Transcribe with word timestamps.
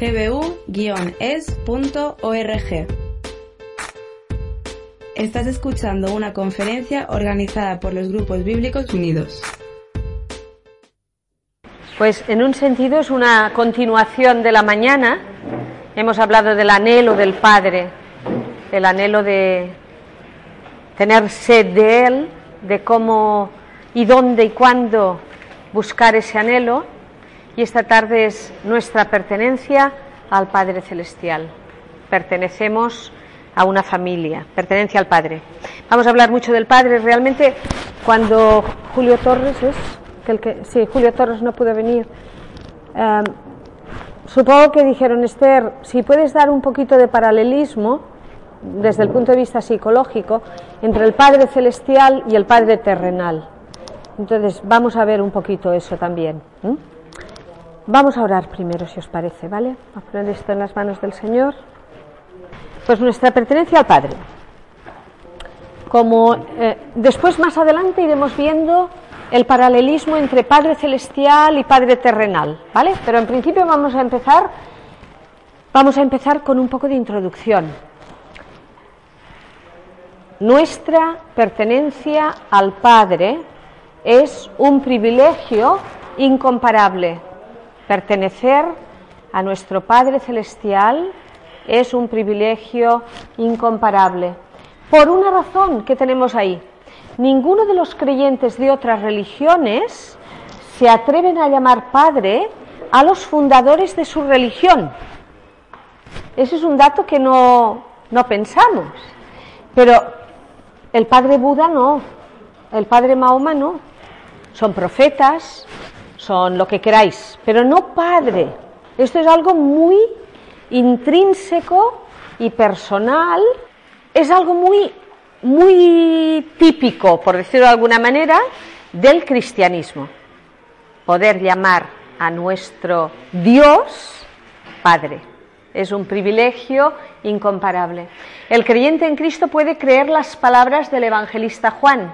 gbu-es.org. 0.00 1.10
Estás 5.14 5.46
escuchando 5.46 6.14
una 6.14 6.32
conferencia 6.32 7.06
organizada 7.10 7.78
por 7.78 7.92
los 7.92 8.08
Grupos 8.08 8.42
Bíblicos 8.42 8.94
Unidos. 8.94 9.42
Pues 11.98 12.24
en 12.28 12.42
un 12.42 12.54
sentido 12.54 13.00
es 13.00 13.10
una 13.10 13.52
continuación 13.52 14.42
de 14.42 14.52
la 14.52 14.62
mañana. 14.62 15.20
Hemos 15.94 16.18
hablado 16.18 16.54
del 16.54 16.70
anhelo 16.70 17.14
del 17.14 17.34
Padre, 17.34 17.90
el 18.72 18.86
anhelo 18.86 19.22
de 19.22 19.68
tener 20.96 21.28
sed 21.28 21.74
de 21.74 22.06
Él, 22.06 22.28
de 22.62 22.82
cómo 22.82 23.50
y 23.92 24.06
dónde 24.06 24.44
y 24.44 24.50
cuándo 24.50 25.20
buscar 25.74 26.16
ese 26.16 26.38
anhelo. 26.38 26.86
Y 27.56 27.62
esta 27.62 27.82
tarde 27.82 28.26
es 28.26 28.52
nuestra 28.64 29.06
pertenencia 29.06 29.92
al 30.30 30.48
Padre 30.48 30.80
Celestial. 30.80 31.48
Pertenecemos 32.08 33.12
a 33.54 33.64
una 33.64 33.82
familia, 33.82 34.46
pertenencia 34.54 35.00
al 35.00 35.06
Padre. 35.06 35.42
Vamos 35.90 36.06
a 36.06 36.10
hablar 36.10 36.30
mucho 36.30 36.52
del 36.52 36.66
Padre. 36.66 36.98
Realmente, 36.98 37.54
cuando 38.06 38.64
Julio 38.94 39.18
Torres 39.18 39.60
es, 39.62 39.76
que 40.24 40.32
el 40.32 40.40
que, 40.40 40.64
sí, 40.64 40.86
Julio 40.90 41.12
Torres 41.12 41.42
no 41.42 41.52
pudo 41.52 41.74
venir, 41.74 42.06
eh, 42.94 43.22
supongo 44.26 44.70
que 44.70 44.84
dijeron, 44.84 45.24
Esther, 45.24 45.72
si 45.82 46.02
puedes 46.02 46.32
dar 46.32 46.50
un 46.50 46.60
poquito 46.60 46.96
de 46.96 47.08
paralelismo 47.08 48.00
desde 48.62 49.02
el 49.02 49.08
punto 49.08 49.32
de 49.32 49.38
vista 49.38 49.60
psicológico 49.60 50.42
entre 50.82 51.04
el 51.04 51.14
Padre 51.14 51.46
Celestial 51.48 52.24
y 52.28 52.36
el 52.36 52.44
Padre 52.44 52.76
Terrenal. 52.76 53.48
Entonces, 54.18 54.60
vamos 54.64 54.96
a 54.96 55.04
ver 55.04 55.20
un 55.20 55.30
poquito 55.30 55.72
eso 55.72 55.96
también. 55.96 56.42
Vamos 57.86 58.16
a 58.16 58.22
orar 58.22 58.48
primero, 58.48 58.86
si 58.86 58.98
os 58.98 59.08
parece, 59.08 59.48
¿vale? 59.48 59.76
A 59.94 60.00
poner 60.00 60.28
esto 60.28 60.52
en 60.52 60.58
las 60.58 60.74
manos 60.76 61.00
del 61.00 61.12
Señor. 61.12 61.54
Pues 62.86 63.00
nuestra 63.00 63.30
pertenencia 63.30 63.78
al 63.78 63.86
Padre. 63.86 64.16
Como 65.88 66.34
eh, 66.34 66.78
después 66.94 67.38
más 67.38 67.56
adelante 67.58 68.02
iremos 68.02 68.36
viendo 68.36 68.90
el 69.30 69.44
paralelismo 69.44 70.16
entre 70.16 70.44
Padre 70.44 70.74
celestial 70.74 71.58
y 71.58 71.64
Padre 71.64 71.96
terrenal, 71.96 72.60
¿vale? 72.74 72.94
Pero 73.04 73.18
en 73.18 73.26
principio 73.26 73.66
vamos 73.66 73.94
a 73.94 74.00
empezar 74.00 74.50
vamos 75.72 75.96
a 75.98 76.02
empezar 76.02 76.42
con 76.42 76.58
un 76.58 76.68
poco 76.68 76.88
de 76.88 76.94
introducción. 76.94 77.66
Nuestra 80.40 81.16
pertenencia 81.34 82.34
al 82.50 82.72
Padre 82.72 83.40
es 84.04 84.50
un 84.58 84.80
privilegio 84.80 85.78
incomparable. 86.16 87.20
Pertenecer 87.90 88.66
a 89.32 89.42
nuestro 89.42 89.80
Padre 89.80 90.20
celestial 90.20 91.10
es 91.66 91.92
un 91.92 92.06
privilegio 92.06 93.02
incomparable. 93.36 94.36
Por 94.88 95.08
una 95.08 95.28
razón 95.32 95.84
que 95.84 95.96
tenemos 95.96 96.36
ahí. 96.36 96.62
Ninguno 97.18 97.66
de 97.66 97.74
los 97.74 97.96
creyentes 97.96 98.58
de 98.58 98.70
otras 98.70 99.02
religiones 99.02 100.16
se 100.78 100.88
atreven 100.88 101.36
a 101.38 101.48
llamar 101.48 101.90
Padre 101.90 102.48
a 102.92 103.02
los 103.02 103.26
fundadores 103.26 103.96
de 103.96 104.04
su 104.04 104.22
religión. 104.22 104.92
Ese 106.36 106.54
es 106.54 106.62
un 106.62 106.76
dato 106.76 107.04
que 107.04 107.18
no, 107.18 107.82
no 108.12 108.24
pensamos. 108.28 108.86
Pero 109.74 110.00
el 110.92 111.08
Padre 111.08 111.38
Buda 111.38 111.66
no, 111.66 112.02
el 112.70 112.86
Padre 112.86 113.16
Mahoma 113.16 113.52
no. 113.52 113.80
Son 114.52 114.72
profetas, 114.72 115.66
son 116.20 116.58
lo 116.58 116.68
que 116.68 116.80
queráis, 116.80 117.38
pero 117.46 117.64
no 117.64 117.94
Padre. 117.94 118.48
Esto 118.98 119.20
es 119.20 119.26
algo 119.26 119.54
muy 119.54 119.96
intrínseco 120.68 122.06
y 122.38 122.50
personal, 122.50 123.40
es 124.12 124.30
algo 124.30 124.52
muy, 124.52 124.92
muy 125.42 126.46
típico, 126.58 127.20
por 127.20 127.36
decirlo 127.36 127.66
de 127.66 127.72
alguna 127.72 127.98
manera, 127.98 128.38
del 128.92 129.24
cristianismo. 129.24 130.08
Poder 131.06 131.40
llamar 131.40 131.86
a 132.18 132.30
nuestro 132.30 133.10
Dios 133.32 134.26
Padre. 134.82 135.20
Es 135.72 135.90
un 135.90 136.04
privilegio 136.04 136.92
incomparable. 137.22 138.08
El 138.50 138.64
creyente 138.66 139.06
en 139.06 139.16
Cristo 139.16 139.48
puede 139.48 139.78
creer 139.78 140.10
las 140.10 140.36
palabras 140.36 140.90
del 140.90 141.04
evangelista 141.04 141.70
Juan. 141.70 142.12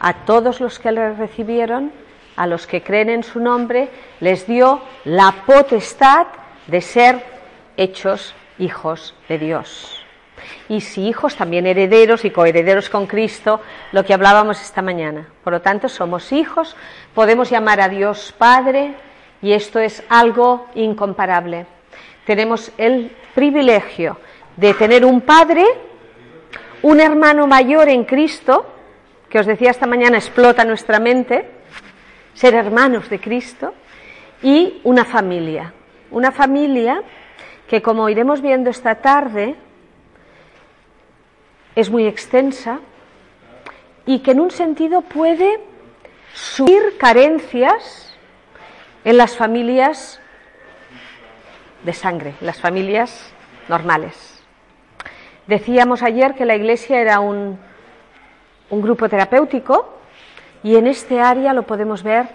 A 0.00 0.24
todos 0.26 0.60
los 0.60 0.78
que 0.78 0.92
le 0.92 1.14
recibieron, 1.14 1.92
a 2.36 2.46
los 2.46 2.66
que 2.66 2.82
creen 2.82 3.10
en 3.10 3.22
su 3.22 3.40
nombre, 3.40 3.88
les 4.20 4.46
dio 4.46 4.82
la 5.04 5.44
potestad 5.46 6.26
de 6.66 6.80
ser 6.80 7.24
hechos 7.76 8.34
hijos 8.58 9.14
de 9.28 9.38
Dios. 9.38 9.98
Y 10.68 10.80
si 10.80 11.06
hijos, 11.06 11.36
también 11.36 11.66
herederos 11.66 12.24
y 12.24 12.30
coherederos 12.30 12.88
con 12.88 13.06
Cristo, 13.06 13.60
lo 13.92 14.04
que 14.04 14.14
hablábamos 14.14 14.60
esta 14.60 14.82
mañana. 14.82 15.28
Por 15.44 15.52
lo 15.52 15.60
tanto, 15.60 15.88
somos 15.88 16.32
hijos, 16.32 16.76
podemos 17.14 17.50
llamar 17.50 17.80
a 17.80 17.88
Dios 17.88 18.34
Padre 18.36 18.94
y 19.40 19.52
esto 19.52 19.78
es 19.78 20.02
algo 20.08 20.66
incomparable. 20.74 21.66
Tenemos 22.24 22.72
el 22.78 23.14
privilegio 23.34 24.18
de 24.56 24.74
tener 24.74 25.04
un 25.04 25.20
Padre, 25.20 25.64
un 26.82 27.00
hermano 27.00 27.46
mayor 27.46 27.88
en 27.88 28.04
Cristo, 28.04 28.66
que 29.28 29.38
os 29.38 29.46
decía 29.46 29.70
esta 29.70 29.86
mañana 29.86 30.18
explota 30.18 30.64
nuestra 30.64 31.00
mente, 31.00 31.48
ser 32.34 32.54
hermanos 32.54 33.08
de 33.08 33.20
Cristo, 33.20 33.74
y 34.42 34.80
una 34.84 35.04
familia. 35.04 35.72
Una 36.10 36.32
familia 36.32 37.02
que 37.68 37.80
como 37.80 38.08
iremos 38.08 38.42
viendo 38.42 38.68
esta 38.68 38.96
tarde, 38.96 39.54
es 41.74 41.88
muy 41.88 42.06
extensa 42.06 42.80
y 44.04 44.18
que 44.18 44.32
en 44.32 44.40
un 44.40 44.50
sentido 44.50 45.00
puede 45.00 45.60
subir 46.34 46.98
carencias 46.98 48.14
en 49.04 49.16
las 49.16 49.36
familias 49.36 50.20
de 51.84 51.92
sangre, 51.94 52.34
las 52.40 52.60
familias 52.60 53.32
normales. 53.68 54.42
Decíamos 55.46 56.02
ayer 56.02 56.34
que 56.34 56.44
la 56.44 56.56
Iglesia 56.56 57.00
era 57.00 57.20
un, 57.20 57.58
un 58.70 58.82
grupo 58.82 59.08
terapéutico 59.08 59.98
y 60.62 60.76
en 60.76 60.86
este 60.86 61.20
área 61.20 61.52
lo 61.52 61.64
podemos 61.64 62.02
ver 62.02 62.26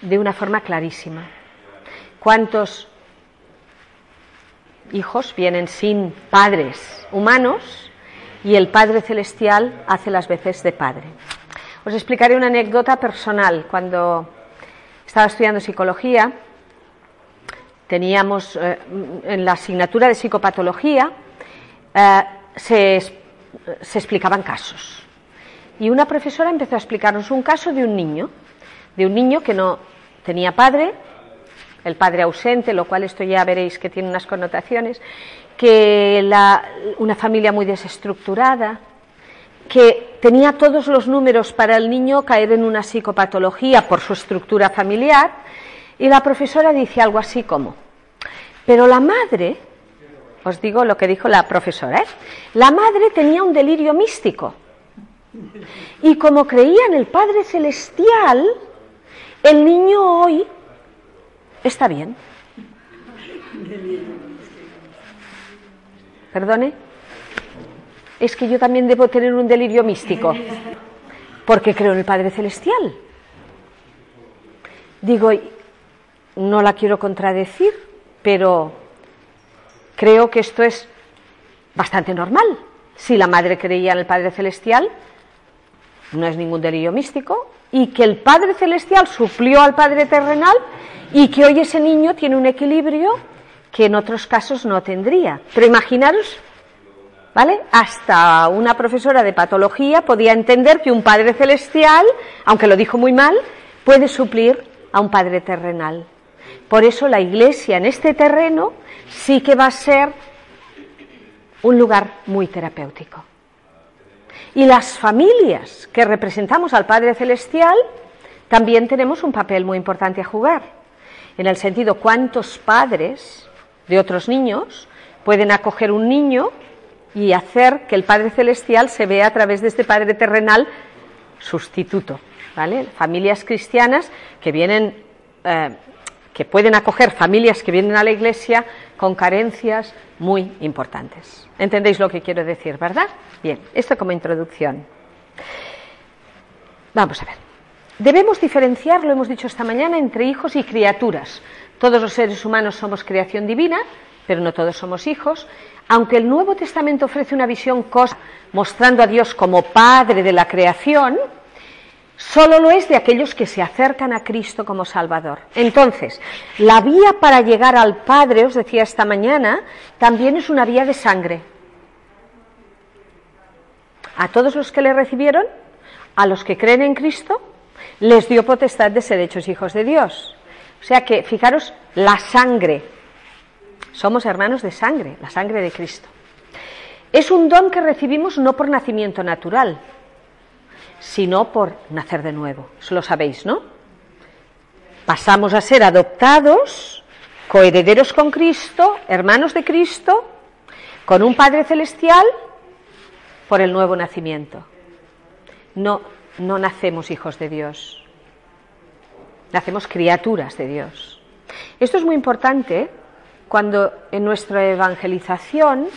de 0.00 0.18
una 0.18 0.32
forma 0.32 0.60
clarísima. 0.60 1.26
¿Cuántos 2.18 2.88
hijos 4.92 5.34
vienen 5.36 5.68
sin 5.68 6.12
padres 6.30 7.06
humanos 7.12 7.90
y 8.44 8.54
el 8.54 8.68
Padre 8.68 9.02
Celestial 9.02 9.84
hace 9.86 10.10
las 10.10 10.28
veces 10.28 10.62
de 10.62 10.72
Padre. 10.72 11.04
Os 11.84 11.94
explicaré 11.94 12.36
una 12.36 12.46
anécdota 12.46 12.96
personal. 12.96 13.66
Cuando 13.70 14.28
estaba 15.06 15.26
estudiando 15.26 15.60
psicología, 15.60 16.32
teníamos 17.86 18.56
eh, 18.56 18.78
en 19.24 19.44
la 19.44 19.52
asignatura 19.52 20.08
de 20.08 20.14
psicopatología, 20.14 21.10
eh, 21.94 22.22
se, 22.56 23.00
se 23.80 23.98
explicaban 23.98 24.42
casos. 24.42 25.02
Y 25.80 25.88
una 25.88 26.04
profesora 26.04 26.50
empezó 26.50 26.74
a 26.74 26.78
explicarnos 26.78 27.30
un 27.30 27.42
caso 27.42 27.72
de 27.72 27.82
un 27.82 27.96
niño, 27.96 28.28
de 28.96 29.06
un 29.06 29.14
niño 29.14 29.40
que 29.40 29.54
no 29.54 29.78
tenía 30.24 30.52
padre, 30.52 30.92
el 31.84 31.96
padre 31.96 32.22
ausente, 32.22 32.74
lo 32.74 32.84
cual 32.84 33.04
esto 33.04 33.24
ya 33.24 33.42
veréis 33.46 33.78
que 33.78 33.88
tiene 33.88 34.10
unas 34.10 34.26
connotaciones, 34.26 35.00
que 35.56 36.22
una 36.98 37.14
familia 37.14 37.50
muy 37.50 37.64
desestructurada, 37.64 38.78
que 39.70 40.18
tenía 40.20 40.52
todos 40.52 40.86
los 40.86 41.08
números 41.08 41.54
para 41.54 41.78
el 41.78 41.88
niño 41.88 42.26
caer 42.26 42.52
en 42.52 42.64
una 42.64 42.82
psicopatología 42.82 43.88
por 43.88 44.00
su 44.00 44.12
estructura 44.12 44.68
familiar, 44.68 45.30
y 45.98 46.08
la 46.08 46.22
profesora 46.22 46.74
dice 46.74 47.00
algo 47.00 47.18
así 47.18 47.44
como, 47.44 47.74
pero 48.66 48.86
la 48.86 49.00
madre, 49.00 49.56
os 50.44 50.60
digo 50.60 50.84
lo 50.84 50.98
que 50.98 51.06
dijo 51.06 51.26
la 51.28 51.48
profesora, 51.48 52.00
¿eh? 52.00 52.06
la 52.54 52.70
madre 52.70 53.10
tenía 53.14 53.42
un 53.42 53.54
delirio 53.54 53.94
místico, 53.94 54.54
y 56.02 56.16
como 56.16 56.46
creía 56.46 56.86
en 56.88 56.94
el 56.94 57.06
Padre 57.06 57.44
Celestial, 57.44 58.44
el 59.42 59.64
niño 59.64 60.22
hoy 60.22 60.46
Está 61.62 61.88
bien. 61.88 62.16
¿Perdone? 66.32 66.72
Es 68.18 68.36
que 68.36 68.48
yo 68.48 68.58
también 68.58 68.88
debo 68.88 69.08
tener 69.08 69.34
un 69.34 69.46
delirio 69.48 69.82
místico, 69.82 70.34
porque 71.44 71.74
creo 71.74 71.92
en 71.92 71.98
el 71.98 72.04
Padre 72.04 72.30
Celestial. 72.30 72.94
Digo, 75.02 75.30
no 76.36 76.62
la 76.62 76.72
quiero 76.74 76.98
contradecir, 76.98 77.72
pero 78.22 78.72
creo 79.96 80.30
que 80.30 80.40
esto 80.40 80.62
es 80.62 80.88
bastante 81.74 82.14
normal. 82.14 82.46
Si 82.96 83.16
la 83.16 83.26
madre 83.26 83.58
creía 83.58 83.92
en 83.92 83.98
el 83.98 84.06
Padre 84.06 84.30
Celestial, 84.30 84.88
no 86.12 86.26
es 86.26 86.36
ningún 86.36 86.60
delirio 86.60 86.92
místico, 86.92 87.50
y 87.72 87.88
que 87.88 88.04
el 88.04 88.16
Padre 88.18 88.54
Celestial 88.54 89.06
suplió 89.06 89.60
al 89.60 89.74
Padre 89.74 90.06
terrenal 90.06 90.56
y 91.12 91.28
que 91.28 91.44
hoy 91.44 91.58
ese 91.60 91.80
niño 91.80 92.14
tiene 92.14 92.36
un 92.36 92.46
equilibrio 92.46 93.10
que 93.70 93.86
en 93.86 93.94
otros 93.94 94.26
casos 94.26 94.66
no 94.66 94.82
tendría. 94.82 95.40
Pero 95.54 95.66
imaginaros, 95.66 96.38
¿vale? 97.34 97.60
Hasta 97.70 98.48
una 98.48 98.76
profesora 98.76 99.22
de 99.22 99.32
patología 99.32 100.02
podía 100.02 100.32
entender 100.32 100.82
que 100.82 100.90
un 100.90 101.02
Padre 101.02 101.32
celestial, 101.34 102.06
aunque 102.44 102.66
lo 102.66 102.76
dijo 102.76 102.98
muy 102.98 103.12
mal, 103.12 103.34
puede 103.84 104.08
suplir 104.08 104.64
a 104.92 105.00
un 105.00 105.10
Padre 105.10 105.40
terrenal. 105.40 106.04
Por 106.68 106.84
eso 106.84 107.06
la 107.08 107.20
Iglesia 107.20 107.76
en 107.76 107.86
este 107.86 108.14
terreno 108.14 108.72
sí 109.08 109.40
que 109.40 109.54
va 109.54 109.66
a 109.66 109.70
ser 109.70 110.12
un 111.62 111.78
lugar 111.78 112.20
muy 112.26 112.46
terapéutico. 112.46 113.24
Y 114.54 114.66
las 114.66 114.98
familias 114.98 115.88
que 115.92 116.04
representamos 116.04 116.74
al 116.74 116.86
Padre 116.86 117.14
Celestial 117.14 117.74
también 118.48 118.88
tenemos 118.88 119.22
un 119.22 119.32
papel 119.32 119.64
muy 119.64 119.76
importante 119.76 120.20
a 120.20 120.24
jugar, 120.24 120.62
en 121.38 121.46
el 121.46 121.56
sentido 121.56 121.94
cuántos 121.94 122.58
padres 122.58 123.48
de 123.86 123.98
otros 123.98 124.28
niños 124.28 124.88
pueden 125.24 125.52
acoger 125.52 125.92
un 125.92 126.08
niño 126.08 126.50
y 127.14 127.32
hacer 127.32 127.86
que 127.86 127.94
el 127.94 128.04
Padre 128.04 128.30
Celestial 128.30 128.88
se 128.88 129.06
vea 129.06 129.26
a 129.26 129.32
través 129.32 129.60
de 129.60 129.68
este 129.68 129.84
Padre 129.84 130.14
terrenal 130.14 130.66
sustituto. 131.38 132.20
¿vale? 132.56 132.84
Familias 132.84 133.44
cristianas 133.44 134.10
que 134.40 134.52
vienen, 134.52 134.94
eh, 135.44 135.76
que 136.40 136.46
pueden 136.46 136.74
acoger 136.74 137.10
familias 137.10 137.62
que 137.62 137.70
vienen 137.70 137.96
a 137.96 138.02
la 138.02 138.12
iglesia 138.12 138.64
con 138.96 139.14
carencias 139.14 139.92
muy 140.18 140.50
importantes. 140.60 141.46
¿Entendéis 141.58 142.00
lo 142.00 142.08
que 142.08 142.22
quiero 142.22 142.46
decir, 142.46 142.78
verdad? 142.78 143.08
Bien, 143.42 143.58
esto 143.74 143.98
como 143.98 144.10
introducción. 144.10 144.86
Vamos 146.94 147.20
a 147.20 147.26
ver. 147.26 147.34
Debemos 147.98 148.40
diferenciar, 148.40 149.04
lo 149.04 149.12
hemos 149.12 149.28
dicho 149.28 149.48
esta 149.48 149.64
mañana, 149.64 149.98
entre 149.98 150.24
hijos 150.24 150.56
y 150.56 150.64
criaturas. 150.64 151.42
Todos 151.78 152.00
los 152.00 152.14
seres 152.14 152.42
humanos 152.46 152.74
somos 152.74 153.04
creación 153.04 153.46
divina, 153.46 153.76
pero 154.26 154.40
no 154.40 154.54
todos 154.54 154.78
somos 154.78 155.06
hijos. 155.06 155.46
Aunque 155.88 156.16
el 156.16 156.26
Nuevo 156.26 156.56
Testamento 156.56 157.04
ofrece 157.04 157.34
una 157.34 157.44
visión 157.44 157.82
cósmica 157.82 158.24
mostrando 158.52 159.02
a 159.02 159.06
Dios 159.06 159.34
como 159.34 159.60
Padre 159.60 160.22
de 160.22 160.32
la 160.32 160.48
creación, 160.48 161.18
solo 162.20 162.60
lo 162.60 162.70
es 162.70 162.86
de 162.88 162.96
aquellos 162.96 163.34
que 163.34 163.46
se 163.46 163.62
acercan 163.62 164.12
a 164.12 164.22
Cristo 164.22 164.64
como 164.64 164.84
Salvador. 164.84 165.40
Entonces, 165.54 166.20
la 166.58 166.80
vía 166.82 167.16
para 167.18 167.40
llegar 167.40 167.76
al 167.76 167.96
Padre, 168.04 168.44
os 168.44 168.54
decía 168.54 168.82
esta 168.82 169.06
mañana, 169.06 169.62
también 169.98 170.36
es 170.36 170.50
una 170.50 170.66
vía 170.66 170.84
de 170.84 170.92
sangre. 170.92 171.40
A 174.16 174.28
todos 174.28 174.54
los 174.54 174.70
que 174.70 174.82
le 174.82 174.92
recibieron, 174.92 175.46
a 176.14 176.26
los 176.26 176.44
que 176.44 176.58
creen 176.58 176.82
en 176.82 176.94
Cristo, 176.94 177.40
les 178.00 178.28
dio 178.28 178.44
potestad 178.44 178.90
de 178.90 179.00
ser 179.00 179.18
hechos 179.18 179.48
hijos 179.48 179.72
de 179.72 179.84
Dios. 179.84 180.36
O 180.80 180.84
sea 180.84 181.04
que, 181.04 181.22
fijaros, 181.22 181.72
la 181.94 182.18
sangre. 182.18 182.82
Somos 183.92 184.26
hermanos 184.26 184.60
de 184.60 184.70
sangre, 184.70 185.16
la 185.22 185.30
sangre 185.30 185.62
de 185.62 185.70
Cristo. 185.70 186.08
Es 187.12 187.30
un 187.30 187.48
don 187.48 187.70
que 187.70 187.80
recibimos 187.80 188.38
no 188.38 188.56
por 188.56 188.68
nacimiento 188.68 189.24
natural, 189.24 189.80
sino 191.00 191.50
por 191.50 191.74
nacer 191.90 192.22
de 192.22 192.32
nuevo. 192.32 192.68
Eso 192.78 192.94
lo 192.94 193.02
sabéis, 193.02 193.44
¿no? 193.44 193.62
Pasamos 195.06 195.54
a 195.54 195.60
ser 195.60 195.82
adoptados, 195.82 197.02
coherederos 197.48 198.12
con 198.12 198.30
Cristo, 198.30 198.96
hermanos 199.08 199.54
de 199.54 199.64
Cristo, 199.64 200.24
con 201.04 201.22
un 201.22 201.34
Padre 201.34 201.64
Celestial, 201.64 202.24
por 203.48 203.60
el 203.60 203.72
nuevo 203.72 203.96
nacimiento. 203.96 204.64
No, 205.74 206.02
no 206.38 206.58
nacemos 206.58 207.10
hijos 207.10 207.38
de 207.38 207.48
Dios, 207.48 208.04
nacemos 209.52 209.88
criaturas 209.88 210.56
de 210.56 210.68
Dios. 210.68 211.20
Esto 211.80 211.96
es 211.96 212.04
muy 212.04 212.14
importante 212.14 212.90
cuando 213.48 213.92
en 214.12 214.24
nuestra 214.24 214.64
evangelización 214.70 215.88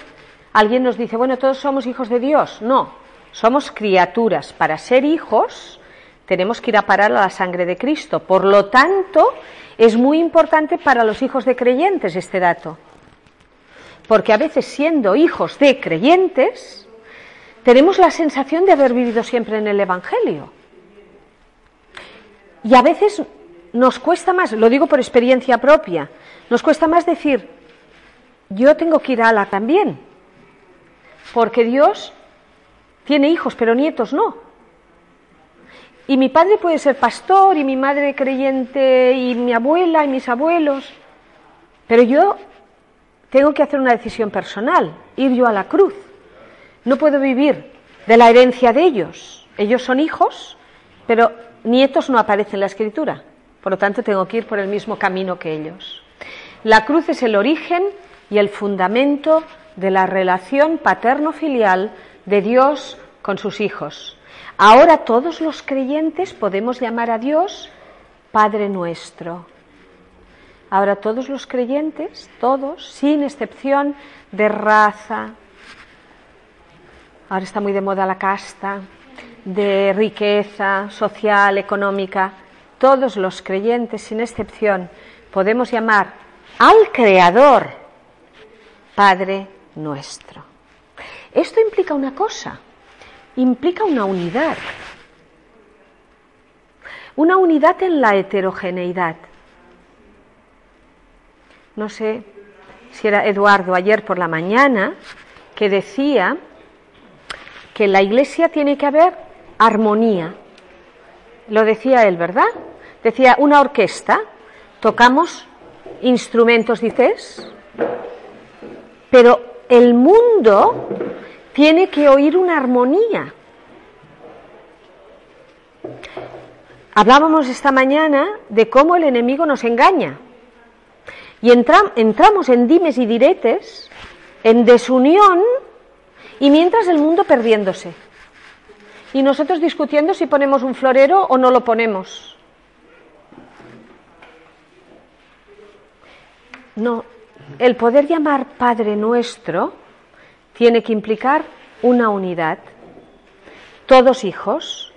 alguien 0.53 0.81
nos 0.81 0.97
dice, 0.97 1.17
bueno, 1.17 1.38
todos 1.38 1.59
somos 1.59 1.85
hijos 1.85 2.09
de 2.09 2.19
Dios. 2.19 2.61
No, 2.61 3.02
somos 3.33 3.71
criaturas. 3.71 4.53
Para 4.53 4.77
ser 4.77 5.03
hijos 5.03 5.80
tenemos 6.25 6.62
que 6.62 6.71
ir 6.71 6.77
a 6.77 6.83
parar 6.83 7.12
a 7.12 7.21
la 7.21 7.30
sangre 7.30 7.65
de 7.65 7.75
Cristo. 7.75 8.21
Por 8.21 8.45
lo 8.45 8.68
tanto, 8.68 9.33
es 9.77 9.97
muy 9.97 10.19
importante 10.19 10.77
para 10.77 11.03
los 11.03 11.21
hijos 11.21 11.44
de 11.44 11.56
creyentes 11.57 12.15
este 12.15 12.39
dato. 12.39 12.77
Porque 14.07 14.31
a 14.31 14.38
veces 14.38 14.65
siendo 14.65 15.15
hijos 15.15 15.59
de 15.59 15.80
creyentes, 15.80 16.88
tenemos 17.63 17.97
la 17.97 18.12
sensación 18.12 18.65
de 18.65 18.71
haber 18.71 18.94
vivido 18.94 19.24
siempre 19.24 19.57
en 19.57 19.68
el 19.68 19.79
Evangelio. 19.79 20.51
Y 22.63 22.75
a 22.75 22.81
veces 22.81 23.21
nos 23.74 24.00
cuesta 24.00 24.31
más, 24.31 24.53
lo 24.53 24.69
digo 24.69 24.88
por 24.88 25.00
experiencia 25.00 25.57
propia, 25.57 26.09
nos 26.50 26.62
cuesta 26.62 26.88
más 26.88 27.06
decir, 27.06 27.50
yo 28.50 28.77
tengo 28.77 29.00
que 29.00 29.13
ir 29.13 29.21
a 29.21 29.33
la 29.33 29.47
también, 29.47 30.00
porque 31.33 31.63
Dios 31.63 32.13
tiene 33.03 33.29
hijos, 33.29 33.55
pero 33.55 33.75
nietos 33.75 34.13
no. 34.13 34.35
Y 36.07 36.17
mi 36.17 36.29
padre 36.29 36.57
puede 36.57 36.79
ser 36.79 36.97
pastor, 36.97 37.57
y 37.57 37.63
mi 37.63 37.75
madre 37.75 38.13
creyente, 38.13 39.13
y 39.13 39.35
mi 39.35 39.53
abuela, 39.53 40.03
y 40.03 40.07
mis 40.07 40.27
abuelos, 40.27 40.94
pero 41.88 42.03
yo 42.03 42.38
tengo 43.29 43.53
que 43.53 43.63
hacer 43.63 43.79
una 43.79 43.94
decisión 43.94 44.29
personal, 44.29 44.94
ir 45.15 45.31
yo 45.31 45.47
a 45.47 45.51
la 45.51 45.65
cruz. 45.65 45.94
No 46.85 46.97
puedo 46.97 47.19
vivir 47.19 47.71
de 48.05 48.17
la 48.17 48.29
herencia 48.29 48.73
de 48.73 48.83
ellos. 48.83 49.47
Ellos 49.57 49.83
son 49.83 50.00
hijos, 50.00 50.57
pero 51.07 51.31
nietos 51.63 52.09
no 52.09 52.19
aparecen 52.19 52.55
en 52.55 52.59
la 52.61 52.65
escritura. 52.65 53.23
Por 53.61 53.71
lo 53.71 53.77
tanto, 53.77 54.03
tengo 54.03 54.27
que 54.27 54.38
ir 54.38 54.45
por 54.45 54.59
el 54.59 54.67
mismo 54.67 54.97
camino 54.97 55.39
que 55.39 55.53
ellos. 55.53 56.03
La 56.63 56.85
cruz 56.85 57.09
es 57.09 57.23
el 57.23 57.35
origen 57.35 57.83
y 58.29 58.38
el 58.38 58.50
fundamento 58.50 59.44
de 59.75 59.91
la 59.91 60.05
relación 60.05 60.77
paterno-filial 60.77 61.91
de 62.25 62.41
Dios 62.41 62.97
con 63.21 63.37
sus 63.37 63.61
hijos. 63.61 64.17
Ahora 64.57 64.97
todos 64.99 65.41
los 65.41 65.63
creyentes 65.63 66.33
podemos 66.33 66.79
llamar 66.79 67.11
a 67.11 67.17
Dios 67.17 67.69
Padre 68.31 68.69
nuestro. 68.69 69.45
Ahora 70.69 70.95
todos 70.95 71.29
los 71.29 71.45
creyentes, 71.45 72.29
todos, 72.39 72.91
sin 72.91 73.21
excepción 73.23 73.95
de 74.31 74.49
raza, 74.49 75.31
ahora 77.29 77.43
está 77.43 77.61
muy 77.61 77.73
de 77.73 77.81
moda 77.81 78.07
la 78.07 78.17
casta, 78.17 78.81
de 79.45 79.93
riqueza 79.93 80.89
social, 80.89 81.57
económica, 81.57 82.33
todos 82.79 83.17
los 83.17 83.41
creyentes, 83.41 84.01
sin 84.01 84.19
excepción, 84.19 84.89
podemos 85.31 85.71
llamar 85.71 86.13
al 86.59 86.91
Creador 86.91 87.67
Padre 88.95 89.47
nuestro. 89.75 90.52
Esto 91.33 91.59
implica 91.59 91.93
una 91.93 92.13
cosa, 92.13 92.59
implica 93.35 93.83
una 93.83 94.05
unidad, 94.05 94.55
una 97.15 97.37
unidad 97.37 97.81
en 97.81 98.01
la 98.01 98.15
heterogeneidad. 98.15 99.15
No 101.75 101.89
sé 101.89 102.23
si 102.91 103.07
era 103.07 103.25
Eduardo 103.25 103.73
ayer 103.73 104.05
por 104.05 104.19
la 104.19 104.27
mañana 104.27 104.93
que 105.55 105.69
decía 105.69 106.37
que 107.73 107.85
en 107.85 107.91
la 107.91 108.03
iglesia 108.03 108.49
tiene 108.49 108.77
que 108.77 108.85
haber 108.85 109.15
armonía. 109.57 110.35
Lo 111.47 111.63
decía 111.63 112.07
él, 112.07 112.17
¿verdad? 112.17 112.49
Decía, 113.03 113.35
una 113.39 113.59
orquesta, 113.59 114.21
tocamos 114.79 115.47
instrumentos, 116.01 116.79
dices, 116.79 117.51
pero 119.09 119.52
el 119.70 119.93
mundo 119.93 120.89
tiene 121.53 121.89
que 121.89 122.10
oír 122.10 122.38
una 122.38 122.58
armonía. 122.58 123.34
Hablábamos 126.96 127.48
esta 127.50 127.72
mañana 127.72 128.27
de 128.50 128.70
cómo 128.70 128.96
el 128.96 129.03
enemigo 129.03 129.46
nos 129.46 129.63
engaña. 129.63 130.20
Y 131.41 131.51
entramos 131.51 132.50
en 132.50 132.67
dimes 132.67 132.98
y 132.98 133.05
diretes, 133.05 133.89
en 134.43 134.63
desunión, 134.63 135.41
y 136.39 136.50
mientras 136.50 136.88
el 136.88 137.00
mundo 137.00 137.24
perdiéndose. 137.24 137.93
Y 139.13 139.24
nosotros 139.24 139.60
discutiendo 139.60 140.13
si 140.13 140.25
ponemos 140.25 140.63
un 140.63 140.75
florero 140.75 141.24
o 141.24 141.38
no 141.38 141.51
lo 141.51 141.63
ponemos. 141.63 142.36
No, 146.75 147.05
el 147.60 147.75
poder 147.75 148.07
llamar 148.07 148.45
Padre 148.57 148.95
nuestro 148.95 149.74
tiene 150.53 150.83
que 150.83 150.93
implicar 150.93 151.43
una 151.81 152.10
unidad. 152.10 152.60
Todos 153.86 154.24
hijos, 154.24 154.93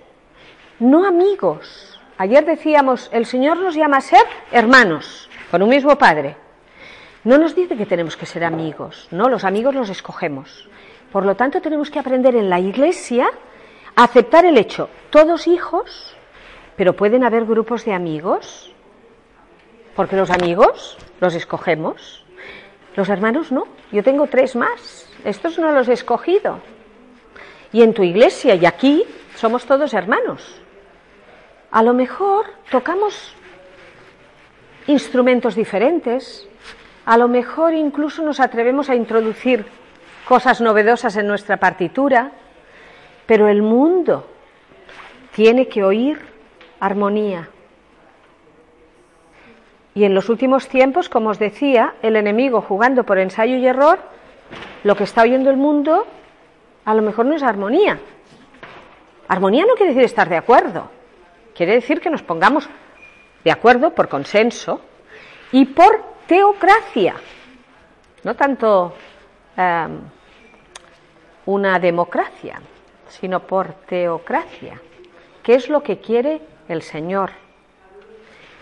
no 0.79 1.05
amigos. 1.05 1.99
Ayer 2.17 2.45
decíamos, 2.45 3.09
el 3.13 3.25
Señor 3.25 3.57
nos 3.57 3.75
llama 3.75 3.97
a 3.97 4.01
ser 4.01 4.25
hermanos, 4.51 5.29
con 5.51 5.61
un 5.61 5.69
mismo 5.69 5.97
Padre. 5.97 6.35
No 7.23 7.37
nos 7.37 7.55
dice 7.55 7.75
que 7.75 7.85
tenemos 7.85 8.15
que 8.15 8.25
ser 8.25 8.43
amigos, 8.43 9.07
no, 9.11 9.27
los 9.29 9.43
amigos 9.43 9.75
los 9.75 9.89
escogemos. 9.89 10.69
Por 11.11 11.25
lo 11.25 11.35
tanto, 11.35 11.61
tenemos 11.61 11.89
que 11.89 11.99
aprender 11.99 12.35
en 12.35 12.49
la 12.49 12.59
Iglesia 12.59 13.27
a 13.95 14.03
aceptar 14.03 14.45
el 14.45 14.57
hecho, 14.57 14.89
todos 15.09 15.47
hijos, 15.47 16.15
pero 16.75 16.95
pueden 16.95 17.23
haber 17.23 17.45
grupos 17.45 17.85
de 17.85 17.93
amigos, 17.93 18.71
porque 19.95 20.15
los 20.15 20.29
amigos 20.29 20.97
los 21.19 21.33
escogemos. 21.33 22.23
Los 22.97 23.09
hermanos 23.09 23.51
no, 23.51 23.67
yo 23.91 24.01
tengo 24.03 24.25
tres 24.25 24.55
más, 24.55 25.07
estos 25.23 25.59
no 25.59 25.71
los 25.71 25.87
he 25.87 25.93
escogido. 25.93 26.61
Y 27.71 27.83
en 27.83 27.93
tu 27.93 28.01
iglesia 28.01 28.55
y 28.55 28.65
aquí 28.65 29.05
somos 29.35 29.67
todos 29.67 29.93
hermanos. 29.93 30.59
A 31.69 31.83
lo 31.83 31.93
mejor 31.93 32.47
tocamos 32.71 33.35
instrumentos 34.87 35.53
diferentes, 35.53 36.49
a 37.05 37.19
lo 37.19 37.27
mejor 37.27 37.75
incluso 37.75 38.23
nos 38.23 38.39
atrevemos 38.39 38.89
a 38.89 38.95
introducir 38.95 39.63
cosas 40.27 40.59
novedosas 40.59 41.15
en 41.17 41.27
nuestra 41.27 41.57
partitura, 41.57 42.31
pero 43.27 43.47
el 43.47 43.61
mundo 43.61 44.27
tiene 45.35 45.67
que 45.67 45.83
oír 45.83 46.17
armonía. 46.79 47.47
Y 49.97 50.05
en 50.05 50.13
los 50.13 50.29
últimos 50.29 50.67
tiempos, 50.67 51.09
como 51.09 51.31
os 51.31 51.39
decía, 51.39 51.95
el 52.03 52.17
enemigo 52.17 52.61
jugando 52.61 53.03
por 53.03 53.17
ensayo 53.17 53.55
y 53.55 53.65
error, 53.65 53.97
lo 54.83 54.95
que 54.95 55.05
está 55.05 55.23
oyendo 55.23 55.49
el 55.49 55.57
mundo 55.57 56.05
a 56.85 56.93
lo 56.93 57.01
mejor 57.01 57.25
no 57.25 57.35
es 57.35 57.41
armonía. 57.41 57.97
Armonía 59.27 59.65
no 59.65 59.73
quiere 59.73 59.93
decir 59.93 60.05
estar 60.05 60.29
de 60.29 60.37
acuerdo, 60.37 60.91
quiere 61.55 61.73
decir 61.73 61.99
que 61.99 62.11
nos 62.11 62.21
pongamos 62.21 62.69
de 63.43 63.51
acuerdo 63.51 63.95
por 63.95 64.07
consenso 64.07 64.81
y 65.51 65.65
por 65.65 65.99
teocracia, 66.27 67.15
no 68.23 68.35
tanto 68.35 68.93
em, 69.57 69.99
una 71.47 71.79
democracia, 71.79 72.61
sino 73.09 73.39
por 73.39 73.73
teocracia. 73.87 74.79
¿Qué 75.41 75.55
es 75.55 75.69
lo 75.69 75.81
que 75.81 75.97
quiere 75.97 76.39
el 76.69 76.83
Señor? 76.83 77.46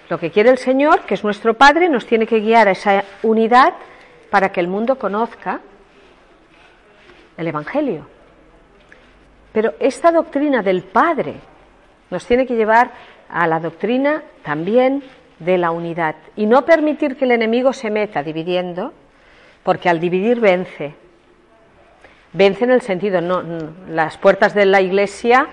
Lo 0.09 0.19
que 0.19 0.31
quiere 0.31 0.49
el 0.49 0.57
Señor, 0.57 1.01
que 1.01 1.15
es 1.15 1.23
nuestro 1.23 1.55
Padre, 1.55 1.89
nos 1.89 2.05
tiene 2.05 2.27
que 2.27 2.39
guiar 2.39 2.67
a 2.67 2.71
esa 2.71 3.03
unidad 3.23 3.73
para 4.29 4.51
que 4.51 4.59
el 4.59 4.67
mundo 4.67 4.97
conozca 4.97 5.61
el 7.37 7.47
Evangelio. 7.47 8.07
Pero 9.51 9.73
esta 9.79 10.11
doctrina 10.11 10.61
del 10.61 10.83
Padre 10.83 11.35
nos 12.09 12.25
tiene 12.25 12.45
que 12.45 12.55
llevar 12.55 12.91
a 13.29 13.47
la 13.47 13.59
doctrina 13.59 14.23
también 14.43 15.03
de 15.39 15.57
la 15.57 15.71
unidad 15.71 16.15
y 16.35 16.45
no 16.45 16.65
permitir 16.65 17.17
que 17.17 17.25
el 17.25 17.31
enemigo 17.31 17.73
se 17.73 17.89
meta 17.89 18.21
dividiendo, 18.23 18.93
porque 19.63 19.89
al 19.89 19.99
dividir 19.99 20.39
vence. 20.39 20.93
Vence 22.33 22.65
en 22.65 22.71
el 22.71 22.81
sentido, 22.81 23.21
no, 23.21 23.41
las 23.89 24.17
puertas 24.17 24.53
de 24.53 24.65
la 24.65 24.81
iglesia 24.81 25.47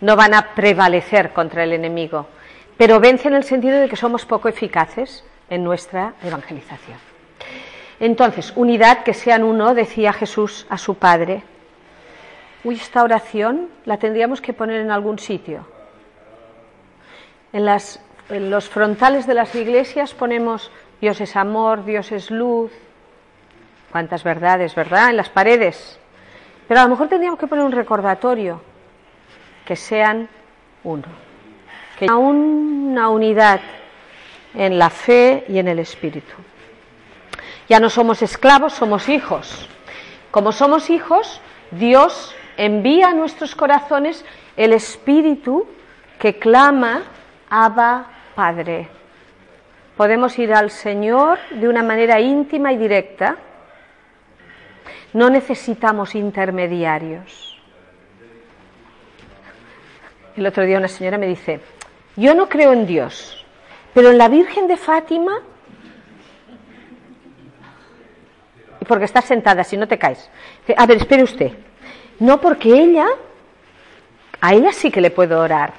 no 0.00 0.16
van 0.16 0.34
a 0.34 0.54
prevalecer 0.54 1.32
contra 1.32 1.64
el 1.64 1.72
enemigo, 1.72 2.26
pero 2.76 3.00
vence 3.00 3.28
en 3.28 3.34
el 3.34 3.44
sentido 3.44 3.78
de 3.78 3.88
que 3.88 3.96
somos 3.96 4.26
poco 4.26 4.48
eficaces 4.48 5.24
en 5.48 5.64
nuestra 5.64 6.14
evangelización. 6.22 6.98
Entonces, 8.00 8.52
unidad, 8.56 9.04
que 9.04 9.14
sean 9.14 9.44
uno, 9.44 9.74
decía 9.74 10.12
Jesús 10.12 10.66
a 10.68 10.78
su 10.78 10.96
Padre. 10.96 11.42
Uy, 12.64 12.74
esta 12.76 13.02
oración 13.02 13.68
la 13.84 13.98
tendríamos 13.98 14.40
que 14.40 14.52
poner 14.52 14.80
en 14.80 14.90
algún 14.90 15.18
sitio. 15.18 15.66
En, 17.52 17.68
en 18.30 18.50
los 18.50 18.68
frontales 18.68 19.26
de 19.26 19.34
las 19.34 19.54
iglesias 19.54 20.14
ponemos 20.14 20.70
Dios 21.00 21.20
es 21.20 21.36
amor, 21.36 21.84
Dios 21.84 22.10
es 22.12 22.30
luz. 22.30 22.72
Cuántas 23.92 24.24
verdades, 24.24 24.74
¿verdad? 24.74 25.10
En 25.10 25.16
las 25.16 25.28
paredes. 25.28 26.00
Pero 26.66 26.80
a 26.80 26.84
lo 26.84 26.90
mejor 26.90 27.08
tendríamos 27.08 27.38
que 27.38 27.46
poner 27.46 27.64
un 27.64 27.72
recordatorio 27.72 28.60
que 29.64 29.76
sean 29.76 30.28
uno, 30.82 31.04
que 31.98 32.04
haya 32.04 32.16
una 32.16 33.08
unidad 33.08 33.60
en 34.54 34.78
la 34.78 34.90
fe 34.90 35.44
y 35.48 35.58
en 35.58 35.68
el 35.68 35.78
espíritu. 35.78 36.34
Ya 37.68 37.80
no 37.80 37.90
somos 37.90 38.22
esclavos, 38.22 38.74
somos 38.74 39.08
hijos. 39.08 39.68
Como 40.30 40.52
somos 40.52 40.90
hijos, 40.90 41.40
Dios 41.70 42.34
envía 42.56 43.08
a 43.08 43.14
nuestros 43.14 43.54
corazones 43.54 44.24
el 44.56 44.72
espíritu 44.72 45.66
que 46.18 46.38
clama 46.38 47.02
Abba 47.48 48.06
Padre. 48.34 48.88
Podemos 49.96 50.38
ir 50.38 50.52
al 50.52 50.70
Señor 50.70 51.38
de 51.50 51.68
una 51.68 51.82
manera 51.82 52.20
íntima 52.20 52.72
y 52.72 52.76
directa. 52.76 53.36
No 55.12 55.30
necesitamos 55.30 56.14
intermediarios. 56.14 57.54
El 60.36 60.46
otro 60.46 60.64
día 60.64 60.78
una 60.78 60.88
señora 60.88 61.16
me 61.16 61.28
dice, 61.28 61.60
yo 62.16 62.34
no 62.34 62.48
creo 62.48 62.72
en 62.72 62.86
Dios, 62.86 63.44
pero 63.92 64.10
en 64.10 64.18
la 64.18 64.28
Virgen 64.28 64.68
de 64.68 64.76
Fátima, 64.76 65.40
porque 68.86 69.06
está 69.06 69.22
sentada, 69.22 69.64
si 69.64 69.76
no 69.76 69.88
te 69.88 69.98
caes. 69.98 70.30
A 70.76 70.86
ver, 70.86 70.98
espere 70.98 71.22
usted. 71.22 71.52
No, 72.20 72.40
porque 72.40 72.68
ella, 72.68 73.06
a 74.40 74.54
ella 74.54 74.72
sí 74.72 74.90
que 74.90 75.00
le 75.00 75.10
puedo 75.10 75.40
orar. 75.40 75.72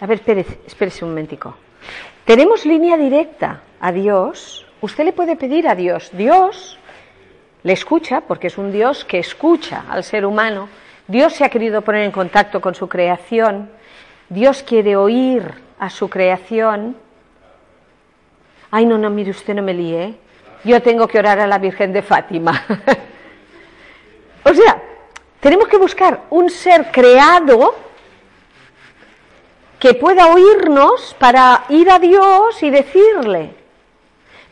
A 0.00 0.06
ver, 0.06 0.18
espérese, 0.18 0.58
espérese 0.66 1.04
un 1.04 1.12
momentico. 1.12 1.56
Tenemos 2.24 2.66
línea 2.66 2.96
directa 2.96 3.62
a 3.80 3.92
Dios. 3.92 4.66
Usted 4.80 5.04
le 5.04 5.12
puede 5.12 5.36
pedir 5.36 5.68
a 5.68 5.76
Dios. 5.76 6.10
Dios 6.12 6.78
le 7.62 7.72
escucha, 7.72 8.22
porque 8.22 8.48
es 8.48 8.58
un 8.58 8.72
Dios 8.72 9.04
que 9.04 9.18
escucha 9.18 9.84
al 9.88 10.02
ser 10.02 10.26
humano 10.26 10.68
Dios 11.08 11.32
se 11.32 11.44
ha 11.44 11.48
querido 11.48 11.80
poner 11.80 12.02
en 12.04 12.10
contacto 12.10 12.60
con 12.60 12.74
su 12.74 12.86
creación, 12.86 13.70
Dios 14.28 14.62
quiere 14.62 14.96
oír 14.96 15.54
a 15.78 15.88
su 15.90 16.08
creación. 16.10 16.96
Ay, 18.70 18.84
no, 18.84 18.98
no, 18.98 19.10
mire 19.10 19.30
usted, 19.30 19.54
no 19.54 19.62
me 19.62 19.74
líe. 19.74 20.14
Yo 20.64 20.82
tengo 20.82 21.08
que 21.08 21.18
orar 21.18 21.40
a 21.40 21.46
la 21.46 21.58
Virgen 21.58 21.92
de 21.92 22.02
Fátima. 22.02 22.62
o 24.44 24.52
sea, 24.52 24.82
tenemos 25.40 25.68
que 25.68 25.78
buscar 25.78 26.24
un 26.30 26.50
ser 26.50 26.90
creado 26.90 27.74
que 29.78 29.94
pueda 29.94 30.26
oírnos 30.26 31.14
para 31.18 31.64
ir 31.68 31.90
a 31.90 31.98
Dios 31.98 32.62
y 32.62 32.70
decirle. 32.70 33.54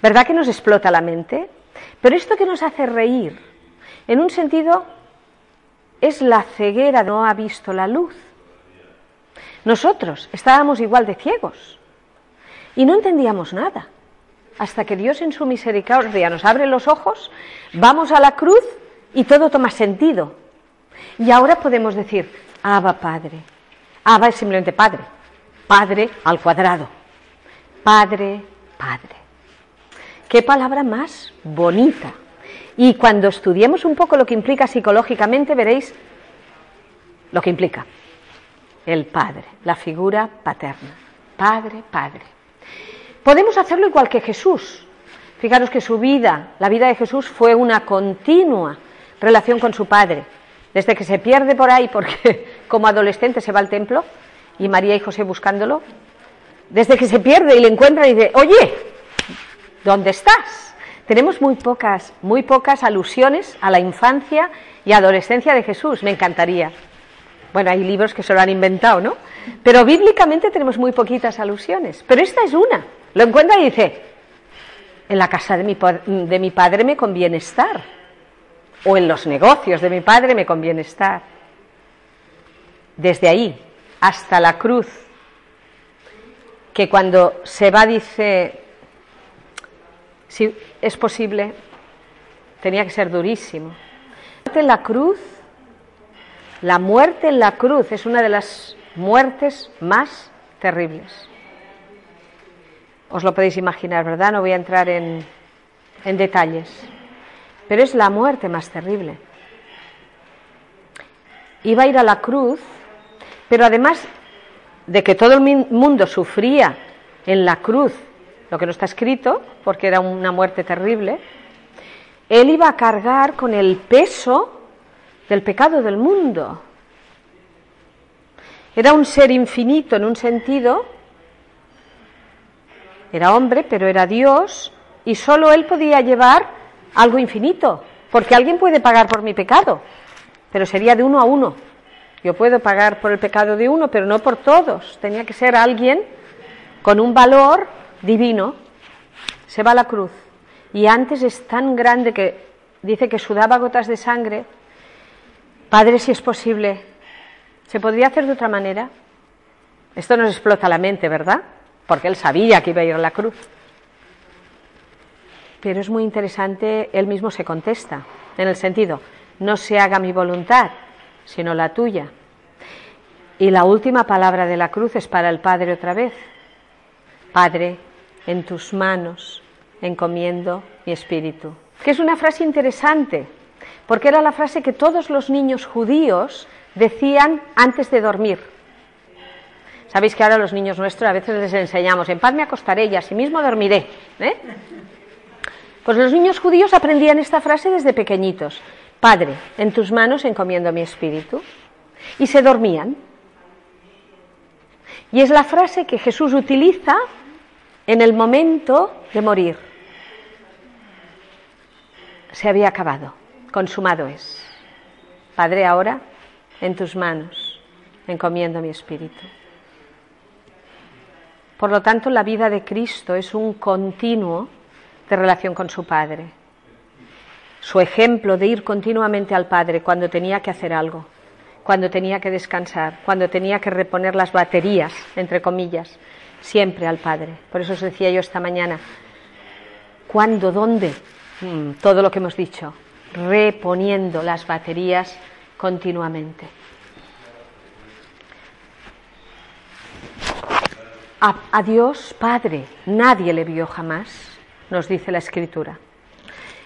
¿Verdad 0.01 0.27
que 0.27 0.33
nos 0.33 0.49
explota 0.49 0.91
la 0.91 1.01
mente? 1.01 1.51
Pero 2.01 2.17
esto 2.17 2.37
que 2.37 2.47
nos 2.47 2.63
hace 2.63 2.87
reír, 2.87 3.39
en 4.07 4.21
un 4.21 4.31
sentido 4.31 4.85
es 6.01 6.23
la 6.23 6.43
ceguera, 6.43 7.03
no 7.03 7.27
ha 7.27 7.35
visto 7.35 7.73
la 7.73 7.89
luz. 7.89 8.15
Nosotros 9.67 10.29
estábamos 10.33 10.79
igual 10.79 11.07
de 11.07 11.17
ciegos 11.17 11.77
y 12.77 12.85
no 12.85 12.95
entendíamos 12.95 13.53
nada. 13.53 13.89
Hasta 14.59 14.85
que 14.85 14.97
Dios 14.97 15.21
en 15.23 15.33
su 15.33 15.45
misericordia 15.45 16.31
nos 16.31 16.45
abre 16.45 16.69
los 16.69 16.87
ojos, 16.87 17.33
vamos 17.73 18.13
a 18.13 18.21
la 18.21 18.37
cruz 18.37 18.63
y 19.13 19.25
todo 19.25 19.51
toma 19.51 19.71
sentido. 19.71 20.35
Y 21.19 21.33
ahora 21.33 21.57
podemos 21.57 21.97
decir, 21.97 22.31
Abba 22.63 22.93
Padre. 22.93 23.41
Abba 24.05 24.29
es 24.29 24.37
simplemente 24.37 24.73
Padre. 24.73 25.01
Padre 25.67 26.11
al 26.23 26.39
cuadrado. 26.39 26.89
Padre, 27.83 28.43
Padre. 28.79 29.17
Qué 30.29 30.43
palabra 30.43 30.85
más 30.85 31.35
bonita. 31.43 32.13
Y 32.77 32.95
cuando 32.95 33.27
estudiemos 33.27 33.85
un 33.85 33.97
poco 33.97 34.17
lo 34.17 34.27
que 34.27 34.35
implica 34.35 34.69
psicológicamente, 34.69 35.57
veréis 35.57 35.93
lo 37.33 37.43
que 37.43 37.51
implica 37.51 37.85
el 38.87 39.07
padre, 39.07 39.45
la 39.65 39.75
figura 39.75 40.29
paterna. 40.43 40.95
Padre, 41.37 41.83
padre. 41.91 42.23
Podemos 43.23 43.59
hacerlo 43.59 43.89
igual 43.89 44.09
que 44.09 44.21
Jesús. 44.21 44.87
Fijaros 45.41 45.69
que 45.69 45.81
su 45.81 45.99
vida, 45.99 46.55
la 46.59 46.69
vida 46.69 46.87
de 46.87 46.95
Jesús, 46.95 47.29
fue 47.29 47.55
una 47.55 47.85
continua 47.85 48.79
relación 49.21 49.59
con 49.59 49.75
su 49.75 49.87
padre. 49.87 50.25
Desde 50.73 50.95
que 50.95 51.05
se 51.05 51.19
pierde 51.19 51.55
por 51.55 51.71
ahí, 51.71 51.89
porque 51.89 52.55
como 52.69 52.87
adolescente 52.87 53.41
se 53.41 53.53
va 53.53 53.61
al 53.61 53.69
templo, 53.69 54.05
y 54.59 54.69
María 54.69 54.95
y 54.95 55.01
José 55.01 55.25
buscándolo, 55.25 55.83
desde 56.71 56.97
que 56.97 57.07
se 57.07 57.21
pierde 57.21 57.57
y 57.57 57.61
le 57.61 57.69
encuentra 57.69 58.07
y 58.07 58.15
dice, 58.15 58.31
oye, 58.35 58.75
¿dónde 59.85 60.11
estás? 60.11 60.67
tenemos 61.07 61.41
muy 61.41 61.55
pocas, 61.55 62.13
muy 62.21 62.43
pocas 62.43 62.83
alusiones 62.83 63.57
a 63.61 63.71
la 63.71 63.79
infancia 63.79 64.51
y 64.85 64.93
adolescencia 64.93 65.55
de 65.55 65.63
Jesús. 65.63 66.03
Me 66.03 66.11
encantaría. 66.11 66.73
Bueno, 67.57 67.71
hay 67.71 67.83
libros 67.83 68.13
que 68.13 68.23
se 68.23 68.35
lo 68.35 68.41
han 68.43 68.51
inventado, 68.51 69.01
¿no? 69.01 69.17
Pero 69.63 69.83
bíblicamente 69.83 70.51
tenemos 70.51 70.77
muy 70.77 70.93
poquitas 70.93 71.41
alusiones. 71.41 72.05
Pero 72.07 72.21
esta 72.21 72.45
es 72.45 72.53
una. 72.53 72.85
Lo 73.15 73.25
encuentra 73.25 73.59
y 73.59 73.65
dice, 73.65 73.99
en 75.09 75.17
la 75.19 75.27
casa 75.27 75.57
de 75.57 75.65
mi, 75.65 75.75
de 75.75 76.39
mi 76.39 76.51
padre 76.51 76.85
me 76.85 76.99
conviene 76.99 77.39
estar. 77.39 77.83
O 78.85 78.99
en 78.99 79.09
los 79.09 79.27
negocios 79.27 79.81
de 79.81 79.89
mi 79.89 80.03
padre 80.03 80.35
me 80.35 80.45
conviene 80.45 80.83
estar. 80.83 81.23
Desde 82.95 83.27
ahí 83.27 83.59
hasta 84.01 84.39
la 84.39 84.59
cruz, 84.59 84.89
que 86.75 86.91
cuando 86.91 87.41
se 87.45 87.71
va 87.71 87.87
dice, 87.87 88.61
si 90.29 90.55
es 90.83 90.95
posible, 90.99 91.55
tenía 92.61 92.85
que 92.85 92.91
ser 92.91 93.11
durísimo. 93.11 93.75
La 94.55 94.83
cruz, 94.83 95.19
la 96.63 96.79
muerte 96.79 97.29
en 97.29 97.39
la 97.39 97.53
cruz 97.53 97.93
es 97.93 98.07
una 98.07 98.23
de 98.23 98.29
las 98.29 98.77
muertes 98.95 99.71
más 99.81 100.31
terribles. 100.61 101.29
Os 103.11 103.23
lo 103.23 103.35
podéis 103.35 103.57
imaginar, 103.57 104.05
¿verdad? 104.05 104.33
No 104.33 104.41
voy 104.41 104.53
a 104.53 104.57
entrar 104.57 104.89
en, 104.89 105.25
en 106.05 106.17
detalles, 106.17 106.69
pero 107.69 107.83
es 107.83 107.95
la 107.95 108.11
muerte 108.11 108.49
más 108.49 108.71
terrible. 108.71 109.19
Iba 111.63 111.85
a 111.85 111.87
ir 111.87 111.99
a 111.99 112.03
la 112.03 112.21
cruz, 112.21 112.61
pero 113.49 113.65
además 113.65 114.03
de 114.87 115.03
que 115.03 115.15
todo 115.15 115.35
el 115.35 115.41
mundo 115.41 116.07
sufría 116.07 116.77
en 117.27 117.45
la 117.45 117.57
cruz 117.57 117.93
lo 118.51 118.59
que 118.59 118.67
no 118.67 118.73
está 118.73 118.85
escrito, 118.85 119.43
porque 119.65 119.89
era 119.89 120.01
una 120.01 120.31
muerte 120.31 120.63
terrible, 120.63 121.19
él 122.29 122.51
iba 122.51 122.69
a 122.69 122.77
cargar 122.77 123.35
con 123.35 123.55
el 123.55 123.77
peso 123.77 124.56
del 125.29 125.43
pecado 125.43 125.83
del 125.83 125.97
mundo. 125.97 126.63
Era 128.75 128.93
un 128.93 129.05
ser 129.05 129.31
infinito 129.31 129.97
en 129.97 130.05
un 130.05 130.17
sentido, 130.17 130.85
era 133.13 133.35
hombre, 133.35 133.65
pero 133.69 133.87
era 133.87 134.07
Dios, 134.07 134.73
y 135.05 135.15
solo 135.15 135.53
él 135.53 135.65
podía 135.65 136.01
llevar 136.01 136.47
algo 136.95 137.19
infinito, 137.19 137.83
porque 138.11 138.35
alguien 138.35 138.59
puede 138.59 138.81
pagar 138.81 139.09
por 139.09 139.23
mi 139.23 139.33
pecado, 139.33 139.81
pero 140.53 140.67
sería 140.67 140.95
de 140.95 141.03
uno 141.03 141.21
a 141.21 141.25
uno. 141.25 141.55
Yo 142.23 142.35
puedo 142.35 142.59
pagar 142.59 143.01
por 143.01 143.13
el 143.13 143.19
pecado 143.19 143.57
de 143.57 143.69
uno, 143.69 143.89
pero 143.89 144.05
no 144.05 144.19
por 144.19 144.37
todos. 144.39 144.99
Tenía 145.01 145.25
que 145.25 145.33
ser 145.33 145.55
alguien 145.55 146.03
con 146.83 146.99
un 146.99 147.15
valor 147.15 147.69
divino. 148.03 148.55
Se 149.47 149.63
va 149.63 149.71
a 149.71 149.75
la 149.75 149.85
cruz. 149.85 150.11
Y 150.73 150.87
antes 150.87 151.23
es 151.23 151.47
tan 151.47 151.77
grande 151.77 152.13
que 152.13 152.47
dice 152.83 153.09
que 153.09 153.21
sudaba 153.21 153.59
gotas 153.59 153.87
de 153.87 153.97
sangre. 153.97 154.45
Padre, 155.69 155.99
si 155.99 156.13
es 156.13 156.23
posible, 156.23 156.81
¿se 157.67 157.81
podría 157.81 158.07
hacer 158.07 158.27
de 158.27 158.33
otra 158.33 158.49
manera? 158.49 158.91
Esto 159.95 160.17
nos 160.17 160.31
explota 160.31 160.69
la 160.69 160.79
mente, 160.79 161.09
¿verdad? 161.09 161.43
Porque 161.87 162.09
él 162.09 162.17
sabía 162.17 162.63
que 162.63 162.71
iba 162.71 162.83
a 162.83 162.85
ir 162.85 162.95
a 162.95 162.99
la 162.99 163.11
cruz. 163.11 163.35
Pero 165.61 165.81
es 165.81 165.91
muy 165.91 166.05
interesante, 166.05 166.91
él 166.93 167.07
mismo 167.07 167.31
se 167.31 167.45
contesta, 167.45 168.05
en 168.39 168.47
el 168.47 168.57
sentido, 168.57 169.01
no 169.41 169.57
se 169.57 169.79
haga 169.79 169.99
mi 169.99 170.13
voluntad, 170.13 170.71
sino 171.25 171.55
la 171.55 171.75
tuya. 171.75 172.11
Y 173.39 173.51
la 173.51 173.65
última 173.65 174.05
palabra 174.05 174.47
de 174.47 174.57
la 174.57 174.71
cruz 174.71 174.97
es 174.97 175.09
para 175.09 175.29
el 175.29 175.41
Padre 175.41 175.73
otra 175.73 175.95
vez. 175.95 176.13
Padre, 177.33 177.77
en 178.27 178.45
tus 178.45 178.73
manos 178.73 179.43
encomiendo 179.83 180.63
mi 180.87 180.93
espíritu. 180.93 181.53
Que 181.85 181.91
es 181.91 181.99
una 181.99 182.17
frase 182.17 182.45
interesante, 182.45 183.27
porque 183.87 184.09
era 184.09 184.23
la 184.23 184.33
frase 184.33 184.63
que 184.63 184.73
todos 184.73 185.11
los 185.11 185.31
niños 185.31 185.67
judíos 185.67 186.49
decían 186.75 187.41
antes 187.55 187.91
de 187.91 188.01
dormir. 188.01 188.39
Sabéis 189.89 190.15
que 190.15 190.25
ahora 190.25 190.39
los 190.39 190.53
niños 190.53 190.79
nuestros 190.79 191.09
a 191.09 191.13
veces 191.13 191.41
les 191.41 191.55
enseñamos, 191.55 192.09
en 192.09 192.19
paz 192.19 192.35
me 192.35 192.43
acostaré 192.43 192.87
y 192.87 192.97
así 192.97 193.15
mismo 193.15 193.41
dormiré. 193.41 193.87
¿eh? 194.19 194.37
Pues 195.85 195.97
los 195.97 196.13
niños 196.13 196.41
judíos 196.41 196.75
aprendían 196.75 197.19
esta 197.19 197.41
frase 197.41 197.71
desde 197.71 197.93
pequeñitos. 197.93 198.61
Padre, 198.99 199.35
en 199.57 199.73
tus 199.73 199.93
manos 199.93 200.25
encomiendo 200.25 200.73
mi 200.73 200.81
espíritu. 200.81 201.41
Y 202.19 202.27
se 202.27 202.43
dormían. 202.43 202.97
Y 205.13 205.21
es 205.21 205.31
la 205.31 205.45
frase 205.45 205.87
que 205.87 205.99
Jesús 205.99 206.35
utiliza 206.35 206.97
en 207.87 208.01
el 208.01 208.13
momento 208.13 208.93
de 209.15 209.23
morir. 209.23 209.57
Se 212.33 212.49
había 212.49 212.69
acabado, 212.69 213.15
consumado 213.57 214.07
es. 214.07 214.39
Padre, 215.35 215.65
ahora 215.65 215.99
en 216.61 216.77
tus 216.77 216.95
manos 216.95 217.59
encomiendo 218.07 218.61
mi 218.61 218.69
espíritu. 218.69 219.25
Por 221.57 221.71
lo 221.71 221.81
tanto, 221.81 222.11
la 222.11 222.23
vida 222.23 222.51
de 222.51 222.65
Cristo 222.65 223.15
es 223.15 223.33
un 223.33 223.55
continuo 223.55 224.51
de 225.09 225.17
relación 225.17 225.55
con 225.55 225.71
su 225.71 225.85
Padre. 225.85 226.27
Su 227.61 227.81
ejemplo 227.81 228.37
de 228.37 228.47
ir 228.47 228.63
continuamente 228.63 229.35
al 229.35 229.47
Padre 229.47 229.81
cuando 229.81 230.11
tenía 230.11 230.41
que 230.41 230.51
hacer 230.51 230.75
algo, 230.75 231.07
cuando 231.63 231.89
tenía 231.89 232.21
que 232.21 232.31
descansar, 232.31 232.99
cuando 233.07 233.31
tenía 233.31 233.59
que 233.59 233.71
reponer 233.71 234.15
las 234.15 234.33
baterías, 234.33 234.93
entre 235.17 235.41
comillas, 235.41 235.99
siempre 236.43 236.87
al 236.87 236.99
Padre. 236.99 237.39
Por 237.51 237.63
eso 237.63 237.73
os 237.73 237.81
decía 237.81 238.11
yo 238.11 238.21
esta 238.21 238.39
mañana, 238.39 238.79
¿cuándo, 240.07 240.53
dónde? 240.53 240.93
Mm, 241.41 241.71
todo 241.81 242.03
lo 242.03 242.11
que 242.11 242.19
hemos 242.19 242.37
dicho, 242.37 242.75
reponiendo 243.17 244.23
las 244.23 244.47
baterías 244.47 245.17
continuamente. 245.57 246.47
A, 251.19 251.63
Dios 251.63 252.15
Padre 252.19 252.67
nadie 252.85 253.33
le 253.33 253.43
vio 253.45 253.67
jamás, 253.67 254.39
nos 254.71 254.87
dice 254.87 255.11
la 255.11 255.19
Escritura. 255.19 255.79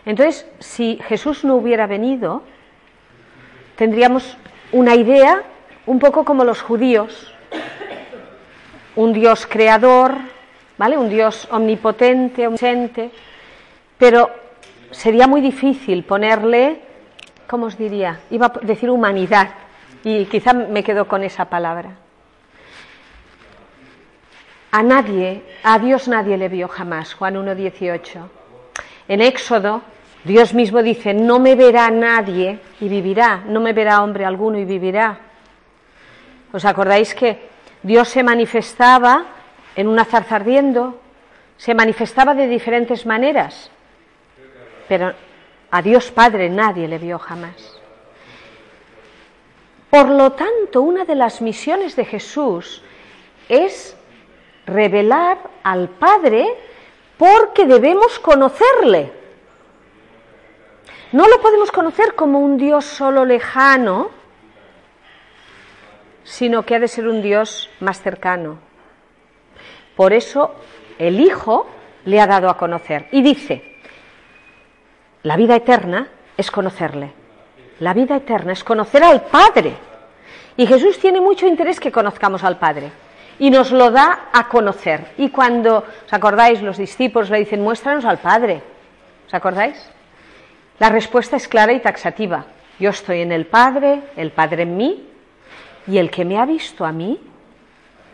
Entonces, 0.04 0.44
si 0.58 0.98
Jesús 1.06 1.44
no 1.44 1.54
hubiera 1.54 1.86
venido, 1.86 2.42
tendríamos 3.76 4.36
una 4.72 4.96
idea 4.96 5.42
un 5.86 5.98
poco 5.98 6.24
como 6.24 6.44
los 6.44 6.60
judíos, 6.60 7.32
un 8.96 9.12
Dios 9.12 9.46
creador, 9.46 10.14
¿vale? 10.76 10.98
Un 10.98 11.08
Dios 11.08 11.46
omnipotente, 11.50 12.46
omnisciente, 12.46 13.12
pero 13.98 14.30
sería 14.90 15.26
muy 15.26 15.40
difícil 15.40 16.04
ponerle, 16.04 16.80
¿cómo 17.46 17.66
os 17.66 17.78
diría? 17.78 18.20
Iba 18.30 18.46
a 18.46 18.52
decir 18.62 18.90
humanidad, 18.90 19.50
y 20.04 20.24
quizá 20.26 20.52
me 20.52 20.82
quedo 20.82 21.06
con 21.06 21.22
esa 21.22 21.46
palabra. 21.46 21.96
A 24.72 24.82
nadie, 24.82 25.42
a 25.64 25.78
Dios 25.78 26.06
nadie 26.06 26.36
le 26.36 26.48
vio 26.48 26.68
jamás, 26.68 27.14
Juan 27.14 27.34
1.18. 27.34 28.20
En 29.08 29.20
Éxodo, 29.20 29.82
Dios 30.22 30.54
mismo 30.54 30.82
dice, 30.82 31.12
no 31.12 31.38
me 31.38 31.56
verá 31.56 31.90
nadie 31.90 32.60
y 32.80 32.88
vivirá, 32.88 33.42
no 33.46 33.60
me 33.60 33.72
verá 33.72 34.02
hombre 34.02 34.24
alguno 34.24 34.58
y 34.58 34.64
vivirá. 34.64 35.18
¿Os 36.52 36.64
acordáis 36.64 37.14
que 37.14 37.48
Dios 37.82 38.08
se 38.08 38.22
manifestaba 38.22 39.24
en 39.74 39.88
una 39.88 40.04
zarza 40.04 40.36
ardiendo? 40.36 41.00
Se 41.56 41.74
manifestaba 41.74 42.34
de 42.34 42.46
diferentes 42.46 43.06
maneras, 43.06 43.70
pero 44.90 45.14
a 45.70 45.82
Dios 45.82 46.10
Padre 46.10 46.50
nadie 46.50 46.88
le 46.88 46.98
vio 46.98 47.16
jamás. 47.16 47.78
Por 49.88 50.08
lo 50.08 50.32
tanto, 50.32 50.82
una 50.82 51.04
de 51.04 51.14
las 51.14 51.40
misiones 51.40 51.94
de 51.94 52.04
Jesús 52.04 52.82
es 53.48 53.96
revelar 54.66 55.38
al 55.62 55.90
Padre 55.90 56.56
porque 57.16 57.66
debemos 57.66 58.18
conocerle. 58.18 59.12
No 61.12 61.28
lo 61.28 61.40
podemos 61.40 61.70
conocer 61.70 62.16
como 62.16 62.40
un 62.40 62.56
Dios 62.56 62.84
solo 62.84 63.24
lejano, 63.24 64.10
sino 66.24 66.66
que 66.66 66.74
ha 66.74 66.80
de 66.80 66.88
ser 66.88 67.06
un 67.06 67.22
Dios 67.22 67.70
más 67.78 68.02
cercano. 68.02 68.58
Por 69.94 70.12
eso 70.12 70.52
el 70.98 71.20
Hijo 71.20 71.68
le 72.04 72.20
ha 72.20 72.26
dado 72.26 72.50
a 72.50 72.56
conocer. 72.56 73.06
Y 73.12 73.22
dice, 73.22 73.69
la 75.22 75.36
vida 75.36 75.56
eterna 75.56 76.08
es 76.36 76.50
conocerle. 76.50 77.12
La 77.80 77.94
vida 77.94 78.16
eterna 78.16 78.52
es 78.52 78.64
conocer 78.64 79.02
al 79.02 79.22
Padre. 79.22 79.74
Y 80.56 80.66
Jesús 80.66 80.98
tiene 80.98 81.20
mucho 81.20 81.46
interés 81.46 81.80
que 81.80 81.92
conozcamos 81.92 82.44
al 82.44 82.58
Padre 82.58 82.90
y 83.38 83.50
nos 83.50 83.72
lo 83.72 83.90
da 83.90 84.28
a 84.32 84.48
conocer. 84.48 85.12
Y 85.16 85.30
cuando, 85.30 85.84
¿os 86.06 86.12
acordáis? 86.12 86.60
Los 86.60 86.76
discípulos 86.76 87.30
le 87.30 87.38
dicen, 87.38 87.62
muéstranos 87.62 88.04
al 88.04 88.18
Padre. 88.18 88.62
¿Os 89.26 89.34
acordáis? 89.34 89.76
La 90.78 90.90
respuesta 90.90 91.36
es 91.36 91.48
clara 91.48 91.72
y 91.72 91.80
taxativa. 91.80 92.44
Yo 92.78 92.90
estoy 92.90 93.22
en 93.22 93.32
el 93.32 93.46
Padre, 93.46 94.02
el 94.16 94.30
Padre 94.30 94.62
en 94.62 94.76
mí, 94.76 95.08
y 95.86 95.98
el 95.98 96.10
que 96.10 96.24
me 96.24 96.38
ha 96.38 96.44
visto 96.44 96.84
a 96.84 96.92
mí, 96.92 97.18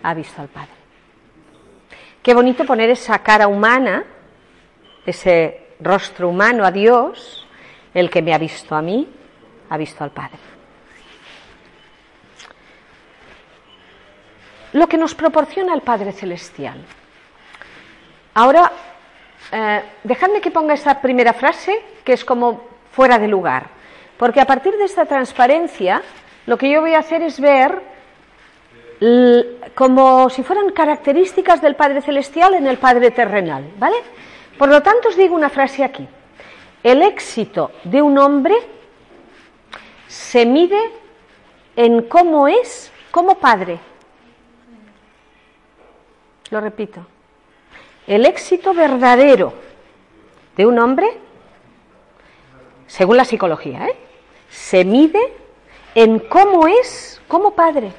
ha 0.03 0.15
visto 0.15 0.41
al 0.41 0.49
Padre. 0.49 0.71
Qué 2.23 2.35
bonito 2.35 2.65
poner 2.65 2.91
esa 2.91 3.19
cara 3.21 3.49
humana, 3.49 4.05
ese 5.05 5.66
rostro 5.81 6.29
humano 6.29 6.65
a 6.65 6.71
Dios, 6.71 7.47
el 7.95 8.11
que 8.11 8.23
me 8.23 8.35
ha 8.35 8.39
visto 8.39 8.75
a 8.75 8.83
mí, 8.83 9.09
ha 9.71 9.77
visto 9.77 10.05
al 10.05 10.11
Padre. 10.11 10.39
lo 14.77 14.87
que 14.89 14.99
nos 14.99 15.15
proporciona 15.15 15.75
el 15.75 15.81
Padre 15.81 16.13
Celestial. 16.13 16.77
Ahora, 18.35 18.71
eh, 19.51 19.83
dejadme 20.05 20.43
que 20.43 20.51
ponga 20.51 20.75
esta 20.75 21.01
primera 21.01 21.33
frase, 21.33 21.83
que 22.05 22.13
es 22.13 22.25
como 22.25 22.61
fuera 22.93 23.19
de 23.19 23.27
lugar, 23.27 23.69
porque 24.19 24.41
a 24.41 24.45
partir 24.47 24.77
de 24.77 24.85
esta 24.85 25.07
transparencia, 25.07 26.03
lo 26.45 26.59
que 26.59 26.71
yo 26.71 26.83
voy 26.83 26.93
a 26.93 26.99
hacer 26.99 27.23
es 27.23 27.41
ver 27.41 27.97
como 29.75 30.31
si 30.31 30.43
fueran 30.43 30.71
características 30.71 31.61
del 31.61 31.77
Padre 31.77 32.01
Celestial 32.01 32.55
en 32.55 32.67
el 32.67 32.79
Padre 32.79 33.11
terrenal, 33.11 33.65
¿vale? 33.79 33.97
Por 34.59 34.69
lo 34.69 34.83
tanto, 34.83 35.09
os 35.09 35.17
digo 35.17 35.35
una 35.35 35.51
frase 35.51 35.85
aquí. 35.85 36.09
El 36.83 37.03
éxito 37.03 37.71
de 37.85 38.01
un 38.01 38.17
hombre 38.19 38.55
se 40.07 40.47
mide 40.47 40.81
en 41.75 42.03
cómo 42.03 42.49
es 42.49 42.93
como 43.11 43.39
padre. 43.39 43.79
Lo 46.51 46.61
repito. 46.61 47.05
El 48.07 48.25
éxito 48.25 48.73
verdadero 48.73 49.53
de 50.57 50.65
un 50.65 50.79
hombre, 50.79 51.09
según 52.87 53.17
la 53.17 53.25
psicología, 53.25 53.89
¿eh? 53.89 53.97
se 54.49 54.85
mide 54.85 55.21
en 55.95 56.21
cómo 56.21 56.67
es 56.67 57.21
como 57.27 57.55
padre. 57.55 57.93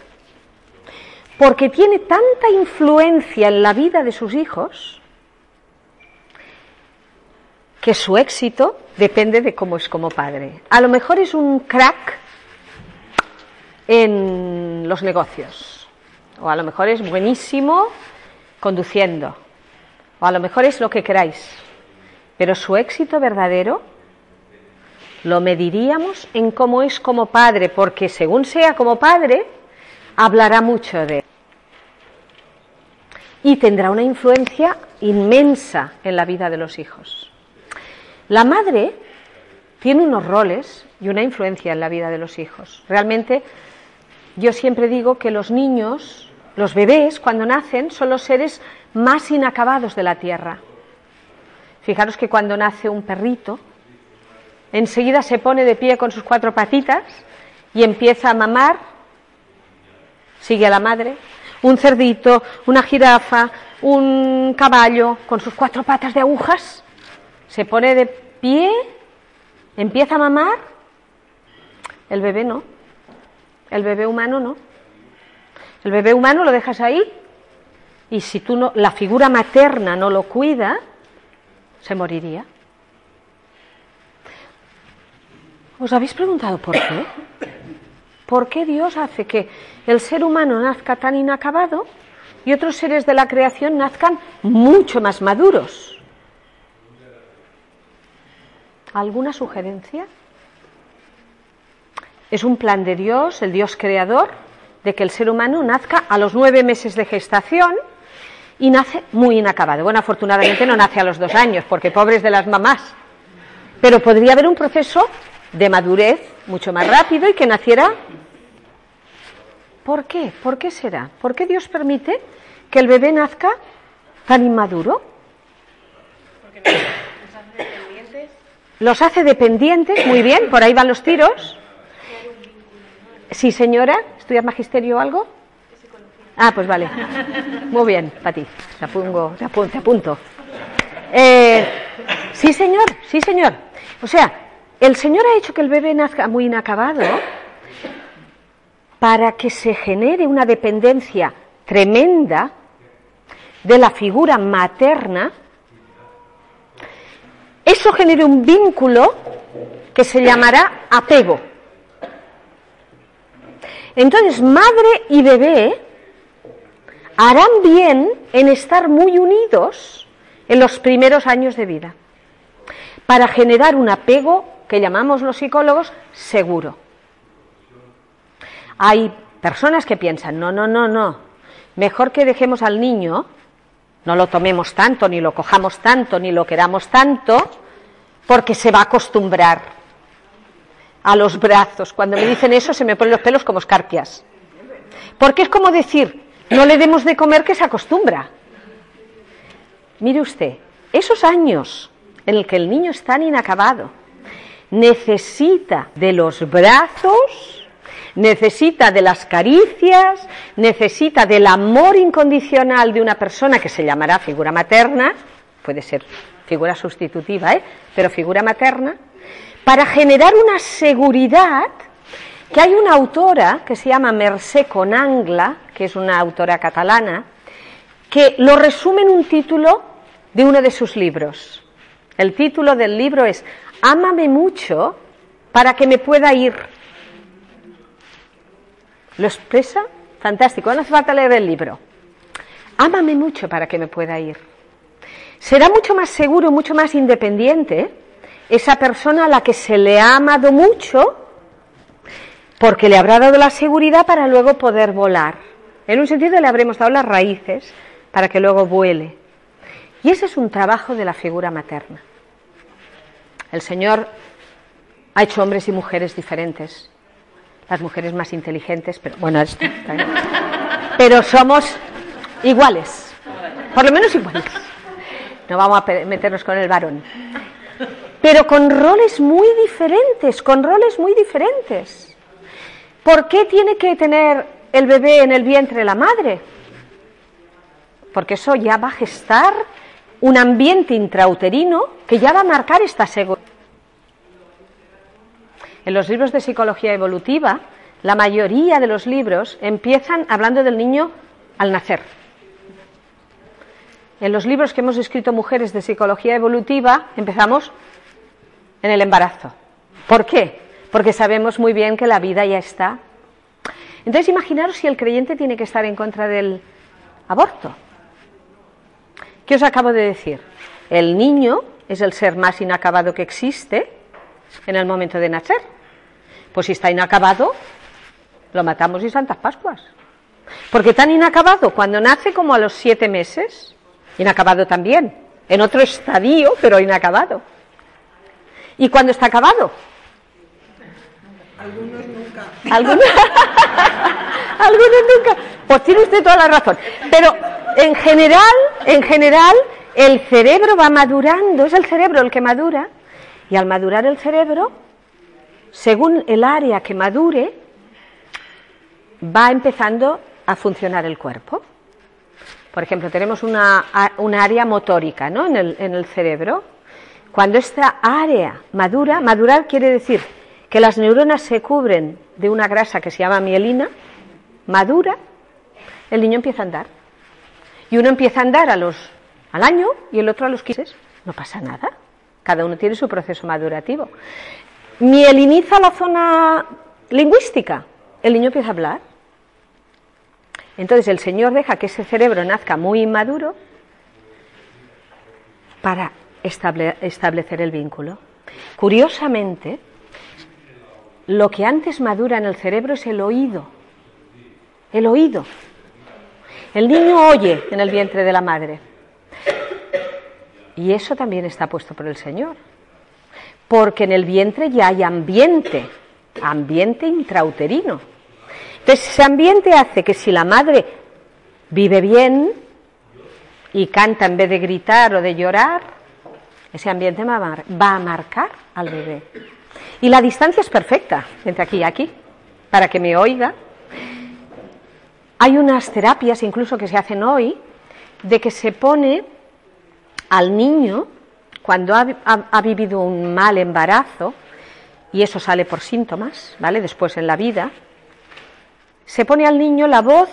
Porque 1.37 1.69
tiene 1.69 1.99
tanta 1.99 2.49
influencia 2.49 3.49
en 3.49 3.61
la 3.61 3.73
vida 3.73 4.03
de 4.03 4.11
sus 4.11 4.33
hijos 4.33 4.96
que 7.81 7.93
su 7.93 8.17
éxito 8.17 8.77
depende 8.97 9.41
de 9.41 9.55
cómo 9.55 9.77
es 9.77 9.87
como 9.87 10.09
padre. 10.09 10.61
A 10.69 10.81
lo 10.81 10.89
mejor 10.89 11.19
es 11.19 11.33
un 11.33 11.59
crack 11.59 12.17
en 13.87 14.87
los 14.87 15.03
negocios, 15.03 15.87
o 16.41 16.49
a 16.49 16.55
lo 16.55 16.63
mejor 16.63 16.89
es 16.89 17.07
buenísimo 17.07 17.87
conduciendo, 18.59 19.35
o 20.19 20.25
a 20.25 20.31
lo 20.31 20.39
mejor 20.39 20.65
es 20.65 20.81
lo 20.81 20.89
que 20.89 21.03
queráis, 21.03 21.55
pero 22.37 22.55
su 22.55 22.75
éxito 22.75 23.19
verdadero 23.19 23.81
lo 25.23 25.41
mediríamos 25.41 26.27
en 26.33 26.51
cómo 26.51 26.83
es 26.83 26.99
como 26.99 27.27
padre, 27.27 27.69
porque 27.69 28.09
según 28.09 28.45
sea 28.45 28.75
como 28.75 28.97
padre, 28.97 29.45
hablará 30.15 30.61
mucho 30.61 31.05
de 31.05 31.19
él. 31.19 31.23
Y 33.43 33.57
tendrá 33.57 33.91
una 33.91 34.03
influencia 34.03 34.77
inmensa 35.01 35.93
en 36.03 36.15
la 36.15 36.25
vida 36.25 36.49
de 36.49 36.57
los 36.57 36.79
hijos. 36.79 37.26
La 38.29 38.43
madre 38.43 38.93
tiene 39.79 40.03
unos 40.03 40.25
roles 40.25 40.85
y 40.99 41.09
una 41.09 41.21
influencia 41.21 41.71
en 41.71 41.79
la 41.79 41.89
vida 41.89 42.09
de 42.09 42.17
los 42.17 42.39
hijos. 42.39 42.83
Realmente 42.89 43.43
yo 44.35 44.51
siempre 44.51 44.87
digo 44.87 45.17
que 45.17 45.31
los 45.31 45.49
niños, 45.49 46.29
los 46.55 46.73
bebés, 46.73 47.19
cuando 47.19 47.45
nacen, 47.45 47.89
son 47.91 48.09
los 48.09 48.23
seres 48.23 48.61
más 48.93 49.31
inacabados 49.31 49.95
de 49.95 50.03
la 50.03 50.15
tierra. 50.15 50.59
Fijaros 51.81 52.17
que 52.17 52.27
cuando 52.27 52.57
nace 52.57 52.89
un 52.89 53.03
perrito, 53.03 53.59
enseguida 54.73 55.21
se 55.21 55.39
pone 55.39 55.63
de 55.63 55.75
pie 55.75 55.97
con 55.97 56.11
sus 56.11 56.23
cuatro 56.23 56.53
patitas 56.53 57.03
y 57.73 57.83
empieza 57.83 58.31
a 58.31 58.33
mamar, 58.33 58.77
sigue 60.41 60.67
a 60.67 60.69
la 60.69 60.79
madre, 60.79 61.15
un 61.61 61.77
cerdito, 61.77 62.43
una 62.65 62.83
jirafa, 62.83 63.49
un 63.81 64.53
caballo 64.57 65.17
con 65.27 65.39
sus 65.39 65.53
cuatro 65.53 65.83
patas 65.83 66.13
de 66.13 66.19
agujas, 66.19 66.83
se 67.47 67.65
pone 67.65 67.95
de 67.95 68.05
pie, 68.05 68.71
empieza 69.75 70.15
a 70.15 70.19
mamar, 70.19 70.57
el 72.09 72.21
bebé 72.21 72.43
no, 72.43 72.63
el 73.69 73.83
bebé 73.83 74.07
humano 74.07 74.39
no. 74.39 74.55
El 75.83 75.91
bebé 75.91 76.13
humano 76.13 76.43
lo 76.43 76.51
dejas 76.51 76.81
ahí 76.81 77.01
y 78.09 78.21
si 78.21 78.39
tú 78.39 78.55
no, 78.55 78.71
la 78.75 78.91
figura 78.91 79.29
materna 79.29 79.95
no 79.95 80.09
lo 80.09 80.23
cuida, 80.23 80.79
se 81.81 81.95
moriría. 81.95 82.45
¿Os 85.79 85.93
habéis 85.93 86.13
preguntado 86.13 86.57
por 86.57 86.73
qué? 86.73 87.05
¿Por 88.25 88.49
qué 88.49 88.65
Dios 88.65 88.97
hace 88.97 89.25
que 89.25 89.47
el 89.85 89.99
ser 89.99 90.23
humano 90.23 90.59
nazca 90.59 90.95
tan 90.95 91.15
inacabado 91.15 91.85
y 92.43 92.53
otros 92.53 92.75
seres 92.75 93.05
de 93.05 93.13
la 93.13 93.27
creación 93.27 93.77
nazcan 93.77 94.19
mucho 94.41 94.99
más 94.99 95.21
maduros? 95.21 95.96
¿Alguna 98.93 99.33
sugerencia? 99.33 100.05
Es 102.31 102.43
un 102.43 102.57
plan 102.57 102.83
de 102.83 102.95
Dios, 102.95 103.41
el 103.41 103.51
Dios 103.51 103.77
creador, 103.77 104.29
de 104.83 104.95
que 104.95 105.03
el 105.03 105.09
ser 105.09 105.29
humano 105.29 105.63
nazca 105.63 106.03
a 106.09 106.17
los 106.17 106.33
nueve 106.33 106.63
meses 106.63 106.95
de 106.95 107.05
gestación 107.05 107.75
y 108.59 108.69
nace 108.69 109.03
muy 109.11 109.39
inacabado. 109.39 109.83
Bueno, 109.83 109.99
afortunadamente 109.99 110.65
no 110.65 110.75
nace 110.75 110.99
a 110.99 111.03
los 111.03 111.19
dos 111.19 111.33
años, 111.35 111.63
porque 111.67 111.91
pobres 111.91 112.23
de 112.23 112.29
las 112.29 112.47
mamás. 112.47 112.93
Pero 113.81 113.99
podría 113.99 114.33
haber 114.33 114.47
un 114.47 114.55
proceso 114.55 115.07
de 115.51 115.69
madurez 115.69 116.19
mucho 116.47 116.73
más 116.73 116.87
rápido 116.87 117.29
y 117.29 117.33
que 117.33 117.45
naciera. 117.45 117.93
¿Por 119.83 120.05
qué? 120.05 120.31
¿Por 120.43 120.57
qué 120.57 120.71
será? 120.71 121.09
¿Por 121.21 121.35
qué 121.35 121.45
Dios 121.45 121.67
permite 121.67 122.19
que 122.69 122.79
el 122.79 122.87
bebé 122.87 123.11
nazca 123.11 123.51
tan 124.25 124.45
inmaduro? 124.45 125.01
Porque 126.41 126.59
dependientes. 126.59 127.16
Los 128.79 129.01
hace 129.01 129.23
dependientes, 129.23 130.05
muy 130.05 130.21
bien, 130.21 130.49
por 130.49 130.63
ahí 130.63 130.73
van 130.73 130.87
los 130.87 131.01
tiros. 131.01 131.57
Sí, 133.31 133.51
señora, 133.51 133.97
¿estudias 134.17 134.45
magisterio 134.45 134.97
o 134.97 134.99
algo? 134.99 135.27
Ah, 136.37 136.51
pues 136.53 136.67
vale. 136.67 136.89
Muy 137.65 137.87
bien, 137.87 138.11
para 138.21 138.33
ti. 138.33 138.45
Te, 138.77 138.85
apungo, 138.85 139.33
te, 139.37 139.45
apunto. 139.45 140.17
Eh, 141.11 141.65
sí, 142.33 142.53
señor, 142.53 142.85
sí, 143.07 143.19
señor. 143.19 143.53
O 144.01 144.07
sea, 144.07 144.31
el 144.79 144.95
Señor 144.95 145.25
ha 145.25 145.37
hecho 145.37 145.53
que 145.53 145.61
el 145.61 145.69
bebé 145.69 145.93
nazca 145.95 146.27
muy 146.27 146.45
inacabado 146.45 147.01
para 148.99 149.31
que 149.31 149.49
se 149.49 149.73
genere 149.73 150.27
una 150.27 150.45
dependencia 150.45 151.33
tremenda 151.65 152.51
de 153.63 153.77
la 153.79 153.89
figura 153.89 154.37
materna. 154.37 155.31
Eso 157.67 157.91
genere 157.91 158.23
un 158.23 158.45
vínculo 158.45 159.13
que 159.93 160.05
se 160.05 160.21
llamará 160.21 160.87
apego. 160.89 161.37
Entonces, 163.93 164.41
madre 164.41 165.03
y 165.09 165.21
bebé 165.21 165.77
harán 167.17 167.49
bien 167.61 168.09
en 168.31 168.47
estar 168.47 168.87
muy 168.87 169.17
unidos 169.17 170.07
en 170.47 170.61
los 170.61 170.79
primeros 170.79 171.27
años 171.27 171.57
de 171.57 171.65
vida 171.65 171.93
para 173.05 173.27
generar 173.27 173.75
un 173.75 173.89
apego 173.89 174.45
que 174.69 174.79
llamamos 174.79 175.21
los 175.21 175.35
psicólogos 175.35 175.91
seguro. 176.13 176.77
Hay 178.77 179.13
personas 179.41 179.85
que 179.85 179.97
piensan, 179.97 180.39
no, 180.39 180.53
no, 180.53 180.67
no, 180.67 180.87
no, 180.87 181.17
mejor 181.75 182.13
que 182.13 182.23
dejemos 182.23 182.61
al 182.61 182.79
niño, 182.79 183.25
no 184.07 184.15
lo 184.15 184.27
tomemos 184.27 184.73
tanto, 184.73 185.09
ni 185.09 185.19
lo 185.19 185.33
cojamos 185.33 185.79
tanto, 185.79 186.17
ni 186.17 186.31
lo 186.31 186.45
queramos 186.45 186.87
tanto, 186.87 187.51
porque 188.25 188.55
se 188.55 188.71
va 188.71 188.79
a 188.79 188.83
acostumbrar 188.83 189.61
a 191.03 191.13
los 191.17 191.37
brazos. 191.37 191.91
Cuando 191.91 192.15
me 192.15 192.25
dicen 192.25 192.53
eso 192.53 192.73
se 192.73 192.85
me 192.85 192.95
ponen 192.95 193.11
los 193.11 193.19
pelos 193.19 193.43
como 193.43 193.59
escarpias. 193.59 194.23
Porque 195.17 195.41
es 195.41 195.49
como 195.49 195.71
decir, 195.71 196.23
no 196.49 196.65
le 196.65 196.77
demos 196.77 197.03
de 197.03 197.17
comer 197.17 197.43
que 197.43 197.53
se 197.53 197.65
acostumbra. 197.65 198.29
Mire 199.99 200.21
usted, 200.21 200.53
esos 200.93 201.25
años 201.25 201.91
en 202.25 202.35
el 202.35 202.47
que 202.47 202.55
el 202.55 202.69
niño 202.69 202.91
está 202.91 203.19
inacabado, 203.19 203.91
necesita 204.71 205.89
de 205.95 206.13
los 206.13 206.49
brazos, 206.49 207.56
necesita 208.17 208.91
de 208.91 209.01
las 209.01 209.25
caricias, 209.25 210.27
necesita 210.55 211.25
del 211.25 211.45
amor 211.45 211.95
incondicional 211.95 212.91
de 212.91 213.01
una 213.01 213.15
persona 213.15 213.59
que 213.59 213.69
se 213.69 213.85
llamará 213.85 214.17
figura 214.19 214.51
materna, 214.51 215.13
puede 215.61 215.81
ser 215.81 216.03
figura 216.47 216.73
sustitutiva, 216.73 217.53
¿eh? 217.53 217.61
pero 217.95 218.09
figura 218.09 218.41
materna, 218.41 218.95
para 219.63 219.85
generar 219.85 220.33
una 220.33 220.57
seguridad 220.57 221.67
que 222.51 222.59
hay 222.59 222.73
una 222.73 222.93
autora 222.93 223.61
que 223.65 223.75
se 223.75 223.89
llama 223.89 224.11
Mercé 224.11 224.65
Conangla, 224.65 225.57
que 225.75 225.85
es 225.85 225.95
una 225.95 226.19
autora 226.19 226.57
catalana, 226.57 227.23
que 228.09 228.35
lo 228.39 228.55
resume 228.55 229.03
en 229.03 229.09
un 229.09 229.25
título 229.25 229.83
de 230.33 230.43
uno 230.43 230.61
de 230.61 230.71
sus 230.71 230.95
libros. 230.95 231.63
El 232.17 232.33
título 232.33 232.75
del 232.75 232.97
libro 232.97 233.25
es 233.25 233.45
Ámame 233.81 234.27
mucho 234.27 234.95
para 235.51 235.75
que 235.75 235.85
me 235.85 235.99
pueda 235.99 236.33
ir. 236.33 236.76
¿Lo 239.17 239.27
expresa? 239.27 239.83
Fantástico, 240.19 240.73
no 240.73 240.81
hace 240.81 240.91
falta 240.91 241.13
leer 241.13 241.33
el 241.33 241.47
libro. 241.47 241.79
Ámame 242.77 243.15
mucho 243.15 243.49
para 243.49 243.67
que 243.67 243.77
me 243.77 243.87
pueda 243.87 244.19
ir. 244.19 244.37
Será 245.39 245.69
mucho 245.69 245.95
más 245.95 246.09
seguro, 246.09 246.51
mucho 246.51 246.73
más 246.73 246.95
independiente 246.95 247.91
esa 248.49 248.77
persona 248.77 249.25
a 249.25 249.27
la 249.27 249.41
que 249.41 249.53
se 249.53 249.77
le 249.77 249.99
ha 249.99 250.15
amado 250.15 250.51
mucho 250.51 251.25
porque 252.59 252.89
le 252.89 252.97
habrá 252.97 253.19
dado 253.19 253.37
la 253.37 253.49
seguridad 253.49 254.05
para 254.05 254.27
luego 254.27 254.57
poder 254.57 254.91
volar. 254.91 255.35
En 255.85 255.99
un 255.99 256.07
sentido 256.07 256.39
le 256.39 256.47
habremos 256.47 256.77
dado 256.77 256.91
las 256.91 257.05
raíces 257.05 257.71
para 258.11 258.29
que 258.29 258.39
luego 258.39 258.65
vuele. 258.65 259.15
Y 260.03 260.09
ese 260.09 260.25
es 260.25 260.37
un 260.37 260.49
trabajo 260.49 260.95
de 260.95 261.05
la 261.05 261.13
figura 261.13 261.51
materna. 261.51 262.01
El 263.51 263.61
Señor 263.61 264.07
ha 265.13 265.23
hecho 265.23 265.43
hombres 265.43 265.67
y 265.67 265.71
mujeres 265.71 266.15
diferentes. 266.15 266.89
Las 267.69 267.81
mujeres 267.81 268.13
más 268.13 268.31
inteligentes, 268.31 268.97
pero 268.99 269.17
bueno, 269.17 269.41
esto, 269.41 269.65
pero 270.97 271.21
somos 271.21 271.75
iguales, 272.43 273.13
por 273.75 273.83
lo 273.83 273.91
menos 273.91 274.15
iguales. 274.15 274.43
No 275.49 275.57
vamos 275.57 275.83
a 275.85 275.91
meternos 276.05 276.43
con 276.43 276.57
el 276.57 276.67
varón. 276.67 277.03
Pero 278.21 278.47
con 278.47 278.69
roles 278.69 279.19
muy 279.19 279.47
diferentes, 279.61 280.41
con 280.41 280.63
roles 280.63 280.97
muy 280.97 281.13
diferentes. 281.13 282.15
¿Por 283.03 283.27
qué 283.27 283.45
tiene 283.45 283.77
que 283.77 283.95
tener 283.95 284.45
el 284.71 284.87
bebé 284.87 285.21
en 285.21 285.31
el 285.31 285.43
vientre 285.43 285.83
la 285.83 285.95
madre? 285.95 286.39
Porque 288.13 288.33
eso 288.33 288.55
ya 288.55 288.77
va 288.77 288.87
a 288.87 288.91
gestar 288.91 289.53
un 290.21 290.37
ambiente 290.37 290.93
intrauterino 290.93 291.85
que 292.07 292.19
ya 292.19 292.33
va 292.33 292.41
a 292.41 292.43
marcar 292.43 292.81
esta 292.81 293.05
seguridad. 293.05 293.56
En 295.87 295.93
los 295.93 296.09
libros 296.09 296.33
de 296.33 296.41
psicología 296.41 296.93
evolutiva, 296.93 297.61
la 298.03 298.15
mayoría 298.15 298.81
de 298.81 298.87
los 298.87 299.07
libros 299.07 299.57
empiezan 299.61 300.25
hablando 300.27 300.65
del 300.65 300.77
niño 300.77 301.11
al 301.57 301.71
nacer. 301.71 302.01
En 304.19 304.33
los 304.33 304.45
libros 304.45 304.73
que 304.73 304.81
hemos 304.81 304.97
escrito 304.97 305.31
mujeres 305.31 305.71
de 305.71 305.81
psicología 305.81 306.35
evolutiva, 306.35 307.07
empezamos 307.15 307.71
en 308.81 308.91
el 308.91 308.99
embarazo. 308.99 309.53
¿Por 310.09 310.25
qué? 310.25 310.59
Porque 310.91 311.13
sabemos 311.13 311.57
muy 311.57 311.71
bien 311.71 311.95
que 311.95 312.05
la 312.05 312.19
vida 312.19 312.45
ya 312.45 312.57
está. 312.57 312.99
Entonces, 314.05 314.27
imaginaros 314.27 314.75
si 314.75 314.87
el 314.87 314.97
creyente 314.97 315.37
tiene 315.37 315.55
que 315.55 315.63
estar 315.63 315.85
en 315.85 315.95
contra 315.95 316.27
del 316.27 316.61
aborto. 317.29 317.73
¿Qué 319.45 319.55
os 319.55 319.63
acabo 319.63 319.93
de 319.93 320.01
decir? 320.01 320.41
El 320.89 321.17
niño 321.17 321.61
es 321.87 322.01
el 322.01 322.11
ser 322.11 322.35
más 322.35 322.59
inacabado 322.59 323.13
que 323.13 323.21
existe 323.21 323.89
en 324.65 324.75
el 324.75 324.85
momento 324.85 325.17
de 325.17 325.29
nacer. 325.29 325.76
Pues 326.57 326.65
si 326.65 326.71
está 326.71 326.89
inacabado, 326.89 327.53
lo 328.51 328.63
matamos 328.63 329.03
y 329.03 329.11
Santas 329.11 329.37
Pascuas. 329.37 329.79
Porque 330.71 330.91
tan 330.91 331.11
inacabado 331.11 331.69
cuando 331.69 332.01
nace 332.01 332.33
como 332.33 332.51
a 332.51 332.57
los 332.57 332.73
siete 332.73 333.07
meses, 333.07 333.75
inacabado 334.17 334.65
también, 334.65 335.13
en 335.47 335.61
otro 335.61 335.81
estadio, 335.81 336.55
pero 336.59 336.79
inacabado. 336.79 337.43
¿Y 338.79 338.89
cuándo 338.89 339.11
está 339.11 339.27
acabado? 339.27 339.69
Algunos 341.59 342.07
nunca. 342.07 342.43
Algunos, 342.75 343.05
Algunos 344.57 345.03
nunca. 345.15 345.37
Pues 345.67 345.83
tiene 345.83 346.01
usted 346.01 346.23
toda 346.23 346.37
la 346.37 346.47
razón. 346.47 346.75
Pero 347.11 347.37
en 347.75 347.93
general, 347.93 348.55
en 348.87 349.03
general, 349.03 349.55
el 349.93 350.21
cerebro 350.21 350.75
va 350.75 350.89
madurando, 350.89 351.65
es 351.65 351.73
el 351.73 351.85
cerebro 351.85 352.19
el 352.19 352.31
que 352.31 352.41
madura, 352.41 352.89
y 353.47 353.57
al 353.57 353.67
madurar 353.67 354.07
el 354.07 354.17
cerebro, 354.17 354.86
según 355.71 356.23
el 356.27 356.43
área 356.43 356.81
que 356.81 356.93
madure, 356.93 357.53
va 359.23 359.51
empezando 359.51 360.19
a 360.45 360.55
funcionar 360.55 361.05
el 361.05 361.17
cuerpo. 361.17 361.61
Por 362.71 362.83
ejemplo, 362.83 363.09
tenemos 363.09 363.43
una, 363.43 363.85
área 363.91 364.65
motórica 364.65 365.29
¿no? 365.29 365.47
en, 365.47 365.55
el, 365.55 365.75
en 365.79 365.95
el 365.95 366.05
cerebro. 366.05 366.63
Cuando 367.31 367.57
esta 367.57 367.97
área 368.01 368.61
madura, 368.73 369.19
madurar 369.21 369.67
quiere 369.67 369.89
decir 369.89 370.21
que 370.69 370.79
las 370.79 370.97
neuronas 370.97 371.41
se 371.41 371.61
cubren 371.61 372.17
de 372.35 372.49
una 372.49 372.67
grasa 372.67 373.01
que 373.01 373.11
se 373.11 373.19
llama 373.19 373.39
mielina, 373.39 373.89
madura, 374.67 375.17
el 376.11 376.21
niño 376.21 376.35
empieza 376.35 376.61
a 376.61 376.65
andar. 376.65 376.87
Y 377.89 377.97
uno 377.97 378.09
empieza 378.09 378.41
a 378.41 378.43
andar 378.43 378.69
a 378.69 378.75
los, 378.75 378.95
al 379.51 379.63
año 379.63 379.87
y 380.11 380.19
el 380.19 380.29
otro 380.29 380.45
a 380.45 380.49
los 380.49 380.63
15. 380.63 380.85
No 381.25 381.33
pasa 381.33 381.61
nada. 381.61 381.89
Cada 382.43 382.65
uno 382.65 382.77
tiene 382.77 382.95
su 382.95 383.07
proceso 383.07 383.47
madurativo. 383.47 384.09
Mieliniza 384.99 385.79
la 385.79 385.91
zona 385.91 386.65
lingüística. 387.09 387.85
El 388.23 388.33
niño 388.33 388.47
empieza 388.47 388.69
a 388.69 388.71
hablar. 388.71 389.01
Entonces 390.77 391.07
el 391.07 391.19
Señor 391.19 391.53
deja 391.53 391.75
que 391.75 391.85
ese 391.85 392.03
cerebro 392.03 392.43
nazca 392.43 392.77
muy 392.77 393.01
inmaduro 393.01 393.55
para 395.81 396.11
establecer 396.43 397.61
el 397.61 397.71
vínculo. 397.71 398.17
Curiosamente, 398.75 399.79
lo 401.27 401.49
que 401.49 401.65
antes 401.65 401.99
madura 401.99 402.37
en 402.37 402.45
el 402.45 402.55
cerebro 402.55 402.93
es 402.93 403.05
el 403.05 403.21
oído. 403.21 403.67
El 404.93 405.05
oído. 405.07 405.45
El 406.73 406.87
niño 406.87 407.27
oye 407.27 407.63
en 407.71 407.79
el 407.79 407.89
vientre 407.89 408.23
de 408.23 408.31
la 408.31 408.41
madre. 408.41 408.79
Y 410.75 410.93
eso 410.93 411.15
también 411.15 411.45
está 411.45 411.67
puesto 411.67 411.93
por 411.93 412.07
el 412.07 412.17
Señor. 412.17 412.55
Porque 413.67 414.05
en 414.05 414.11
el 414.11 414.25
vientre 414.25 414.69
ya 414.69 414.87
hay 414.87 415.03
ambiente, 415.03 415.85
ambiente 416.41 417.05
intrauterino. 417.05 417.99
Entonces 418.79 419.09
ese 419.09 419.23
ambiente 419.23 419.73
hace 419.73 420.03
que 420.03 420.13
si 420.13 420.31
la 420.31 420.45
madre 420.45 420.85
vive 421.69 421.99
bien 421.99 422.53
y 423.73 423.87
canta 423.87 424.25
en 424.25 424.37
vez 424.37 424.49
de 424.49 424.59
gritar 424.59 425.13
o 425.15 425.21
de 425.21 425.35
llorar, 425.35 425.81
ese 426.71 426.89
ambiente 426.89 427.23
va 427.23 427.95
a 427.95 427.99
marcar 427.99 428.49
al 428.75 428.89
bebé. 428.89 429.21
Y 430.01 430.09
la 430.09 430.21
distancia 430.21 430.61
es 430.61 430.69
perfecta 430.69 431.25
entre 431.43 431.63
aquí 431.63 431.77
y 431.77 431.83
aquí, 431.83 432.09
para 432.69 432.87
que 432.87 432.99
me 432.99 433.17
oiga. 433.17 433.53
Hay 435.39 435.57
unas 435.57 435.91
terapias 435.91 436.43
incluso 436.43 436.77
que 436.77 436.87
se 436.87 436.97
hacen 436.97 437.23
hoy 437.23 437.57
de 438.23 438.39
que 438.39 438.51
se 438.51 438.71
pone 438.71 439.23
al 440.29 440.55
niño 440.55 441.07
cuando 441.67 441.93
ha, 441.93 442.61
vivido 442.61 443.01
un 443.01 443.35
mal 443.35 443.59
embarazo, 443.59 444.33
y 445.13 445.21
eso 445.21 445.39
sale 445.39 445.65
por 445.65 445.81
síntomas, 445.81 446.55
¿vale? 446.57 446.81
Después 446.81 447.15
en 447.17 447.27
la 447.27 447.35
vida, 447.35 447.69
se 449.05 449.23
pone 449.25 449.45
al 449.45 449.59
niño 449.59 449.85
la 449.85 450.01
voz 450.01 450.29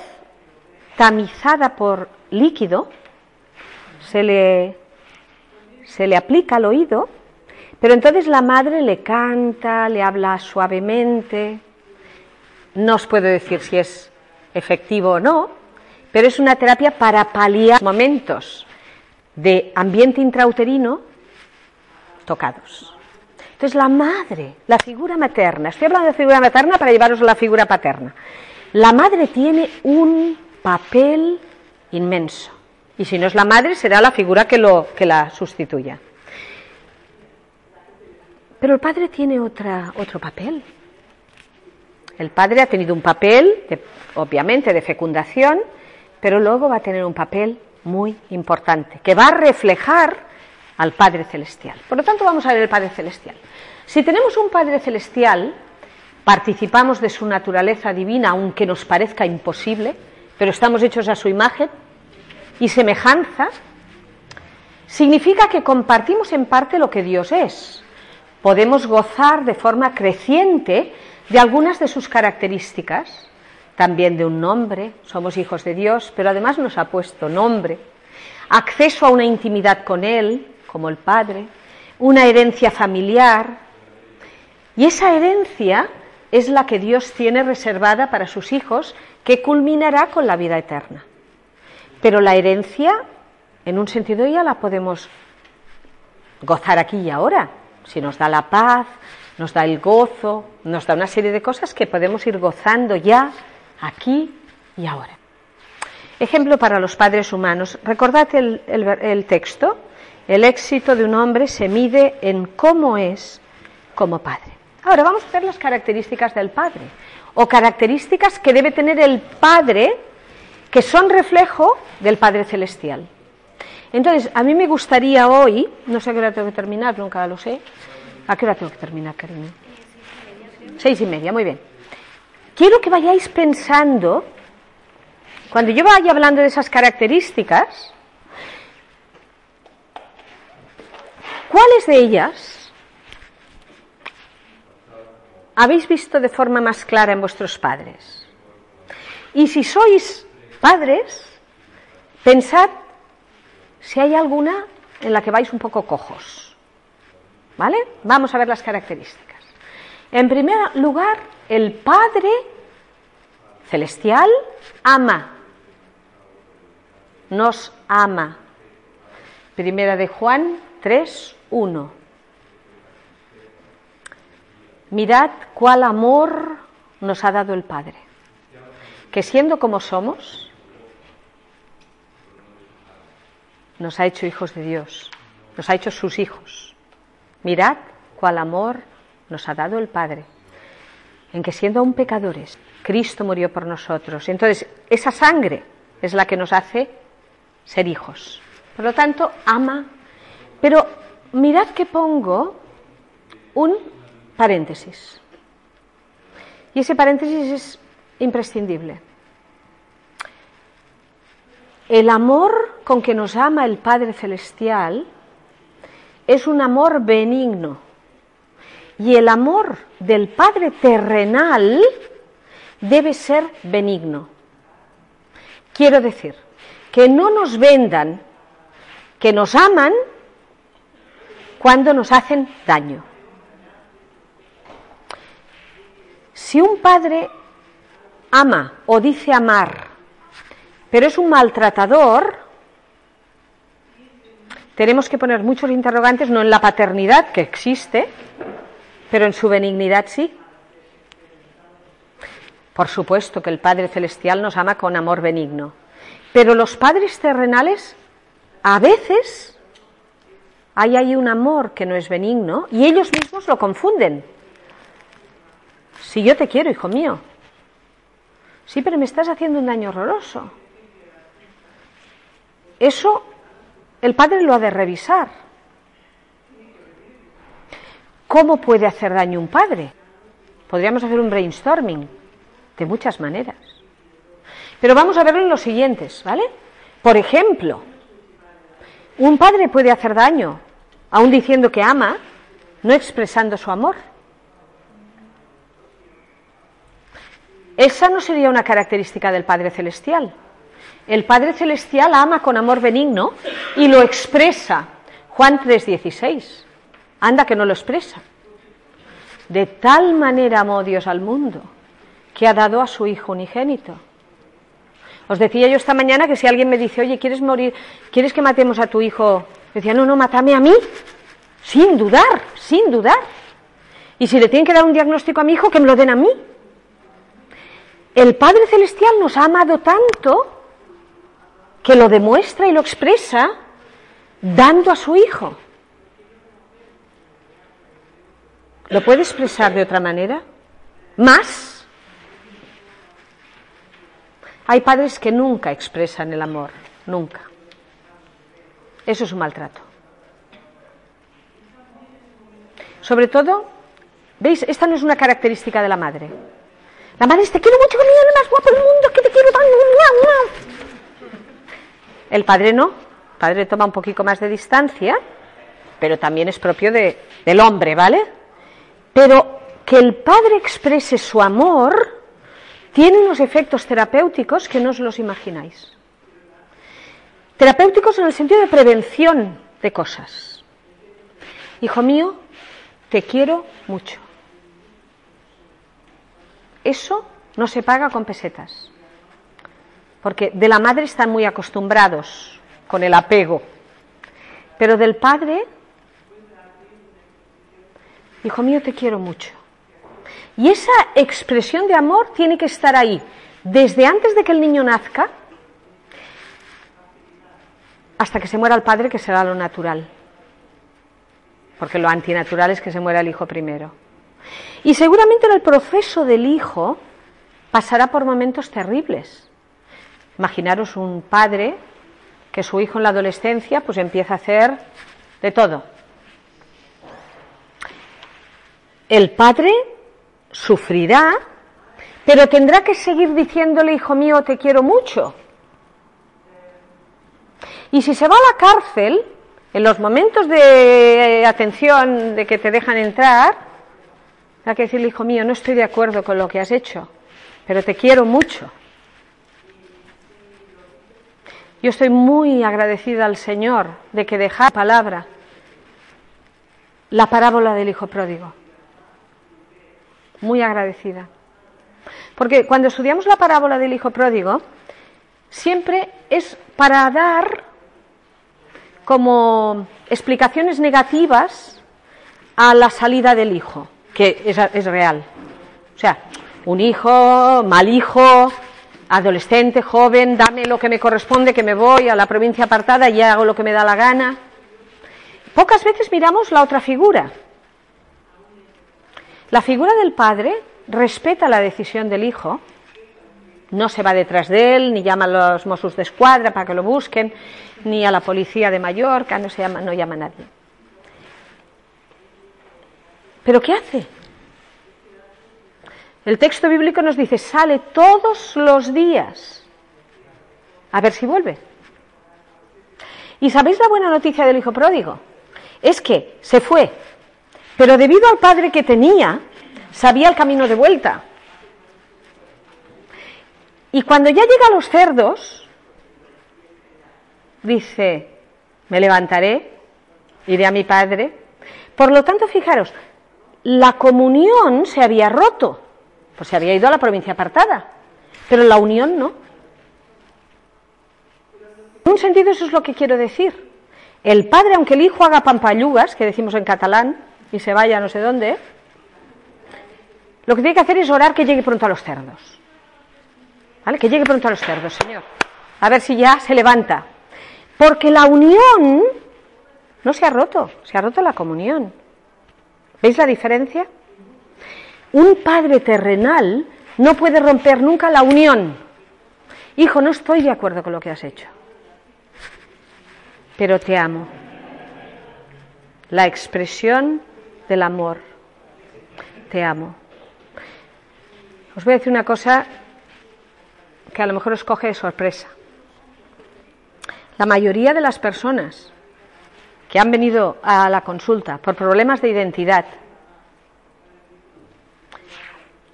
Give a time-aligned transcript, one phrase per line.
[0.96, 2.88] tamizada por líquido,
[4.00, 4.78] se le,
[5.84, 7.08] se le aplica al oído
[7.84, 11.58] pero entonces la madre le canta, le habla suavemente.
[12.74, 14.10] No os puedo decir si es
[14.54, 15.50] efectivo o no,
[16.10, 18.66] pero es una terapia para paliar momentos
[19.36, 21.02] de ambiente intrauterino
[22.24, 22.94] tocados.
[23.52, 27.34] Entonces la madre, la figura materna, estoy hablando de figura materna para llevaros a la
[27.34, 28.14] figura paterna.
[28.72, 31.38] La madre tiene un papel
[31.92, 32.50] inmenso.
[32.98, 35.98] Y si no es la madre, será la figura que, lo, que la sustituya.
[38.60, 40.62] Pero el padre tiene otra, otro papel.
[42.18, 43.64] El padre ha tenido un papel,
[44.14, 45.60] obviamente, de fecundación,
[46.20, 50.16] pero luego va a tener un papel muy importante, que va a reflejar
[50.76, 51.78] al Padre Celestial.
[51.88, 53.36] Por lo tanto, vamos a ver el Padre Celestial.
[53.86, 55.54] Si tenemos un Padre Celestial,
[56.24, 59.94] participamos de su naturaleza divina, aunque nos parezca imposible,
[60.38, 61.68] pero estamos hechos a su imagen
[62.60, 63.48] y semejanza,
[64.86, 67.84] significa que compartimos en parte lo que Dios es
[68.44, 70.92] podemos gozar de forma creciente
[71.30, 73.26] de algunas de sus características,
[73.74, 77.78] también de un nombre, somos hijos de Dios, pero además nos ha puesto nombre,
[78.50, 81.46] acceso a una intimidad con Él, como el Padre,
[82.00, 83.58] una herencia familiar,
[84.74, 85.88] y esa herencia
[86.32, 91.04] es la que Dios tiene reservada para sus hijos, que culminará con la vida eterna.
[92.02, 93.04] Pero la herencia,
[93.64, 95.08] en un sentido, ya la podemos
[96.42, 97.50] gozar aquí y ahora,
[97.84, 98.88] si nos da la paz,
[99.38, 103.30] nos da el gozo, nos da una serie de cosas que podemos ir gozando ya,
[103.80, 104.34] aquí
[104.76, 105.16] y ahora.
[106.18, 107.78] Ejemplo para los padres humanos.
[107.84, 109.78] Recordad el, el texto.
[110.26, 113.40] El éxito de un hombre se mide en cómo es
[113.94, 114.52] como padre.
[114.82, 116.82] Ahora vamos a ver las características del padre,
[117.34, 119.96] o características que debe tener el padre
[120.70, 123.06] que son reflejo del Padre Celestial.
[123.92, 127.24] Entonces, a mí me gustaría hoy, no sé a qué hora tengo que terminar, nunca
[127.28, 127.60] lo sé.
[128.26, 129.50] ¿A qué hora tengo que terminar, cariño?
[130.78, 131.60] Seis y media, muy bien.
[132.56, 134.24] Quiero que vayáis pensando,
[135.50, 137.93] cuando yo vaya hablando de esas características,
[141.54, 142.72] ¿Cuáles de ellas
[145.54, 148.26] habéis visto de forma más clara en vuestros padres?
[149.34, 150.26] Y si sois
[150.60, 151.24] padres,
[152.24, 152.70] pensad
[153.78, 154.66] si hay alguna
[155.00, 156.56] en la que vais un poco cojos.
[157.56, 157.76] ¿Vale?
[158.02, 159.44] Vamos a ver las características.
[160.10, 162.32] En primer lugar, el Padre
[163.70, 164.28] celestial
[164.82, 165.36] ama.
[167.30, 168.38] Nos ama.
[169.54, 171.90] Primera de Juan 3, 1.
[174.90, 176.56] Mirad cuál amor
[177.00, 177.94] nos ha dado el Padre,
[179.12, 180.50] que siendo como somos,
[183.78, 185.12] nos ha hecho hijos de Dios,
[185.56, 186.74] nos ha hecho sus hijos.
[187.44, 187.76] Mirad
[188.16, 188.80] cuál amor
[189.28, 190.24] nos ha dado el Padre,
[191.32, 194.28] en que siendo aún pecadores, Cristo murió por nosotros.
[194.28, 195.62] Entonces, esa sangre
[196.02, 196.90] es la que nos hace
[197.64, 198.42] ser hijos.
[198.74, 199.84] Por lo tanto, ama.
[200.60, 201.03] Pero
[201.34, 202.56] mirad que pongo
[203.54, 203.76] un
[204.36, 205.20] paréntesis.
[206.74, 207.78] Y ese paréntesis es
[208.18, 209.00] imprescindible.
[211.88, 215.06] El amor con que nos ama el Padre Celestial
[216.26, 217.78] es un amor benigno.
[218.98, 221.82] Y el amor del Padre terrenal
[222.80, 224.28] debe ser benigno.
[225.72, 226.34] Quiero decir,
[226.94, 228.20] que no nos vendan
[229.18, 229.92] que nos aman
[231.64, 233.02] cuando nos hacen daño.
[236.34, 237.30] Si un padre
[238.30, 239.86] ama o dice amar,
[240.90, 242.36] pero es un maltratador,
[244.74, 248.10] tenemos que poner muchos interrogantes, no en la paternidad, que existe,
[249.10, 250.36] pero en su benignidad sí.
[252.74, 255.72] Por supuesto que el Padre Celestial nos ama con amor benigno,
[256.30, 257.96] pero los padres terrenales
[258.62, 259.53] a veces
[260.74, 264.24] hay ahí un amor que no es benigno y ellos mismos lo confunden.
[266.00, 267.18] Si yo te quiero, hijo mío.
[268.66, 270.50] Sí, pero me estás haciendo un daño horroroso.
[272.78, 273.22] Eso
[274.00, 275.28] el padre lo ha de revisar.
[278.26, 279.92] ¿Cómo puede hacer daño un padre?
[280.68, 282.08] Podríamos hacer un brainstorming
[282.76, 283.56] de muchas maneras.
[284.80, 286.42] Pero vamos a verlo en los siguientes, ¿vale?
[287.00, 287.82] Por ejemplo,
[289.18, 290.58] un padre puede hacer daño,
[291.10, 292.16] aún diciendo que ama,
[292.82, 293.96] no expresando su amor.
[297.76, 300.32] Esa no sería una característica del Padre Celestial.
[301.06, 303.32] El Padre Celestial ama con amor benigno
[303.76, 304.86] y lo expresa.
[305.30, 306.64] Juan 3:16.
[307.20, 308.20] Anda que no lo expresa.
[309.48, 311.62] De tal manera amó Dios al mundo
[312.32, 313.98] que ha dado a su Hijo unigénito.
[315.28, 317.72] Os decía yo esta mañana que si alguien me dice, oye, ¿quieres morir?
[318.10, 319.46] ¿Quieres que matemos a tu hijo?
[319.72, 320.74] Decía, no, no, mátame a mí.
[321.62, 323.18] Sin dudar, sin dudar.
[324.18, 326.10] Y si le tienen que dar un diagnóstico a mi hijo, que me lo den
[326.10, 326.28] a mí.
[328.14, 330.54] El Padre Celestial nos ha amado tanto
[331.82, 333.50] que lo demuestra y lo expresa
[334.40, 335.56] dando a su Hijo.
[338.88, 340.42] ¿Lo puede expresar de otra manera?
[341.16, 341.73] ¿Más?
[344.66, 346.70] Hay padres que nunca expresan el amor,
[347.06, 347.40] nunca.
[349.06, 349.80] Eso es un maltrato.
[353.00, 353.66] Sobre todo,
[354.40, 354.62] ¿veis?
[354.62, 356.30] Esta no es una característica de la madre.
[357.18, 359.66] La madre te quiero mucho, el más guapo del mundo, que te quiero tanto.
[362.30, 362.86] El padre no.
[362.86, 365.18] El padre toma un poquito más de distancia,
[366.00, 368.24] pero también es propio de, del hombre, ¿vale?
[369.12, 372.23] Pero que el padre exprese su amor
[372.94, 375.92] tiene unos efectos terapéuticos que no os los imagináis.
[377.56, 380.64] Terapéuticos en el sentido de prevención de cosas.
[381.80, 382.36] Hijo mío,
[383.10, 384.20] te quiero mucho.
[386.84, 387.26] Eso
[387.56, 388.90] no se paga con pesetas.
[390.22, 393.60] Porque de la madre están muy acostumbrados con el apego.
[394.78, 395.66] Pero del padre,
[398.44, 399.63] hijo mío, te quiero mucho.
[400.56, 403.20] Y esa expresión de amor tiene que estar ahí,
[403.64, 405.28] desde antes de que el niño nazca
[408.18, 410.06] hasta que se muera el padre, que será lo natural.
[411.78, 413.92] Porque lo antinatural es que se muera el hijo primero.
[414.84, 416.98] Y seguramente en el proceso del hijo
[417.70, 419.48] pasará por momentos terribles.
[420.38, 421.76] Imaginaros un padre
[422.52, 424.78] que su hijo en la adolescencia pues empieza a hacer
[425.42, 425.82] de todo.
[429.08, 429.72] El padre
[430.54, 431.34] sufrirá,
[432.24, 435.34] pero tendrá que seguir diciéndole, hijo mío, te quiero mucho.
[437.90, 439.24] Y si se va a la cárcel,
[439.74, 443.56] En los momentos de atención, de que te dejan entrar,
[444.64, 447.08] hay que decirle, hijo mío, no estoy de acuerdo con lo que has hecho,
[447.66, 448.70] pero te quiero mucho.
[451.82, 455.26] Yo estoy muy agradecida al Señor de que deja palabra
[457.10, 458.54] la parábola del hijo pródigo.
[460.44, 461.28] Muy agradecida.
[462.34, 464.60] Porque cuando estudiamos la parábola del hijo pródigo,
[465.48, 467.64] siempre es para dar
[469.04, 471.80] como explicaciones negativas
[472.56, 475.24] a la salida del hijo, que es, real.
[475.94, 476.18] O sea,
[476.66, 478.52] un hijo, mal hijo,
[479.08, 483.22] adolescente, joven, dame lo que me corresponde, que me voy a la provincia apartada y
[483.22, 484.36] hago lo que me da la gana.
[485.54, 487.30] Pocas veces miramos la otra figura.
[489.50, 490.54] La figura del padre
[490.88, 492.60] respeta la decisión del hijo,
[493.70, 496.74] no se va detrás de él, ni llama a los Mossos de Escuadra para que
[496.74, 497.32] lo busquen,
[497.84, 500.46] ni a la policía de Mallorca, no, se llama, no llama a nadie.
[503.44, 504.06] ¿Pero qué hace?
[506.24, 509.64] El texto bíblico nos dice, sale todos los días
[510.92, 511.58] a ver si vuelve.
[513.40, 515.18] ¿Y sabéis la buena noticia del hijo pródigo?
[515.82, 516.90] Es que se fue,
[517.76, 519.40] pero debido al padre que tenía,
[519.92, 521.22] sabía el camino de vuelta.
[523.92, 525.68] Y cuando ya llega a los cerdos,
[527.62, 528.28] dice,
[528.88, 529.70] me levantaré,
[530.46, 531.32] iré a mi padre.
[531.94, 532.92] Por lo tanto, fijaros,
[533.62, 535.80] la comunión se había roto,
[536.36, 537.88] pues se había ido a la provincia apartada,
[538.48, 539.32] pero la unión no.
[542.04, 543.72] En un sentido eso es lo que quiero decir.
[544.22, 547.16] El padre, aunque el hijo haga pampallugas, que decimos en catalán,
[547.54, 548.56] y se vaya no sé dónde,
[550.44, 552.60] lo que tiene que hacer es orar que llegue pronto a los cerdos.
[553.84, 553.96] ¿Vale?
[553.96, 555.22] Que llegue pronto a los cerdos, Señor.
[555.80, 557.06] A ver si ya se levanta.
[557.78, 559.04] Porque la unión
[560.02, 561.92] no se ha roto, se ha roto la comunión.
[563.00, 563.86] ¿Veis la diferencia?
[565.12, 566.66] Un padre terrenal
[566.98, 568.76] no puede romper nunca la unión.
[569.76, 571.46] Hijo, no estoy de acuerdo con lo que has hecho,
[573.56, 574.26] pero te amo.
[576.10, 577.22] La expresión
[577.68, 578.18] del amor.
[579.50, 579.94] Te amo.
[581.76, 582.66] Os voy a decir una cosa
[584.12, 585.48] que a lo mejor os coge de sorpresa.
[587.36, 588.92] La mayoría de las personas
[589.88, 592.84] que han venido a la consulta por problemas de identidad,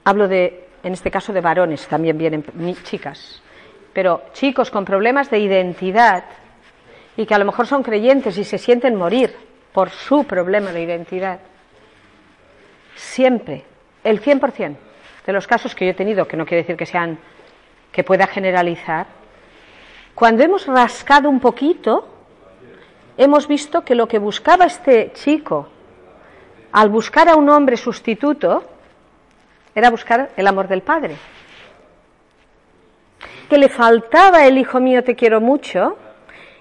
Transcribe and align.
hablo 0.04 0.28
de, 0.28 0.68
en 0.82 0.92
este 0.92 1.10
caso, 1.10 1.32
de 1.32 1.40
varones, 1.40 1.86
también 1.88 2.18
vienen 2.18 2.44
chicas, 2.82 3.42
pero 3.92 4.22
chicos 4.32 4.70
con 4.70 4.84
problemas 4.84 5.30
de 5.30 5.38
identidad 5.38 6.24
y 7.16 7.26
que 7.26 7.34
a 7.34 7.38
lo 7.38 7.44
mejor 7.44 7.66
son 7.66 7.82
creyentes 7.82 8.36
y 8.38 8.44
se 8.44 8.58
sienten 8.58 8.96
morir 8.96 9.34
por 9.72 9.90
su 9.90 10.24
problema 10.24 10.72
de 10.72 10.82
identidad, 10.82 11.40
siempre, 13.00 13.64
el 14.04 14.22
100%, 14.22 14.76
de 15.26 15.32
los 15.32 15.46
casos 15.46 15.74
que 15.74 15.86
yo 15.86 15.92
he 15.92 15.94
tenido, 15.94 16.28
que 16.28 16.36
no 16.36 16.44
quiere 16.44 16.62
decir 16.62 16.76
que 16.76 16.86
sean 16.86 17.18
que 17.92 18.04
pueda 18.04 18.26
generalizar, 18.26 19.06
cuando 20.14 20.42
hemos 20.42 20.66
rascado 20.66 21.28
un 21.28 21.40
poquito, 21.40 22.06
hemos 23.16 23.48
visto 23.48 23.84
que 23.84 23.94
lo 23.94 24.06
que 24.06 24.18
buscaba 24.18 24.66
este 24.66 25.12
chico 25.14 25.68
al 26.72 26.88
buscar 26.88 27.28
a 27.28 27.36
un 27.36 27.48
hombre 27.48 27.76
sustituto 27.76 28.62
era 29.74 29.90
buscar 29.90 30.30
el 30.36 30.46
amor 30.46 30.68
del 30.68 30.82
padre. 30.82 31.16
Que 33.48 33.58
le 33.58 33.68
faltaba 33.68 34.46
el 34.46 34.58
hijo 34.58 34.78
mío 34.78 35.02
te 35.02 35.16
quiero 35.16 35.40
mucho 35.40 35.96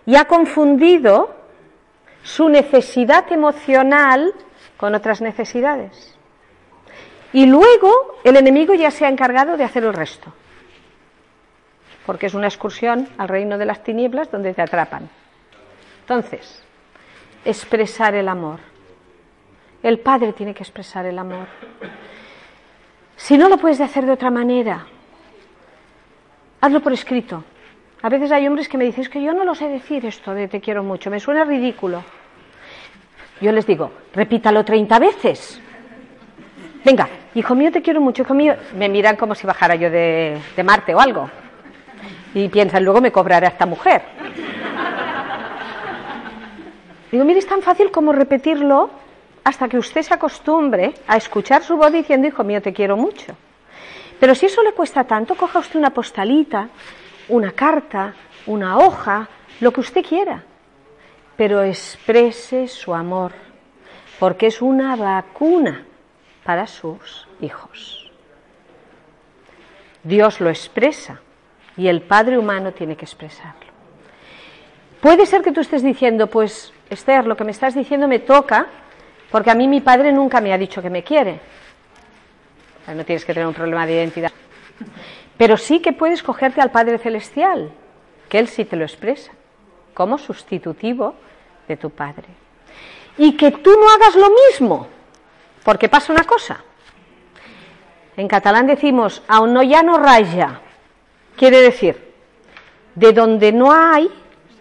y 0.06 0.16
ha 0.16 0.26
confundido 0.26 1.36
su 2.24 2.50
necesidad 2.50 3.32
emocional 3.32 4.34
con 4.78 4.96
otras 4.96 5.22
necesidades. 5.22 6.19
Y 7.34 7.46
luego 7.46 8.20
el 8.24 8.38
enemigo 8.38 8.74
ya 8.74 8.92
se 8.92 9.06
ha 9.06 9.10
encargado 9.10 9.58
de 9.58 9.64
hacer 9.64 9.84
el 9.84 9.94
resto. 9.94 10.34
Porque 12.06 12.26
es 12.26 12.34
una 12.34 12.48
excursión 12.48 13.08
al 13.18 13.28
reino 13.28 13.58
de 13.58 13.66
las 13.66 13.84
tinieblas 13.84 14.32
donde 14.32 14.54
te 14.54 14.62
atrapan. 14.62 15.10
Entonces, 16.02 16.64
expresar 17.46 18.16
el 18.16 18.28
amor. 18.28 18.60
El 19.84 20.00
padre 20.00 20.34
tiene 20.34 20.54
que 20.54 20.64
expresar 20.64 21.06
el 21.06 21.20
amor. 21.20 21.48
Si 23.16 23.38
no 23.38 23.48
lo 23.48 23.58
puedes 23.58 23.80
hacer 23.80 24.06
de 24.06 24.14
otra 24.14 24.32
manera, 24.32 24.88
hazlo 26.62 26.80
por 26.82 26.94
escrito. 26.94 27.44
A 28.02 28.10
veces 28.10 28.32
hay 28.32 28.48
hombres 28.48 28.68
que 28.68 28.78
me 28.78 28.86
dicen, 28.86 29.04
es 29.04 29.10
que 29.10 29.22
yo 29.22 29.34
no 29.34 29.44
lo 29.44 29.54
sé 29.54 29.68
decir 29.68 30.06
esto 30.06 30.34
de 30.34 30.48
te 30.48 30.62
quiero 30.62 30.84
mucho, 30.84 31.12
me 31.12 31.20
suena 31.20 31.44
ridículo. 31.44 32.04
Yo 33.42 33.52
les 33.52 33.68
digo, 33.68 33.92
repítalo 34.14 34.66
30 34.66 35.00
veces. 35.00 35.62
Venga, 36.84 37.10
hijo 37.36 37.56
mío, 37.56 37.72
te 37.72 37.82
quiero 37.82 38.00
mucho, 38.00 38.24
hijo 38.24 38.34
mío. 38.34 38.56
Me 38.76 38.88
miran 38.88 39.18
como 39.18 39.36
si 39.36 39.46
bajara 39.46 39.76
yo 39.76 39.90
de, 39.90 40.40
Marte 40.64 40.96
o 40.96 41.00
algo. 41.00 41.30
Y 42.34 42.48
piensan, 42.48 42.84
luego 42.84 43.02
me 43.02 43.12
cobrará 43.12 43.50
esta 43.50 43.66
mujer. 43.66 44.02
Digo, 47.12 47.26
mire, 47.26 47.40
es 47.40 47.48
tan 47.48 47.62
fácil 47.62 47.92
como 47.92 48.14
repetirlo 48.14 48.90
hasta 49.44 49.68
que 49.68 49.78
usted 49.78 50.04
se 50.04 50.14
acostumbre 50.14 50.94
a 51.08 51.18
escuchar 51.18 51.64
su 51.64 51.76
voz 51.76 51.92
diciendo, 51.92 52.28
hijo 52.28 52.44
mío, 52.44 52.62
te 52.62 52.72
quiero 52.72 52.96
mucho. 52.96 53.36
Pero 54.20 54.36
si 54.36 54.46
eso 54.46 54.64
le 54.64 54.74
cuesta 54.74 55.04
tanto, 55.04 55.36
coja 55.36 55.60
usted 55.60 55.80
una 55.80 55.90
postalita, 55.90 56.70
una 57.30 57.52
carta, 57.52 58.14
una 58.46 58.78
hoja, 58.78 59.28
lo 59.60 59.74
que 59.74 59.80
usted 59.82 60.06
quiera. 60.06 60.44
Pero 61.36 61.62
exprese 61.64 62.68
su 62.68 62.94
amor, 62.94 63.32
porque 64.20 64.48
es 64.48 64.62
una 64.62 64.96
vacuna 64.96 65.86
para 66.44 66.68
sus 66.68 67.28
hijos. 67.42 68.12
Dios 70.04 70.40
lo 70.40 70.50
expresa 70.50 71.22
y 71.76 71.88
el 71.88 72.02
Padre 72.02 72.38
humano 72.38 72.72
tiene 72.72 72.96
que 72.96 73.06
expresarlo. 73.06 73.70
Puede 75.02 75.26
ser 75.26 75.42
que 75.42 75.52
tú 75.52 75.62
estés 75.62 75.84
diciendo, 75.84 76.28
pues 76.28 76.74
Esther, 76.90 77.26
lo 77.26 77.38
que 77.38 77.44
me 77.44 77.52
estás 77.52 77.76
diciendo 77.76 78.08
me 78.08 78.20
toca 78.20 78.68
porque 79.32 79.52
a 79.52 79.56
mí 79.56 79.68
mi 79.68 79.82
padre 79.82 80.12
nunca 80.12 80.42
me 80.42 80.54
ha 80.54 80.58
dicho 80.58 80.82
que 80.82 80.90
me 80.90 81.04
quiere. 81.04 81.40
No 82.88 83.06
tienes 83.06 83.24
que 83.24 83.34
tener 83.34 83.48
un 83.48 83.54
problema 83.54 83.86
de 83.86 83.94
identidad. 83.94 84.32
Pero 85.38 85.58
sí 85.58 85.80
que 85.80 85.94
puedes 85.94 86.24
cogerte 86.24 86.60
al 86.60 86.72
Padre 86.72 86.98
Celestial, 86.98 87.72
que 88.28 88.40
Él 88.40 88.48
sí 88.48 88.66
te 88.66 88.76
lo 88.76 88.84
expresa, 88.84 89.32
como 89.94 90.18
sustitutivo 90.18 91.14
de 91.68 91.78
tu 91.78 91.92
Padre. 91.92 92.28
Y 93.18 93.38
que 93.38 93.52
tú 93.52 93.70
no 93.80 93.90
hagas 93.92 94.16
lo 94.16 94.30
mismo, 94.48 94.88
porque 95.70 95.88
pasa 95.88 96.12
una 96.12 96.24
cosa. 96.24 96.64
En 98.18 98.28
catalán 98.28 98.66
decimos, 98.66 99.22
aún 99.28 99.54
no 99.54 99.62
ya 99.62 99.84
no 99.84 100.00
raya. 100.00 100.62
Quiere 101.36 101.62
decir, 101.62 102.12
de 102.96 103.14
donde 103.14 103.52
no 103.52 103.72
hay, 103.72 104.10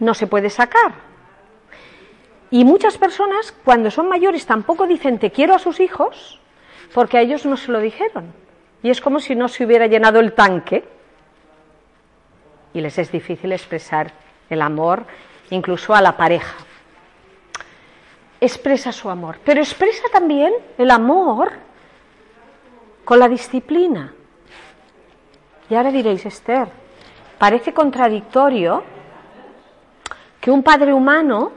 no 0.01 0.13
se 0.13 0.27
puede 0.27 0.51
sacar. 0.51 0.93
Y 2.51 2.63
muchas 2.67 2.99
personas, 2.99 3.55
cuando 3.65 3.91
son 3.91 4.11
mayores, 4.11 4.45
tampoco 4.45 4.87
dicen 4.87 5.19
te 5.19 5.31
quiero 5.31 5.55
a 5.55 5.59
sus 5.59 5.81
hijos, 5.81 6.43
porque 6.93 7.17
a 7.17 7.23
ellos 7.23 7.47
no 7.47 7.57
se 7.57 7.73
lo 7.73 7.81
dijeron. 7.81 8.35
Y 8.83 8.91
es 8.91 9.01
como 9.01 9.19
si 9.19 9.35
no 9.35 9.49
se 9.49 9.65
hubiera 9.65 9.87
llenado 9.87 10.21
el 10.21 10.35
tanque. 10.35 10.85
Y 12.75 12.83
les 12.83 12.99
es 12.99 13.11
difícil 13.11 13.53
expresar 13.53 14.13
el 14.51 14.61
amor, 14.61 15.07
incluso 15.49 15.95
a 15.95 16.03
la 16.03 16.19
pareja. 16.19 16.68
Expresa 18.41 18.93
su 18.93 19.11
amor, 19.11 19.41
pero 19.45 19.61
expresa 19.61 20.05
también 20.13 20.53
el 20.77 20.91
amor 20.91 21.53
con 23.05 23.19
la 23.19 23.29
disciplina. 23.29 24.13
Y 25.71 25.75
ahora 25.75 25.91
diréis, 25.91 26.25
Esther, 26.25 26.69
parece 27.39 27.73
contradictorio 27.73 28.85
que 30.41 30.51
un 30.51 30.63
padre 30.63 30.93
humano, 30.93 31.53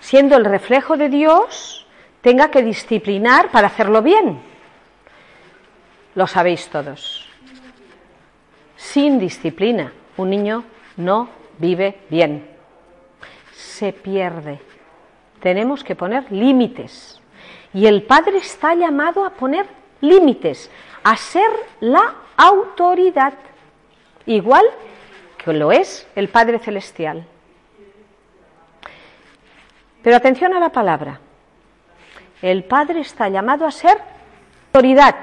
siendo 0.00 0.36
el 0.36 0.44
reflejo 0.44 0.96
de 0.96 1.08
Dios, 1.08 1.86
tenga 2.20 2.50
que 2.50 2.62
disciplinar 2.62 3.50
para 3.50 3.66
hacerlo 3.68 4.02
bien. 4.02 4.40
Lo 6.14 6.26
sabéis 6.26 6.68
todos. 6.68 7.28
Sin 8.76 9.18
disciplina, 9.18 9.92
un 10.16 10.30
niño 10.30 10.64
no 10.96 11.28
vive 11.58 12.00
bien. 12.08 12.48
Se 13.52 13.92
pierde. 13.92 14.67
Tenemos 15.40 15.84
que 15.84 15.94
poner 15.94 16.30
límites. 16.32 17.20
Y 17.72 17.86
el 17.86 18.02
padre 18.02 18.38
está 18.38 18.74
llamado 18.74 19.24
a 19.24 19.30
poner 19.30 19.66
límites, 20.00 20.70
a 21.04 21.16
ser 21.16 21.50
la 21.80 22.14
autoridad, 22.36 23.34
igual 24.26 24.64
que 25.36 25.52
lo 25.52 25.72
es 25.72 26.06
el 26.14 26.28
Padre 26.28 26.58
Celestial. 26.58 27.26
Pero 30.02 30.16
atención 30.16 30.54
a 30.54 30.60
la 30.60 30.70
palabra. 30.70 31.20
El 32.40 32.64
Padre 32.64 33.00
está 33.00 33.28
llamado 33.28 33.66
a 33.66 33.70
ser 33.70 33.98
autoridad, 34.66 35.16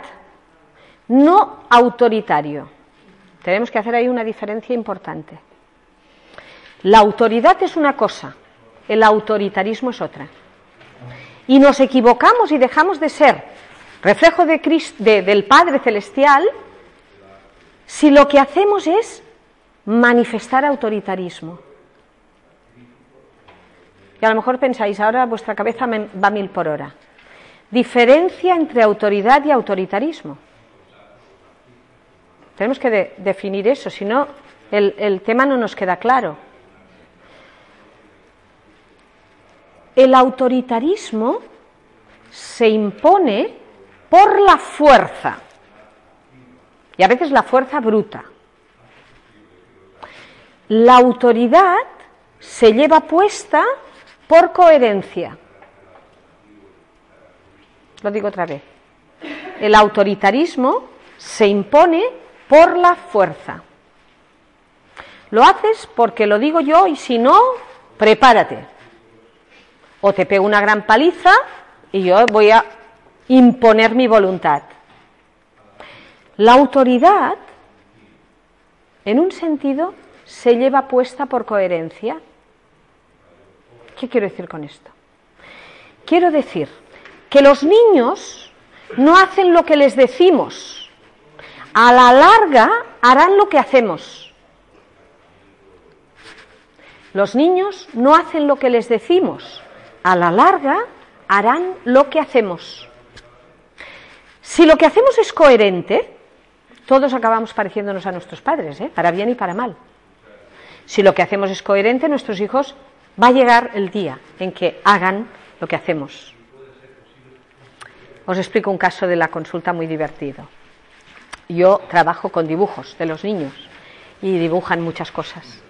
no 1.07 1.63
autoritario. 1.69 2.69
Tenemos 3.41 3.71
que 3.71 3.79
hacer 3.79 3.95
ahí 3.95 4.07
una 4.07 4.23
diferencia 4.23 4.73
importante. 4.73 5.37
La 6.83 6.99
autoridad 6.99 7.61
es 7.63 7.77
una 7.77 7.95
cosa, 7.95 8.35
el 8.87 9.03
autoritarismo 9.03 9.89
es 9.89 10.01
otra. 10.01 10.27
Y 11.47 11.59
nos 11.59 11.79
equivocamos 11.79 12.51
y 12.51 12.57
dejamos 12.57 12.99
de 12.99 13.09
ser 13.09 13.43
reflejo 14.01 14.45
de 14.45 14.59
del 14.99 15.45
Padre 15.45 15.79
Celestial 15.79 16.43
si 17.85 18.09
lo 18.09 18.27
que 18.27 18.39
hacemos 18.39 18.87
es 18.87 19.23
manifestar 19.85 20.65
autoritarismo. 20.65 21.59
Y 24.21 24.25
a 24.25 24.29
lo 24.29 24.35
mejor 24.35 24.59
pensáis, 24.59 24.99
ahora 24.99 25.25
vuestra 25.25 25.55
cabeza 25.55 25.85
va 25.87 26.29
mil 26.29 26.49
por 26.49 26.67
hora. 26.67 26.93
Diferencia 27.69 28.55
entre 28.55 28.81
autoridad 28.81 29.43
y 29.45 29.51
autoritarismo. 29.51 30.37
Tenemos 32.57 32.79
que 32.79 33.13
definir 33.17 33.67
eso, 33.67 33.89
si 33.89 34.05
no, 34.05 34.27
el 34.71 35.21
tema 35.21 35.45
no 35.45 35.57
nos 35.57 35.75
queda 35.75 35.97
claro. 35.97 36.37
El 39.95 40.13
autoritarismo 40.13 41.39
se 42.29 42.67
impone 42.67 43.55
por 44.09 44.39
la 44.39 44.57
fuerza 44.57 45.37
y 46.97 47.03
a 47.03 47.07
veces 47.07 47.31
la 47.31 47.43
fuerza 47.43 47.79
bruta. 47.79 48.23
La 50.67 50.97
autoridad 50.97 51.77
se 52.39 52.73
lleva 52.73 53.01
puesta 53.01 53.63
por 54.27 54.51
coherencia. 54.51 55.37
Lo 58.01 58.11
digo 58.11 58.27
otra 58.27 58.45
vez. 58.45 58.61
El 59.59 59.75
autoritarismo 59.75 60.83
se 61.17 61.47
impone 61.47 62.03
por 62.47 62.77
la 62.77 62.95
fuerza. 62.95 63.61
Lo 65.31 65.43
haces 65.43 65.87
porque 65.95 66.27
lo 66.27 66.39
digo 66.39 66.61
yo 66.61 66.87
y 66.87 66.95
si 66.95 67.17
no, 67.17 67.39
prepárate. 67.97 68.74
O 70.07 70.13
te 70.13 70.27
pego 70.27 70.45
una 70.45 70.61
gran 70.61 70.85
paliza 70.85 71.31
y 71.91 72.03
yo 72.03 72.27
voy 72.31 72.51
a 72.51 72.63
imponer 73.27 73.95
mi 73.95 74.05
voluntad. 74.05 74.61
La 76.37 76.53
autoridad, 76.53 77.37
en 79.03 79.19
un 79.19 79.31
sentido, 79.31 79.95
se 80.23 80.57
lleva 80.57 80.87
puesta 80.87 81.25
por 81.25 81.45
coherencia. 81.45 82.19
¿Qué 83.99 84.07
quiero 84.07 84.29
decir 84.29 84.47
con 84.47 84.63
esto? 84.63 84.91
Quiero 86.05 86.29
decir 86.29 86.69
que 87.27 87.41
los 87.41 87.63
niños 87.63 88.51
no 88.97 89.17
hacen 89.17 89.55
lo 89.55 89.65
que 89.65 89.75
les 89.75 89.95
decimos. 89.95 90.87
A 91.73 91.91
la 91.91 92.13
larga 92.13 92.69
harán 93.01 93.37
lo 93.37 93.49
que 93.49 93.57
hacemos. 93.57 94.31
Los 97.13 97.33
niños 97.33 97.89
no 97.93 98.13
hacen 98.13 98.45
lo 98.45 98.57
que 98.57 98.69
les 98.69 98.87
decimos. 98.87 99.63
A 100.05 100.15
la 100.15 100.29
larga 100.29 100.85
harán 101.27 101.73
lo 101.83 102.11
que 102.11 102.19
hacemos. 102.19 102.87
Si 104.39 104.63
lo 104.67 104.77
que 104.77 104.85
hacemos 104.85 105.17
es 105.17 105.33
coherente, 105.33 106.15
todos 106.85 107.11
acabamos 107.15 107.55
pareciéndonos 107.55 108.05
a 108.05 108.11
nuestros 108.11 108.39
padres, 108.39 108.79
¿eh? 108.81 108.91
para 108.93 109.09
bien 109.09 109.29
y 109.29 109.33
para 109.33 109.55
mal. 109.55 109.75
Si 110.85 111.01
lo 111.01 111.15
que 111.15 111.23
hacemos 111.23 111.49
es 111.49 111.63
coherente, 111.63 112.07
nuestros 112.07 112.39
hijos 112.39 112.75
va 113.21 113.29
a 113.29 113.31
llegar 113.31 113.71
el 113.73 113.89
día 113.89 114.19
en 114.37 114.51
que 114.51 114.79
hagan 114.83 115.27
lo 115.59 115.65
que 115.65 115.75
hacemos. 115.75 116.35
Os 118.27 118.37
explico 118.37 118.69
un 118.69 118.77
caso 118.77 119.07
de 119.07 119.15
la 119.15 119.29
consulta 119.29 119.73
muy 119.73 119.87
divertido. 119.87 120.47
Yo 121.49 121.81
trabajo 121.89 122.29
con 122.29 122.47
dibujos 122.47 122.95
de 122.99 123.07
los 123.07 123.23
niños 123.23 123.53
y 124.21 124.37
dibujan 124.37 124.81
muchas 124.81 125.11
cosas. 125.11 125.63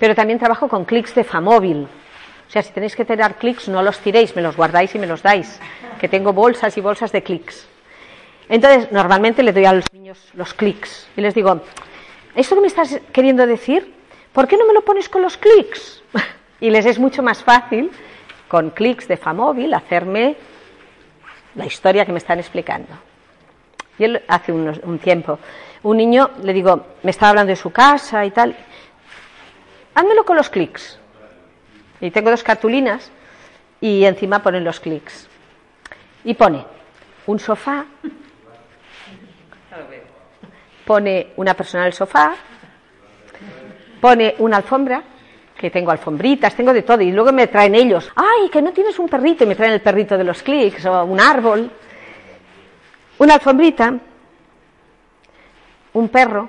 Pero 0.00 0.16
también 0.16 0.40
trabajo 0.40 0.66
con 0.66 0.84
clics 0.84 1.14
de 1.14 1.22
Famóvil. 1.22 1.86
O 2.48 2.50
sea, 2.50 2.62
si 2.62 2.72
tenéis 2.72 2.94
que 2.94 3.04
tirar 3.04 3.36
clics, 3.36 3.68
no 3.68 3.82
los 3.82 3.98
tiréis, 3.98 4.34
me 4.36 4.42
los 4.42 4.56
guardáis 4.56 4.94
y 4.94 4.98
me 4.98 5.06
los 5.06 5.22
dais. 5.22 5.60
Que 6.00 6.08
tengo 6.08 6.32
bolsas 6.32 6.76
y 6.76 6.80
bolsas 6.80 7.12
de 7.12 7.22
clics. 7.22 7.66
Entonces, 8.48 8.92
normalmente 8.92 9.42
le 9.42 9.52
doy 9.52 9.64
a 9.64 9.72
los 9.72 9.84
niños 9.92 10.30
los 10.34 10.54
clics 10.54 11.08
y 11.16 11.20
les 11.20 11.34
digo, 11.34 11.60
¿esto 12.34 12.54
que 12.54 12.60
me 12.60 12.68
estás 12.68 13.00
queriendo 13.12 13.46
decir? 13.46 13.92
¿Por 14.32 14.46
qué 14.46 14.56
no 14.56 14.66
me 14.66 14.72
lo 14.72 14.82
pones 14.82 15.08
con 15.08 15.22
los 15.22 15.36
clics? 15.36 16.02
y 16.60 16.70
les 16.70 16.86
es 16.86 16.98
mucho 16.98 17.22
más 17.22 17.42
fácil, 17.42 17.90
con 18.48 18.70
clics 18.70 19.08
de 19.08 19.16
Famóvil, 19.16 19.74
hacerme 19.74 20.36
la 21.56 21.66
historia 21.66 22.06
que 22.06 22.12
me 22.12 22.18
están 22.18 22.38
explicando. 22.38 22.92
Y 23.98 24.04
hace 24.28 24.52
un 24.52 24.98
tiempo, 24.98 25.38
un 25.82 25.96
niño, 25.96 26.30
le 26.42 26.52
digo, 26.52 26.84
me 27.02 27.10
estaba 27.10 27.30
hablando 27.30 27.50
de 27.50 27.56
su 27.56 27.70
casa 27.72 28.24
y 28.24 28.30
tal, 28.30 28.54
házmelo 29.94 30.24
con 30.24 30.36
los 30.36 30.50
clics. 30.50 30.98
Y 32.00 32.10
tengo 32.10 32.30
dos 32.30 32.42
cartulinas 32.42 33.10
y 33.80 34.04
encima 34.04 34.42
ponen 34.42 34.64
los 34.64 34.80
clics. 34.80 35.28
Y 36.24 36.34
pone 36.34 36.64
un 37.26 37.38
sofá 37.38 37.86
pone 40.86 41.32
una 41.36 41.52
persona 41.54 41.82
en 41.82 41.88
el 41.88 41.92
sofá, 41.92 42.34
pone 44.00 44.36
una 44.38 44.58
alfombra, 44.58 45.02
que 45.58 45.70
tengo 45.70 45.90
alfombritas, 45.90 46.54
tengo 46.54 46.72
de 46.72 46.82
todo, 46.82 47.00
y 47.02 47.10
luego 47.10 47.32
me 47.32 47.48
traen 47.48 47.74
ellos, 47.74 48.10
ay, 48.14 48.48
que 48.50 48.62
no 48.62 48.72
tienes 48.72 48.98
un 48.98 49.08
perrito, 49.08 49.42
y 49.42 49.48
me 49.48 49.56
traen 49.56 49.72
el 49.72 49.80
perrito 49.80 50.16
de 50.16 50.24
los 50.24 50.42
clics, 50.42 50.86
o 50.86 51.04
un 51.04 51.18
árbol, 51.18 51.70
una 53.18 53.34
alfombrita, 53.34 53.94
un 55.94 56.08
perro 56.08 56.48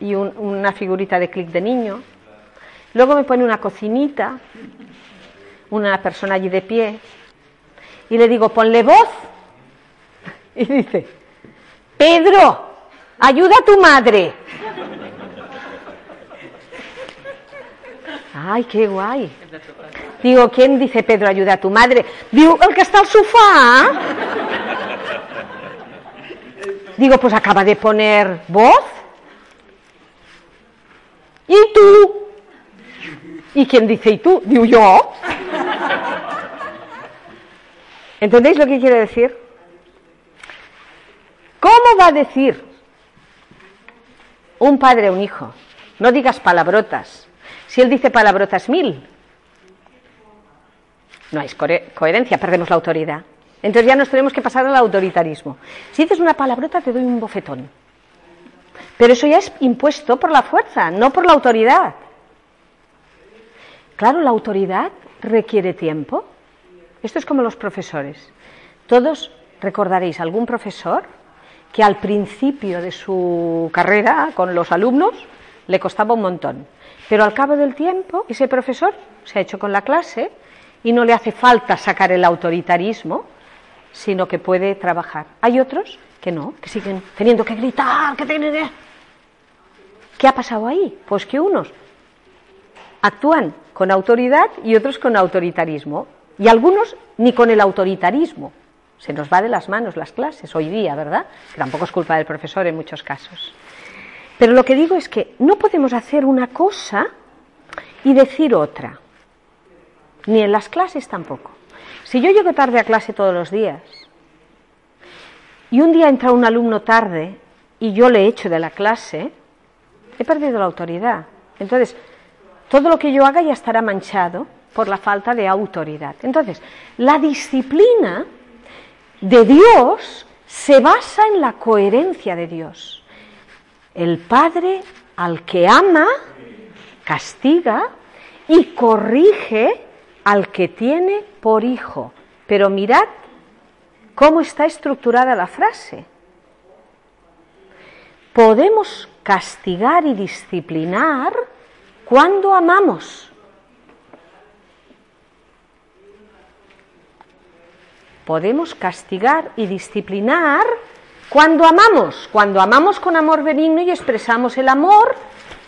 y 0.00 0.14
una 0.14 0.72
figurita 0.72 1.18
de 1.18 1.28
clic 1.28 1.48
de 1.48 1.60
niño, 1.60 2.00
luego 2.94 3.14
me 3.14 3.24
pone 3.24 3.44
una 3.44 3.58
cocinita, 3.58 4.38
una 5.70 6.00
persona 6.02 6.34
allí 6.34 6.48
de 6.48 6.62
pie, 6.62 6.98
y 8.10 8.18
le 8.18 8.28
digo, 8.28 8.48
ponle 8.48 8.82
voz, 8.82 9.08
y 10.56 10.64
dice, 10.64 11.06
Pedro, 11.96 12.66
ayuda 13.18 13.56
a 13.58 13.64
tu 13.64 13.80
madre. 13.80 14.32
Ay, 18.34 18.64
qué 18.64 18.86
guay. 18.86 19.30
Digo, 20.22 20.50
¿quién 20.50 20.78
dice 20.78 21.02
Pedro 21.02 21.28
ayuda 21.28 21.54
a 21.54 21.60
tu 21.60 21.70
madre? 21.70 22.04
Digo, 22.30 22.58
el 22.60 22.74
que 22.74 22.82
está 22.82 23.00
al 23.00 23.06
sofá. 23.06 23.92
Digo, 26.96 27.18
pues 27.18 27.32
acaba 27.34 27.64
de 27.64 27.76
poner 27.76 28.40
voz. 28.48 28.82
¿Y 31.46 31.56
tú? 31.72 32.27
¿Y 33.54 33.66
quién 33.66 33.86
dice 33.86 34.10
y 34.10 34.18
tú? 34.18 34.42
Digo 34.44 34.64
yo. 34.64 35.12
¿Entendéis 38.20 38.58
lo 38.58 38.66
que 38.66 38.80
quiere 38.80 39.00
decir? 39.00 39.36
¿Cómo 41.60 41.98
va 41.98 42.06
a 42.06 42.12
decir 42.12 42.68
un 44.58 44.78
padre, 44.78 45.10
un 45.10 45.20
hijo. 45.20 45.52
No 45.98 46.12
digas 46.12 46.40
palabrotas. 46.40 47.26
Si 47.66 47.80
él 47.80 47.90
dice 47.90 48.10
palabrotas 48.10 48.68
mil, 48.68 49.06
no 51.32 51.40
hay 51.40 51.48
coherencia, 51.94 52.38
perdemos 52.38 52.70
la 52.70 52.76
autoridad. 52.76 53.22
Entonces 53.62 53.86
ya 53.86 53.96
nos 53.96 54.08
tenemos 54.08 54.32
que 54.32 54.42
pasar 54.42 54.66
al 54.66 54.76
autoritarismo. 54.76 55.58
Si 55.92 56.02
dices 56.02 56.20
una 56.20 56.34
palabrota 56.34 56.80
te 56.80 56.92
doy 56.92 57.02
un 57.02 57.20
bofetón. 57.20 57.68
Pero 58.96 59.12
eso 59.12 59.26
ya 59.26 59.38
es 59.38 59.52
impuesto 59.60 60.18
por 60.18 60.30
la 60.30 60.42
fuerza, 60.42 60.90
no 60.90 61.12
por 61.12 61.26
la 61.26 61.32
autoridad. 61.32 61.94
Claro, 63.98 64.20
la 64.20 64.30
autoridad 64.30 64.92
requiere 65.20 65.74
tiempo. 65.74 66.24
Esto 67.02 67.18
es 67.18 67.26
como 67.26 67.42
los 67.42 67.56
profesores. 67.56 68.30
Todos 68.86 69.32
recordaréis 69.60 70.20
algún 70.20 70.46
profesor 70.46 71.02
que 71.72 71.82
al 71.82 71.96
principio 71.96 72.80
de 72.80 72.92
su 72.92 73.68
carrera 73.72 74.30
con 74.36 74.54
los 74.54 74.70
alumnos 74.70 75.14
le 75.66 75.80
costaba 75.80 76.14
un 76.14 76.20
montón. 76.20 76.64
Pero 77.08 77.24
al 77.24 77.34
cabo 77.34 77.56
del 77.56 77.74
tiempo, 77.74 78.24
ese 78.28 78.46
profesor 78.46 78.94
se 79.24 79.40
ha 79.40 79.42
hecho 79.42 79.58
con 79.58 79.72
la 79.72 79.82
clase 79.82 80.30
y 80.84 80.92
no 80.92 81.04
le 81.04 81.12
hace 81.12 81.32
falta 81.32 81.76
sacar 81.76 82.12
el 82.12 82.24
autoritarismo, 82.24 83.24
sino 83.90 84.28
que 84.28 84.38
puede 84.38 84.76
trabajar. 84.76 85.26
Hay 85.40 85.58
otros 85.58 85.98
que 86.20 86.30
no, 86.30 86.54
que 86.60 86.68
siguen 86.68 87.02
teniendo 87.16 87.44
que 87.44 87.56
gritar, 87.56 88.14
que 88.14 88.26
tienen. 88.26 88.70
¿Qué 90.16 90.28
ha 90.28 90.32
pasado 90.32 90.68
ahí? 90.68 90.96
Pues 91.04 91.26
que 91.26 91.40
unos 91.40 91.72
actúan 93.02 93.54
con 93.72 93.90
autoridad 93.90 94.50
y 94.64 94.74
otros 94.74 94.98
con 94.98 95.16
autoritarismo. 95.16 96.06
Y 96.38 96.48
algunos 96.48 96.96
ni 97.16 97.32
con 97.32 97.50
el 97.50 97.60
autoritarismo. 97.60 98.52
Se 98.98 99.12
nos 99.12 99.32
va 99.32 99.42
de 99.42 99.48
las 99.48 99.68
manos 99.68 99.96
las 99.96 100.12
clases 100.12 100.54
hoy 100.54 100.68
día, 100.68 100.94
¿verdad? 100.94 101.26
Que 101.52 101.58
tampoco 101.58 101.84
es 101.84 101.92
culpa 101.92 102.16
del 102.16 102.26
profesor 102.26 102.66
en 102.66 102.76
muchos 102.76 103.02
casos. 103.02 103.52
Pero 104.38 104.52
lo 104.52 104.64
que 104.64 104.74
digo 104.74 104.96
es 104.96 105.08
que 105.08 105.34
no 105.38 105.56
podemos 105.56 105.92
hacer 105.92 106.24
una 106.24 106.48
cosa 106.48 107.06
y 108.04 108.14
decir 108.14 108.54
otra. 108.54 109.00
Ni 110.26 110.42
en 110.42 110.52
las 110.52 110.68
clases 110.68 111.08
tampoco. 111.08 111.50
Si 112.04 112.20
yo 112.20 112.30
llego 112.30 112.52
tarde 112.52 112.78
a 112.78 112.84
clase 112.84 113.12
todos 113.12 113.34
los 113.34 113.50
días 113.50 113.82
y 115.70 115.80
un 115.80 115.92
día 115.92 116.08
entra 116.08 116.32
un 116.32 116.44
alumno 116.44 116.82
tarde 116.82 117.36
y 117.80 117.92
yo 117.92 118.10
le 118.10 118.26
echo 118.26 118.48
de 118.48 118.58
la 118.58 118.70
clase, 118.70 119.30
he 120.18 120.24
perdido 120.24 120.58
la 120.58 120.64
autoridad. 120.64 121.26
Entonces, 121.58 121.96
todo 122.68 122.88
lo 122.88 122.98
que 122.98 123.12
yo 123.12 123.24
haga 123.24 123.42
ya 123.42 123.52
estará 123.52 123.82
manchado 123.82 124.46
por 124.72 124.88
la 124.88 124.98
falta 124.98 125.34
de 125.34 125.48
autoridad. 125.48 126.14
Entonces, 126.22 126.62
la 126.98 127.18
disciplina 127.18 128.26
de 129.20 129.44
Dios 129.44 130.26
se 130.46 130.80
basa 130.80 131.22
en 131.32 131.40
la 131.40 131.54
coherencia 131.54 132.36
de 132.36 132.46
Dios. 132.46 133.02
El 133.94 134.18
Padre 134.18 134.82
al 135.16 135.42
que 135.42 135.66
ama, 135.66 136.06
castiga 137.04 137.88
y 138.46 138.66
corrige 138.66 139.84
al 140.24 140.48
que 140.48 140.68
tiene 140.68 141.24
por 141.40 141.64
hijo. 141.64 142.12
Pero 142.46 142.70
mirad 142.70 143.08
cómo 144.14 144.40
está 144.40 144.64
estructurada 144.64 145.34
la 145.34 145.46
frase. 145.46 146.04
Podemos 148.32 149.08
castigar 149.22 150.06
y 150.06 150.14
disciplinar 150.14 151.34
cuando 152.08 152.54
amamos. 152.54 153.28
Podemos 158.24 158.74
castigar 158.74 159.52
y 159.56 159.66
disciplinar 159.66 160.64
cuando 161.28 161.64
amamos. 161.64 162.28
Cuando 162.32 162.60
amamos 162.60 162.98
con 163.00 163.16
amor 163.16 163.42
benigno 163.42 163.82
y 163.82 163.90
expresamos 163.90 164.56
el 164.58 164.68
amor, 164.68 165.16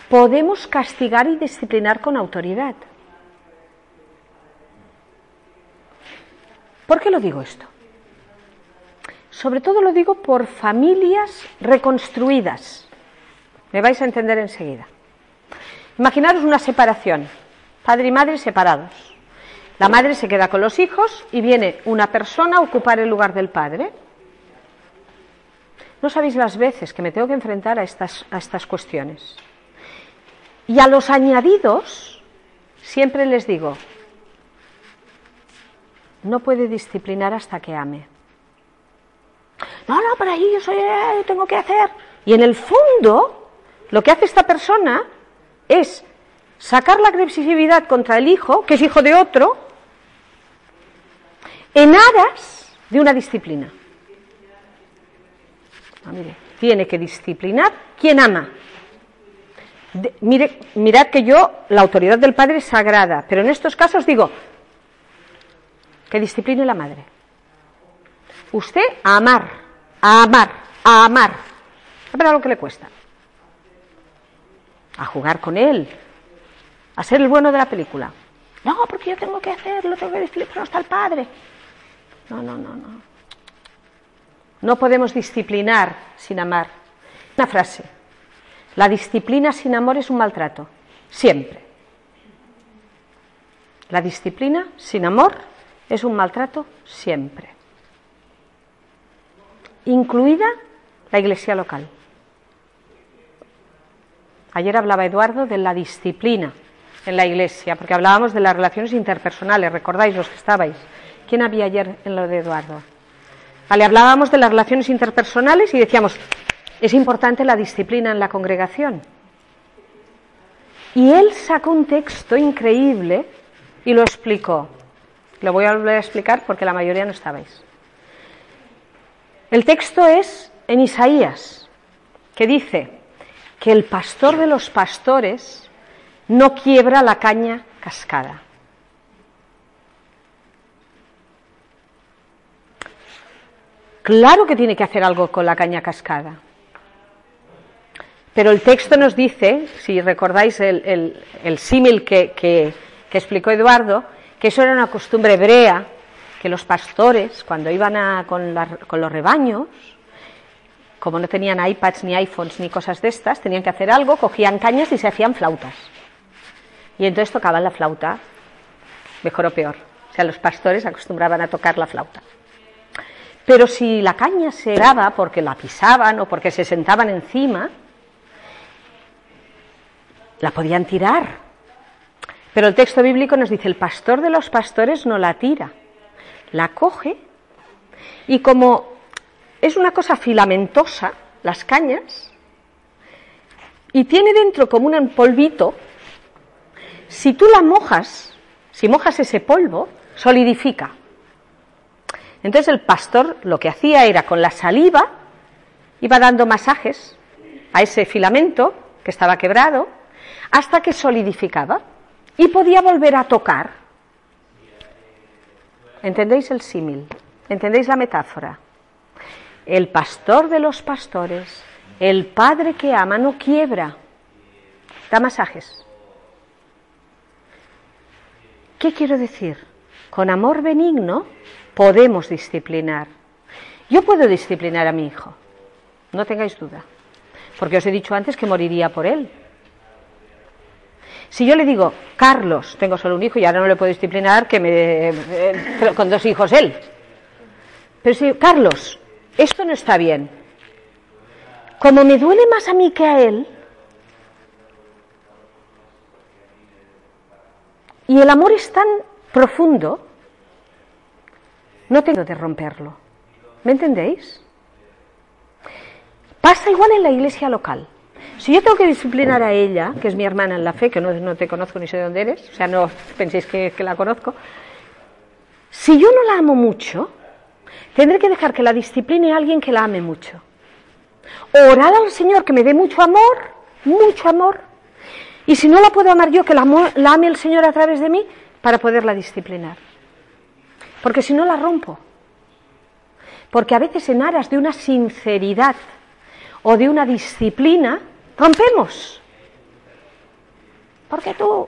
podemos 0.09 0.67
castigar 0.67 1.27
y 1.27 1.37
disciplinar 1.37 2.01
con 2.01 2.17
autoridad. 2.17 2.75
¿Por 6.87 6.99
qué 6.99 7.09
lo 7.09 7.19
digo 7.19 7.41
esto? 7.41 7.65
Sobre 9.29 9.61
todo 9.61 9.81
lo 9.81 9.93
digo 9.93 10.15
por 10.15 10.45
familias 10.45 11.45
reconstruidas. 11.61 12.87
Me 13.71 13.81
vais 13.81 14.01
a 14.01 14.05
entender 14.05 14.37
enseguida. 14.37 14.87
Imaginaros 16.01 16.43
una 16.43 16.57
separación, 16.57 17.29
padre 17.85 18.07
y 18.07 18.11
madre 18.11 18.39
separados. 18.39 18.89
La 19.77 19.87
madre 19.87 20.15
se 20.15 20.27
queda 20.27 20.47
con 20.47 20.59
los 20.59 20.79
hijos 20.79 21.27
y 21.31 21.41
viene 21.41 21.79
una 21.85 22.07
persona 22.07 22.57
a 22.57 22.61
ocupar 22.61 22.97
el 22.97 23.07
lugar 23.07 23.35
del 23.35 23.49
padre. 23.49 23.91
No 26.01 26.09
sabéis 26.09 26.35
las 26.35 26.57
veces 26.57 26.91
que 26.91 27.03
me 27.03 27.11
tengo 27.11 27.27
que 27.27 27.35
enfrentar 27.35 27.77
a 27.77 27.83
estas, 27.83 28.25
a 28.31 28.39
estas 28.39 28.65
cuestiones. 28.65 29.35
Y 30.65 30.79
a 30.79 30.87
los 30.87 31.11
añadidos 31.11 32.19
siempre 32.81 33.27
les 33.27 33.45
digo, 33.45 33.77
no 36.23 36.39
puede 36.39 36.67
disciplinar 36.67 37.31
hasta 37.31 37.59
que 37.59 37.75
ame. 37.75 38.07
No, 39.87 39.97
no, 39.97 40.15
por 40.17 40.27
ahí 40.27 40.49
yo 40.51 40.61
soy, 40.61 40.77
yo 40.77 41.25
tengo 41.27 41.45
que 41.45 41.57
hacer. 41.57 41.91
Y 42.25 42.33
en 42.33 42.41
el 42.41 42.55
fondo, 42.55 43.51
lo 43.91 44.01
que 44.01 44.09
hace 44.09 44.25
esta 44.25 44.41
persona 44.41 45.03
es 45.71 46.03
sacar 46.57 46.99
la 46.99 47.09
agresividad 47.09 47.87
contra 47.87 48.17
el 48.17 48.27
hijo, 48.27 48.65
que 48.65 48.75
es 48.75 48.81
hijo 48.81 49.01
de 49.01 49.15
otro, 49.15 49.57
en 51.73 51.95
aras 51.95 52.71
de 52.89 52.99
una 52.99 53.13
disciplina. 53.13 53.71
Ah, 56.05 56.11
tiene 56.59 56.87
que 56.87 56.97
disciplinar 56.97 57.71
quien 57.99 58.19
ama. 58.19 58.49
mire, 60.21 60.59
mirad 60.75 61.07
que 61.07 61.23
yo, 61.23 61.51
la 61.69 61.81
autoridad 61.81 62.19
del 62.19 62.33
padre 62.33 62.57
es 62.57 62.65
sagrada, 62.65 63.25
pero 63.27 63.41
en 63.41 63.49
estos 63.49 63.75
casos 63.75 64.05
digo 64.05 64.29
que 66.09 66.19
discipline 66.19 66.65
la 66.65 66.73
madre. 66.73 67.05
Usted 68.51 68.81
a 69.03 69.17
amar, 69.17 69.49
a 70.01 70.23
amar, 70.23 70.51
a 70.83 71.05
amar. 71.05 71.31
A 72.13 72.17
ver 72.17 72.33
lo 72.33 72.41
que 72.41 72.49
le 72.49 72.57
cuesta 72.57 72.89
a 74.97 75.05
jugar 75.05 75.39
con 75.39 75.57
él, 75.57 75.87
a 76.95 77.03
ser 77.03 77.21
el 77.21 77.27
bueno 77.27 77.51
de 77.51 77.57
la 77.57 77.65
película. 77.65 78.11
No, 78.63 78.85
porque 78.87 79.11
yo 79.11 79.17
tengo 79.17 79.39
que 79.39 79.51
hacerlo, 79.51 79.95
tengo 79.95 80.13
que 80.13 80.19
decirle, 80.19 80.45
pero 80.45 80.61
no 80.61 80.65
está 80.65 80.79
el 80.79 80.85
padre. 80.85 81.27
No, 82.29 82.41
no, 82.41 82.57
no, 82.57 82.75
no. 82.75 83.01
No 84.61 84.75
podemos 84.75 85.13
disciplinar 85.13 85.95
sin 86.17 86.39
amar. 86.39 86.67
Una 87.37 87.47
frase. 87.47 87.83
La 88.75 88.87
disciplina 88.87 89.51
sin 89.51 89.73
amor 89.75 89.97
es 89.97 90.09
un 90.09 90.17
maltrato. 90.17 90.67
Siempre. 91.09 91.59
La 93.89 94.01
disciplina 94.01 94.67
sin 94.77 95.05
amor 95.05 95.35
es 95.89 96.03
un 96.03 96.15
maltrato 96.15 96.65
siempre. 96.85 97.49
Incluida 99.85 100.45
la 101.11 101.19
iglesia 101.19 101.55
local. 101.55 101.87
Ayer 104.53 104.75
hablaba 104.75 105.05
Eduardo 105.05 105.45
de 105.45 105.57
la 105.57 105.73
disciplina 105.73 106.51
en 107.05 107.15
la 107.15 107.25
iglesia, 107.25 107.75
porque 107.75 107.93
hablábamos 107.93 108.33
de 108.33 108.41
las 108.41 108.55
relaciones 108.55 108.93
interpersonales, 108.93 109.71
recordáis 109.71 110.15
los 110.15 110.27
que 110.27 110.35
estabais. 110.35 110.75
¿Quién 111.27 111.41
había 111.41 111.65
ayer 111.65 111.95
en 112.03 112.15
lo 112.15 112.27
de 112.27 112.39
Eduardo? 112.39 112.81
Vale, 113.69 113.85
hablábamos 113.85 114.29
de 114.29 114.37
las 114.37 114.49
relaciones 114.49 114.89
interpersonales 114.89 115.73
y 115.73 115.79
decíamos, 115.79 116.17
es 116.81 116.93
importante 116.93 117.45
la 117.45 117.55
disciplina 117.55 118.11
en 118.11 118.19
la 118.19 118.27
congregación. 118.27 119.01
Y 120.93 121.11
él 121.11 121.31
sacó 121.31 121.71
un 121.71 121.85
texto 121.85 122.35
increíble 122.35 123.25
y 123.85 123.93
lo 123.93 124.01
explicó. 124.01 124.67
Lo 125.39 125.53
voy 125.53 125.65
a 125.65 125.73
volver 125.73 125.95
a 125.95 125.99
explicar 125.99 126.43
porque 126.45 126.65
la 126.65 126.73
mayoría 126.73 127.05
no 127.05 127.11
estabais. 127.11 127.63
El 129.49 129.63
texto 129.63 130.05
es 130.05 130.51
en 130.67 130.81
Isaías, 130.81 131.69
que 132.35 132.47
dice, 132.47 133.00
que 133.61 133.71
el 133.71 133.83
pastor 133.83 134.37
de 134.37 134.47
los 134.47 134.71
pastores 134.71 135.69
no 136.27 136.55
quiebra 136.55 137.03
la 137.03 137.19
caña 137.19 137.61
cascada. 137.79 138.41
Claro 144.01 144.47
que 144.47 144.55
tiene 144.55 144.75
que 144.75 144.83
hacer 144.83 145.03
algo 145.03 145.31
con 145.31 145.45
la 145.45 145.55
caña 145.55 145.79
cascada. 145.79 146.39
Pero 148.33 148.49
el 148.49 148.61
texto 148.61 148.97
nos 148.97 149.15
dice, 149.15 149.67
si 149.81 150.01
recordáis 150.01 150.59
el, 150.59 151.13
símil 151.59 152.03
que, 152.03 152.73
explicó 153.11 153.51
Eduardo, 153.51 154.03
que 154.39 154.47
eso 154.47 154.63
era 154.63 154.71
una 154.71 154.87
costumbre 154.87 155.35
hebrea, 155.35 155.85
que 156.41 156.49
los 156.49 156.65
pastores, 156.65 157.43
cuando 157.43 157.69
iban 157.69 158.23
con, 158.23 158.55
con 158.87 159.01
los 159.01 159.11
rebaños, 159.11 159.67
como 161.01 161.17
no 161.17 161.27
tenían 161.27 161.65
iPads 161.65 162.03
ni 162.03 162.13
iPhones 162.13 162.59
ni 162.59 162.69
cosas 162.69 163.01
de 163.01 163.07
estas, 163.07 163.41
tenían 163.41 163.63
que 163.63 163.71
hacer 163.71 163.89
algo, 163.89 164.17
cogían 164.17 164.59
cañas 164.59 164.91
y 164.91 164.99
se 164.99 165.07
hacían 165.07 165.33
flautas. 165.33 165.73
Y 166.99 167.07
entonces 167.07 167.31
tocaban 167.33 167.63
la 167.63 167.71
flauta, 167.71 168.19
mejor 169.23 169.47
o 169.47 169.49
peor. 169.49 169.75
O 170.11 170.13
sea, 170.13 170.25
los 170.25 170.37
pastores 170.37 170.85
acostumbraban 170.85 171.41
a 171.41 171.47
tocar 171.47 171.79
la 171.79 171.87
flauta. 171.87 172.21
Pero 173.47 173.65
si 173.65 174.03
la 174.03 174.13
caña 174.13 174.51
se 174.51 174.75
daba 174.75 175.09
porque 175.09 175.41
la 175.41 175.55
pisaban 175.55 176.19
o 176.19 176.27
porque 176.27 176.51
se 176.51 176.63
sentaban 176.63 177.09
encima, 177.09 177.71
la 180.39 180.51
podían 180.51 180.85
tirar. 180.85 181.37
Pero 182.53 182.67
el 182.67 182.75
texto 182.75 183.01
bíblico 183.01 183.35
nos 183.37 183.49
dice, 183.49 183.67
el 183.67 183.75
pastor 183.75 184.21
de 184.21 184.29
los 184.29 184.51
pastores 184.51 185.07
no 185.07 185.17
la 185.17 185.33
tira, 185.33 185.71
la 186.51 186.67
coge 186.67 187.17
y 188.27 188.37
como 188.41 188.90
es 189.61 189.77
una 189.77 189.91
cosa 189.91 190.15
filamentosa, 190.15 191.13
las 191.43 191.63
cañas, 191.63 192.31
y 193.93 194.05
tiene 194.05 194.33
dentro 194.33 194.67
como 194.67 194.87
un 194.87 195.09
polvito, 195.09 195.75
si 197.07 197.33
tú 197.33 197.45
la 197.51 197.61
mojas, 197.61 198.33
si 198.71 198.87
mojas 198.87 199.19
ese 199.19 199.39
polvo, 199.39 199.89
solidifica. 200.15 200.91
Entonces 202.41 202.69
el 202.69 202.81
pastor 202.81 203.37
lo 203.43 203.59
que 203.59 203.69
hacía 203.69 204.05
era 204.05 204.23
con 204.23 204.41
la 204.41 204.49
saliva, 204.51 205.09
iba 205.99 206.19
dando 206.19 206.45
masajes 206.45 207.17
a 207.73 207.81
ese 207.81 208.05
filamento 208.05 208.73
que 209.03 209.11
estaba 209.11 209.37
quebrado, 209.37 209.87
hasta 210.51 210.81
que 210.81 210.93
solidificaba 210.93 211.81
y 212.37 212.47
podía 212.47 212.81
volver 212.81 213.15
a 213.15 213.25
tocar. 213.25 213.71
¿Entendéis 216.01 216.49
el 216.49 216.61
símil? 216.61 217.05
¿Entendéis 217.47 217.87
la 217.87 217.95
metáfora? 217.95 218.57
El 219.65 219.89
pastor 219.89 220.49
de 220.49 220.59
los 220.59 220.81
pastores, 220.81 221.63
el 221.99 222.25
padre 222.25 222.73
que 222.73 222.93
ama, 222.93 223.17
no 223.17 223.37
quiebra, 223.37 223.95
da 225.11 225.19
masajes. 225.19 225.85
¿Qué 228.79 228.93
quiero 228.93 229.17
decir? 229.17 229.57
Con 230.09 230.29
amor 230.29 230.61
benigno 230.61 231.25
podemos 231.75 232.29
disciplinar. 232.29 233.07
Yo 233.89 234.01
puedo 234.01 234.27
disciplinar 234.27 234.87
a 234.87 234.91
mi 234.91 235.05
hijo, 235.05 235.33
no 236.13 236.25
tengáis 236.25 236.57
duda, 236.57 236.83
porque 237.59 237.77
os 237.77 237.85
he 237.85 237.91
dicho 237.91 238.15
antes 238.15 238.35
que 238.35 238.45
moriría 238.45 238.89
por 238.89 239.05
él. 239.05 239.29
Si 241.29 241.45
yo 241.45 241.55
le 241.55 241.65
digo, 241.65 241.93
Carlos, 242.15 242.75
tengo 242.79 242.97
solo 242.97 243.15
un 243.15 243.23
hijo 243.23 243.39
y 243.39 243.45
ahora 243.45 243.59
no 243.59 243.67
le 243.67 243.75
puedo 243.75 243.89
disciplinar, 243.89 244.47
que 244.47 244.59
me, 244.59 245.09
eh, 245.09 245.93
con 245.95 246.09
dos 246.09 246.25
hijos 246.25 246.51
él. 246.51 246.73
Pero 248.01 248.15
si, 248.15 248.33
Carlos, 248.33 248.99
esto 249.37 249.65
no 249.65 249.73
está 249.73 249.97
bien. 249.97 250.29
Como 251.79 252.03
me 252.03 252.17
duele 252.17 252.43
más 252.47 252.67
a 252.67 252.73
mí 252.73 252.91
que 252.91 253.05
a 253.05 253.19
él, 253.21 253.47
y 258.07 258.19
el 258.19 258.29
amor 258.29 258.51
es 258.51 258.71
tan 258.71 258.87
profundo, 259.31 260.05
no 261.89 262.03
tengo 262.03 262.23
de 262.23 262.35
romperlo. 262.35 262.93
¿Me 263.63 263.71
entendéis? 263.71 264.41
Pasa 266.39 266.69
igual 266.69 266.91
en 266.91 267.03
la 267.03 267.11
iglesia 267.11 267.49
local. 267.49 267.87
Si 268.37 268.53
yo 268.53 268.61
tengo 268.61 268.75
que 268.75 268.87
disciplinar 268.87 269.43
a 269.43 269.53
ella, 269.53 269.93
que 270.01 270.07
es 270.07 270.15
mi 270.15 270.25
hermana 270.25 270.55
en 270.55 270.63
la 270.63 270.73
fe, 270.73 270.89
que 270.89 270.99
no, 270.99 271.35
te 271.35 271.47
conozco 271.47 271.79
ni 271.79 271.87
sé 271.87 271.97
de 271.97 272.03
dónde 272.03 272.21
eres, 272.21 272.49
o 272.49 272.53
sea, 272.53 272.67
no 272.67 272.89
penséis 273.17 273.45
que, 273.45 273.71
que 273.75 273.83
la 273.83 273.95
conozco, 273.95 274.33
si 275.69 275.99
yo 275.99 276.09
no 276.11 276.23
la 276.23 276.39
amo 276.39 276.55
mucho, 276.55 277.11
tendré 277.95 278.19
que 278.19 278.29
dejar 278.29 278.53
que 278.53 278.63
la 278.63 278.73
discipline 278.73 279.31
a 279.31 279.37
alguien 279.37 279.61
que 279.61 279.71
la 279.71 279.83
ame 279.83 280.01
mucho. 280.01 280.41
Orar 281.53 281.93
al 281.93 282.11
Señor 282.11 282.43
que 282.43 282.53
me 282.53 282.63
dé 282.63 282.73
mucho 282.73 283.01
amor, 283.01 283.37
mucho 283.85 284.29
amor, 284.29 284.61
y 285.45 285.55
si 285.55 285.67
no 285.67 285.79
la 285.79 285.89
puedo 285.89 286.11
amar 286.11 286.29
yo, 286.31 286.43
que 286.43 286.53
la, 286.53 286.65
la 286.95 287.13
ame 287.13 287.27
el 287.27 287.35
Señor 287.35 287.65
a 287.65 287.71
través 287.71 287.99
de 287.99 288.09
mí 288.09 288.25
para 288.61 288.77
poderla 288.77 289.13
disciplinar. 289.13 289.77
Porque 291.01 291.21
si 291.21 291.33
no 291.33 291.45
la 291.45 291.55
rompo. 291.55 291.97
Porque 293.49 293.75
a 293.75 293.79
veces 293.79 294.07
en 294.09 294.21
aras 294.21 294.49
de 294.49 294.57
una 294.57 294.71
sinceridad 294.71 295.75
o 296.63 296.77
de 296.77 296.87
una 296.87 297.05
disciplina, 297.05 297.99
rompemos. 298.37 299.21
Porque 301.09 301.33
tú, 301.33 301.67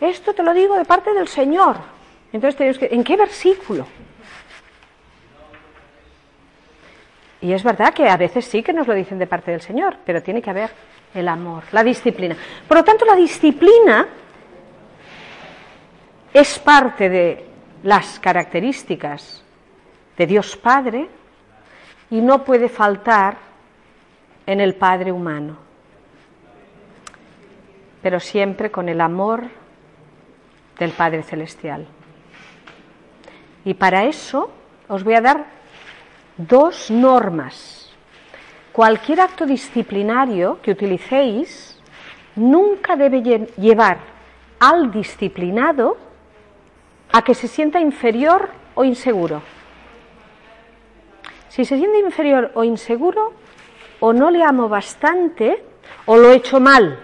esto 0.00 0.32
te 0.32 0.42
lo 0.42 0.54
digo 0.54 0.76
de 0.76 0.84
parte 0.84 1.12
del 1.12 1.28
Señor. 1.28 1.76
Entonces 2.32 2.56
tenemos 2.56 2.78
que, 2.78 2.88
¿en 2.90 3.04
qué 3.04 3.16
versículo? 3.16 3.86
Y 7.42 7.52
es 7.52 7.64
verdad 7.64 7.92
que 7.92 8.08
a 8.08 8.16
veces 8.16 8.44
sí 8.44 8.62
que 8.62 8.72
nos 8.72 8.86
lo 8.86 8.94
dicen 8.94 9.18
de 9.18 9.26
parte 9.26 9.50
del 9.50 9.60
Señor, 9.60 9.96
pero 10.06 10.22
tiene 10.22 10.40
que 10.40 10.50
haber 10.50 10.70
el 11.12 11.26
amor, 11.26 11.64
la 11.72 11.82
disciplina. 11.82 12.36
Por 12.68 12.76
lo 12.76 12.84
tanto, 12.84 13.04
la 13.04 13.16
disciplina 13.16 14.06
es 16.32 16.58
parte 16.60 17.08
de 17.08 17.44
las 17.82 18.20
características 18.20 19.44
de 20.16 20.26
Dios 20.26 20.56
Padre 20.56 21.08
y 22.10 22.20
no 22.20 22.44
puede 22.44 22.68
faltar 22.68 23.36
en 24.46 24.60
el 24.60 24.76
Padre 24.76 25.10
humano, 25.10 25.56
pero 28.02 28.20
siempre 28.20 28.70
con 28.70 28.88
el 28.88 29.00
amor 29.00 29.42
del 30.78 30.92
Padre 30.92 31.24
Celestial. 31.24 31.88
Y 33.64 33.74
para 33.74 34.04
eso 34.04 34.48
os 34.86 35.02
voy 35.02 35.14
a 35.14 35.20
dar 35.20 35.61
dos 36.48 36.90
normas. 36.90 37.90
Cualquier 38.72 39.20
acto 39.20 39.44
disciplinario 39.44 40.60
que 40.62 40.70
utilicéis 40.70 41.78
nunca 42.36 42.96
debe 42.96 43.20
llevar 43.56 43.98
al 44.58 44.90
disciplinado 44.90 45.96
a 47.12 47.22
que 47.22 47.34
se 47.34 47.48
sienta 47.48 47.80
inferior 47.80 48.48
o 48.74 48.84
inseguro. 48.84 49.42
Si 51.48 51.64
se 51.64 51.76
siente 51.76 51.98
inferior 51.98 52.50
o 52.54 52.64
inseguro, 52.64 53.34
o 54.00 54.12
no 54.12 54.30
le 54.30 54.42
amo 54.42 54.68
bastante, 54.68 55.62
o 56.06 56.16
lo 56.16 56.32
he 56.32 56.36
hecho 56.36 56.58
mal. 56.58 56.98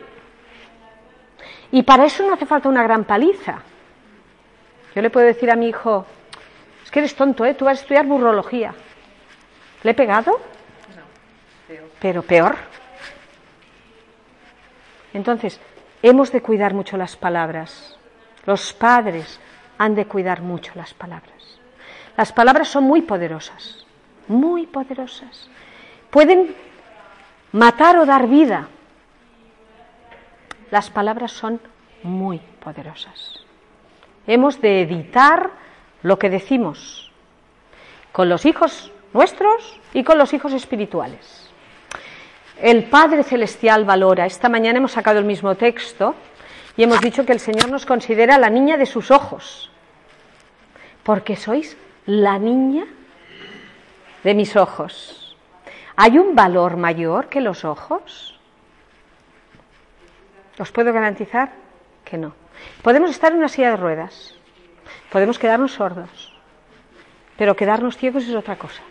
Y 1.71 1.83
para 1.83 2.07
eso 2.07 2.27
no 2.27 2.33
hace 2.33 2.47
falta 2.47 2.69
una 2.69 2.83
gran 2.83 3.05
paliza. 3.05 3.59
Yo 4.95 5.03
le 5.03 5.11
puedo 5.11 5.27
decir 5.27 5.51
a 5.51 5.57
mi 5.57 5.69
hijo, 5.69 6.07
es 6.83 6.91
que 6.91 7.01
eres 7.01 7.15
tonto, 7.15 7.45
¿eh? 7.45 7.53
tú 7.53 7.67
vas 7.67 7.79
a 7.79 7.83
estudiar 7.83 8.07
burrología. 8.07 8.75
¿Le 9.83 9.93
he 9.93 9.95
pegado? 9.95 10.33
No, 10.33 11.75
Pero 12.01 12.23
peor. 12.23 12.57
Entonces, 15.15 15.61
hemos 16.03 16.33
de 16.33 16.43
cuidar 16.43 16.75
mucho 16.75 16.97
las 16.97 17.17
palabras. 17.17 17.97
Los 18.45 18.73
padres 18.73 19.41
han 19.79 19.95
de 19.95 20.07
cuidar 20.07 20.43
mucho 20.43 20.73
las 20.75 20.95
palabras. 20.95 21.61
Las 22.17 22.33
palabras 22.33 22.69
son 22.69 22.85
muy 22.85 23.03
poderosas, 23.03 23.87
muy 24.27 24.67
poderosas. 24.67 25.49
Pueden 26.11 26.55
matar 27.53 27.99
o 27.99 28.07
dar 28.07 28.27
vida. 28.27 28.69
Las 30.71 30.91
palabras 30.91 31.33
son 31.33 31.61
muy 32.03 32.39
poderosas. 32.39 33.45
Hemos 34.27 34.61
de 34.61 34.83
editar 34.83 35.51
lo 36.03 36.19
que 36.19 36.29
decimos 36.29 37.13
con 38.13 38.29
los 38.29 38.45
hijos 38.47 38.93
nuestros 39.13 39.81
y 39.93 40.05
con 40.05 40.19
los 40.19 40.33
hijos 40.33 40.53
espirituales. 40.53 41.49
El 42.61 42.85
Padre 42.85 43.23
Celestial 43.23 43.85
valora, 43.85 44.27
esta 44.27 44.49
mañana 44.49 44.79
hemos 44.79 44.93
sacado 44.93 45.19
el 45.19 45.25
mismo 45.25 45.55
texto 45.55 46.15
y 46.77 46.83
hemos 46.83 47.01
dicho 47.01 47.25
que 47.25 47.33
el 47.33 47.41
Señor 47.41 47.71
nos 47.71 47.87
considera 47.87 48.39
la 48.39 48.51
niña 48.51 48.77
de 48.77 48.87
sus 48.87 49.11
ojos, 49.11 49.71
porque 51.05 51.37
sois 51.37 51.77
la 52.07 52.39
niña 52.39 52.85
de 54.25 54.35
mis 54.35 54.57
ojos. 54.57 55.37
¿Hay 55.97 56.19
un 56.19 56.35
valor 56.35 56.77
mayor 56.77 57.29
que 57.29 57.41
los 57.41 57.65
ojos? 57.65 58.39
Os 60.59 60.73
puedo 60.73 60.93
garantizar 60.93 61.53
que 62.05 62.19
no. 62.19 62.33
Podemos 62.83 63.11
estar 63.11 63.33
en 63.33 63.39
una 63.39 63.49
silla 63.49 63.71
de 63.71 63.77
ruedas, 63.77 64.35
podemos 65.11 65.39
quedarnos 65.39 65.73
sordos, 65.73 66.35
pero 67.37 67.55
quedarnos 67.55 67.97
ciegos 67.97 68.25
es 68.25 68.35
otra 68.35 68.57
cosa. 68.57 68.83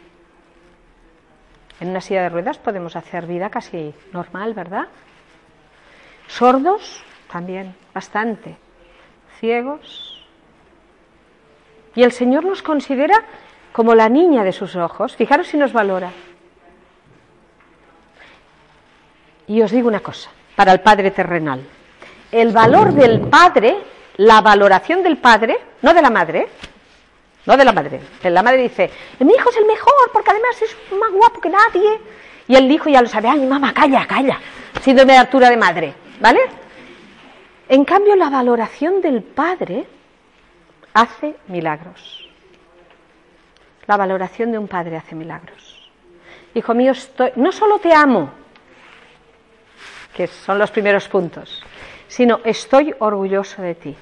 En 1.79 1.89
una 1.89 2.01
silla 2.01 2.23
de 2.23 2.29
ruedas 2.29 2.57
podemos 2.57 2.95
hacer 2.95 3.25
vida 3.27 3.49
casi 3.49 3.93
normal, 4.11 4.53
¿verdad? 4.53 4.87
Sordos 6.27 7.03
también, 7.31 7.75
bastante. 7.93 8.57
Ciegos. 9.39 10.25
Y 11.95 12.03
el 12.03 12.11
Señor 12.11 12.45
nos 12.45 12.61
considera 12.61 13.23
como 13.71 13.93
la 13.93 14.09
niña 14.09 14.43
de 14.43 14.51
sus 14.51 14.75
ojos. 14.75 15.15
Fijaros 15.15 15.47
si 15.47 15.57
nos 15.57 15.73
valora. 15.73 16.11
Y 19.47 19.61
os 19.61 19.71
digo 19.71 19.87
una 19.87 19.99
cosa, 19.99 20.29
para 20.55 20.73
el 20.73 20.81
Padre 20.81 21.11
terrenal. 21.11 21.61
El 22.31 22.51
valor 22.51 22.91
del 22.91 23.21
Padre, 23.21 23.77
la 24.17 24.41
valoración 24.41 25.03
del 25.03 25.17
Padre, 25.17 25.57
no 25.81 25.93
de 25.93 26.01
la 26.01 26.09
Madre, 26.09 26.49
no 27.47 27.57
de 27.57 27.65
la 27.65 27.71
madre. 27.71 28.01
La 28.23 28.43
madre 28.43 28.61
dice, 28.63 28.91
mi 29.19 29.33
hijo 29.33 29.49
es 29.49 29.57
el 29.57 29.65
mejor 29.65 30.11
porque 30.11 30.31
además 30.31 30.61
es 30.61 30.77
más 30.91 31.11
guapo 31.11 31.41
que 31.41 31.49
nadie. 31.49 31.99
Y 32.47 32.55
el 32.55 32.69
hijo 32.69 32.89
ya 32.89 33.01
lo 33.01 33.07
sabe, 33.07 33.29
ay, 33.29 33.45
mamá, 33.45 33.73
calla, 33.73 34.05
calla. 34.05 34.39
Síndrome 34.81 35.13
de 35.13 35.19
altura 35.19 35.49
de 35.49 35.57
madre, 35.57 35.93
¿vale? 36.19 36.41
En 37.69 37.83
cambio, 37.85 38.15
la 38.15 38.29
valoración 38.29 39.01
del 39.01 39.23
padre 39.23 39.87
hace 40.93 41.35
milagros. 41.47 42.29
La 43.85 43.95
valoración 43.95 44.51
de 44.51 44.57
un 44.57 44.67
padre 44.67 44.97
hace 44.97 45.15
milagros. 45.15 45.89
Hijo 46.53 46.73
mío, 46.73 46.91
estoy, 46.91 47.31
no 47.37 47.51
solo 47.53 47.79
te 47.79 47.93
amo, 47.93 48.29
que 50.13 50.27
son 50.27 50.59
los 50.59 50.71
primeros 50.71 51.07
puntos, 51.07 51.63
sino 52.07 52.41
estoy 52.43 52.93
orgulloso 52.99 53.61
de 53.61 53.75
ti. 53.75 53.95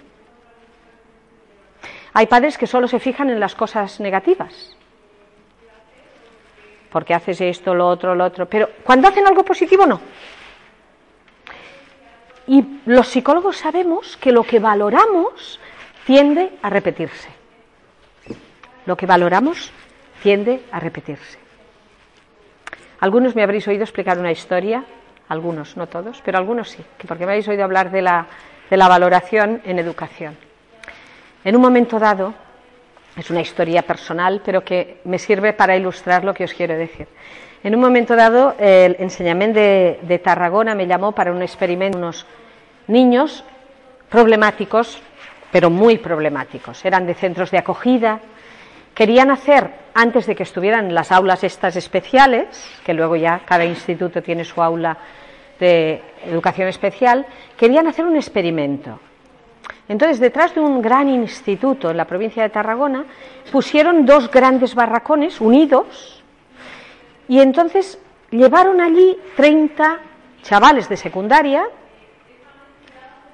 Hay 2.18 2.28
padres 2.28 2.58
que 2.58 2.66
solo 2.66 2.88
se 2.88 3.02
fijan 3.02 3.30
en 3.30 3.42
las 3.42 3.56
cosas 3.56 4.00
negativas. 4.00 4.78
Porque 6.90 7.14
haces 7.14 7.42
esto, 7.42 7.76
lo 7.76 7.90
otro, 7.90 8.16
lo 8.16 8.24
otro. 8.24 8.46
Pero 8.46 8.70
cuando 8.86 9.10
hacen 9.10 9.28
algo 9.28 9.44
positivo, 9.44 9.86
no. 9.86 10.00
Y 12.48 12.64
los 12.86 13.10
psicólogos 13.10 13.58
sabemos 13.58 14.16
que 14.16 14.32
lo 14.32 14.44
que 14.44 14.60
valoramos 14.60 15.60
tiende 16.06 16.54
a 16.62 16.70
repetirse. 16.70 17.28
Lo 18.86 18.96
que 18.96 19.06
valoramos 19.06 19.74
tiende 20.24 20.64
a 20.72 20.80
repetirse. 20.80 21.38
Algunos 23.02 23.36
me 23.36 23.44
habréis 23.44 23.68
oído 23.68 23.84
explicar 23.84 24.18
una 24.18 24.32
historia, 24.32 24.86
algunos, 25.28 25.76
no 25.76 25.88
todos, 25.88 26.22
pero 26.24 26.38
algunos 26.38 26.70
sí, 26.70 26.86
porque 27.10 27.26
me 27.26 27.34
habéis 27.34 27.50
oído 27.50 27.66
hablar 27.66 27.92
de 27.92 28.02
la, 28.02 28.28
de 28.70 28.78
la 28.78 28.88
valoración 28.88 29.62
en 29.66 29.80
educación. 29.80 30.38
En 31.46 31.56
un 31.56 31.62
momento 31.62 32.00
dado, 32.00 32.34
es 33.16 33.30
una 33.30 33.40
historia 33.40 33.84
personal, 33.84 34.42
pero 34.44 34.64
que 34.66 35.02
me 35.06 35.20
sirve 35.20 35.54
para 35.54 35.78
ilustrar 35.78 36.24
lo 36.24 36.34
que 36.34 36.44
os 36.44 36.54
quiero 36.56 36.76
decir. 36.76 37.08
En 37.64 37.76
un 37.76 37.82
momento 37.82 38.16
dado, 38.16 38.56
el 38.58 38.96
enseñamiento 38.98 39.60
de, 39.60 40.22
Tarragona 40.24 40.74
me 40.74 40.88
llamó 40.88 41.12
para 41.12 41.32
un 41.32 41.44
experimento 41.44 42.00
unos 42.00 42.26
niños 42.88 43.44
problemáticos, 44.10 45.00
pero 45.52 45.70
muy 45.70 46.00
problemáticos. 46.00 46.84
Eran 46.84 47.06
de 47.06 47.14
centros 47.14 47.52
de 47.52 47.60
acogida. 47.60 48.22
Querían 48.96 49.30
hacer, 49.30 49.70
antes 49.94 50.26
de 50.26 50.36
que 50.36 50.44
estuvieran 50.44 50.96
las 50.96 51.12
aulas 51.12 51.44
estas 51.44 51.76
especiales, 51.76 52.48
que 52.84 52.96
luego 52.96 53.18
ya 53.18 53.42
cada 53.46 53.66
instituto 53.66 54.24
tiene 54.24 54.46
su 54.46 54.64
aula 54.64 54.98
de 55.60 56.02
educación 56.26 56.70
especial, 56.70 57.28
querían 57.56 57.86
hacer 57.86 58.04
un 58.04 58.16
experimento. 58.16 59.00
Entonces, 59.88 60.20
detrás 60.20 60.56
de 60.56 60.62
un 60.62 60.82
gran 60.82 61.10
instituto 61.10 61.92
en 61.92 61.98
la 61.98 62.06
provincia 62.06 62.44
de 62.44 62.50
Tarragona, 62.50 63.06
pusieron 63.52 64.06
dos 64.06 64.32
grandes 64.32 64.74
barracones 64.74 65.40
unidos 65.40 66.24
y 67.28 67.40
entonces 67.40 68.00
llevaron 68.32 68.82
allí 68.82 69.18
30 69.36 70.00
chavales 70.42 70.90
de 70.90 70.98
secundaria, 70.98 71.66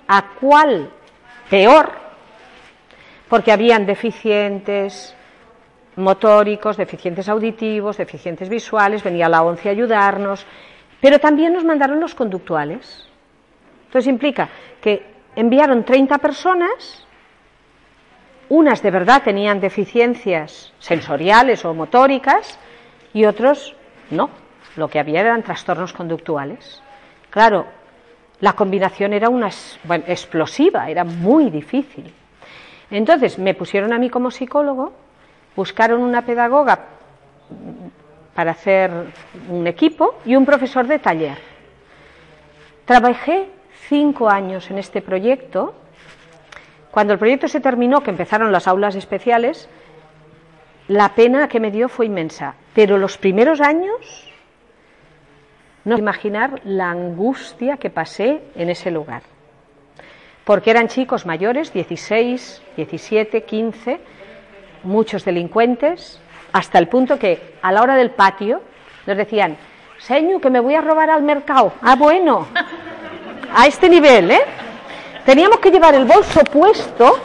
a 0.07 0.25
cuál 0.39 0.89
peor, 1.49 1.91
porque 3.29 3.51
habían 3.51 3.85
deficientes 3.85 5.15
motóricos, 5.95 6.77
deficientes 6.77 7.29
auditivos, 7.29 7.97
deficientes 7.97 8.49
visuales, 8.49 9.03
venía 9.03 9.29
la 9.29 9.41
ONCE 9.41 9.69
a 9.69 9.71
ayudarnos, 9.71 10.45
pero 10.99 11.19
también 11.19 11.53
nos 11.53 11.63
mandaron 11.63 11.99
los 11.99 12.15
conductuales. 12.15 13.07
Entonces 13.85 14.09
implica 14.09 14.49
que 14.81 15.10
enviaron 15.35 15.83
30 15.83 16.17
personas, 16.17 17.05
unas 18.49 18.81
de 18.81 18.91
verdad 18.91 19.23
tenían 19.23 19.59
deficiencias 19.59 20.73
sensoriales 20.79 21.63
o 21.63 21.73
motóricas 21.73 22.59
y 23.13 23.25
otros 23.25 23.75
no, 24.09 24.29
lo 24.75 24.89
que 24.89 24.99
había 24.99 25.21
eran 25.21 25.43
trastornos 25.43 25.93
conductuales. 25.93 26.81
Claro, 27.29 27.65
la 28.41 28.53
combinación 28.53 29.13
era 29.13 29.29
una 29.29 29.49
explosiva, 30.07 30.89
era 30.89 31.03
muy 31.03 31.49
difícil. 31.49 32.13
Entonces 32.89 33.39
me 33.39 33.53
pusieron 33.53 33.93
a 33.93 33.99
mí 33.99 34.09
como 34.09 34.31
psicólogo, 34.31 34.91
buscaron 35.55 36.01
una 36.01 36.25
pedagoga 36.25 36.79
para 38.35 38.51
hacer 38.51 38.91
un 39.49 39.67
equipo 39.67 40.15
y 40.25 40.35
un 40.35 40.45
profesor 40.45 40.87
de 40.87 40.99
taller. 40.99 41.37
Trabajé 42.85 43.47
cinco 43.91 44.29
años 44.29 44.71
en 44.71 44.77
este 44.77 45.01
proyecto. 45.01 45.75
Cuando 46.91 47.11
el 47.11 47.19
proyecto 47.19 47.49
se 47.49 47.59
terminó, 47.59 48.01
que 48.01 48.09
empezaron 48.09 48.53
las 48.53 48.65
aulas 48.65 48.95
especiales, 48.95 49.67
la 50.87 51.09
pena 51.09 51.49
que 51.49 51.59
me 51.59 51.71
dio 51.71 51.89
fue 51.89 52.05
inmensa. 52.05 52.55
Pero 52.73 52.97
los 52.97 53.17
primeros 53.17 53.59
años, 53.59 54.31
no 55.83 55.97
imaginar 55.97 56.61
la 56.63 56.89
angustia 56.89 57.75
que 57.75 57.89
pasé 57.89 58.41
en 58.55 58.69
ese 58.69 58.91
lugar. 58.91 59.23
Porque 60.45 60.71
eran 60.71 60.87
chicos 60.87 61.25
mayores, 61.25 61.73
16, 61.73 62.61
17, 62.77 63.43
15, 63.43 63.99
muchos 64.83 65.25
delincuentes, 65.25 66.21
hasta 66.53 66.79
el 66.79 66.87
punto 66.87 67.19
que 67.19 67.55
a 67.61 67.73
la 67.73 67.81
hora 67.81 67.95
del 67.95 68.11
patio 68.11 68.61
nos 69.05 69.17
decían, 69.17 69.57
Señor, 69.97 70.39
que 70.39 70.49
me 70.49 70.61
voy 70.61 70.75
a 70.75 70.81
robar 70.81 71.09
al 71.09 71.23
mercado. 71.23 71.73
Ah, 71.81 71.97
bueno, 71.97 72.47
a 73.55 73.67
este 73.67 73.89
nivel, 73.89 74.31
¿eh? 74.31 74.41
Teníamos 75.25 75.59
que 75.59 75.71
llevar 75.71 75.95
el 75.95 76.05
bolso 76.05 76.41
puesto 76.43 77.19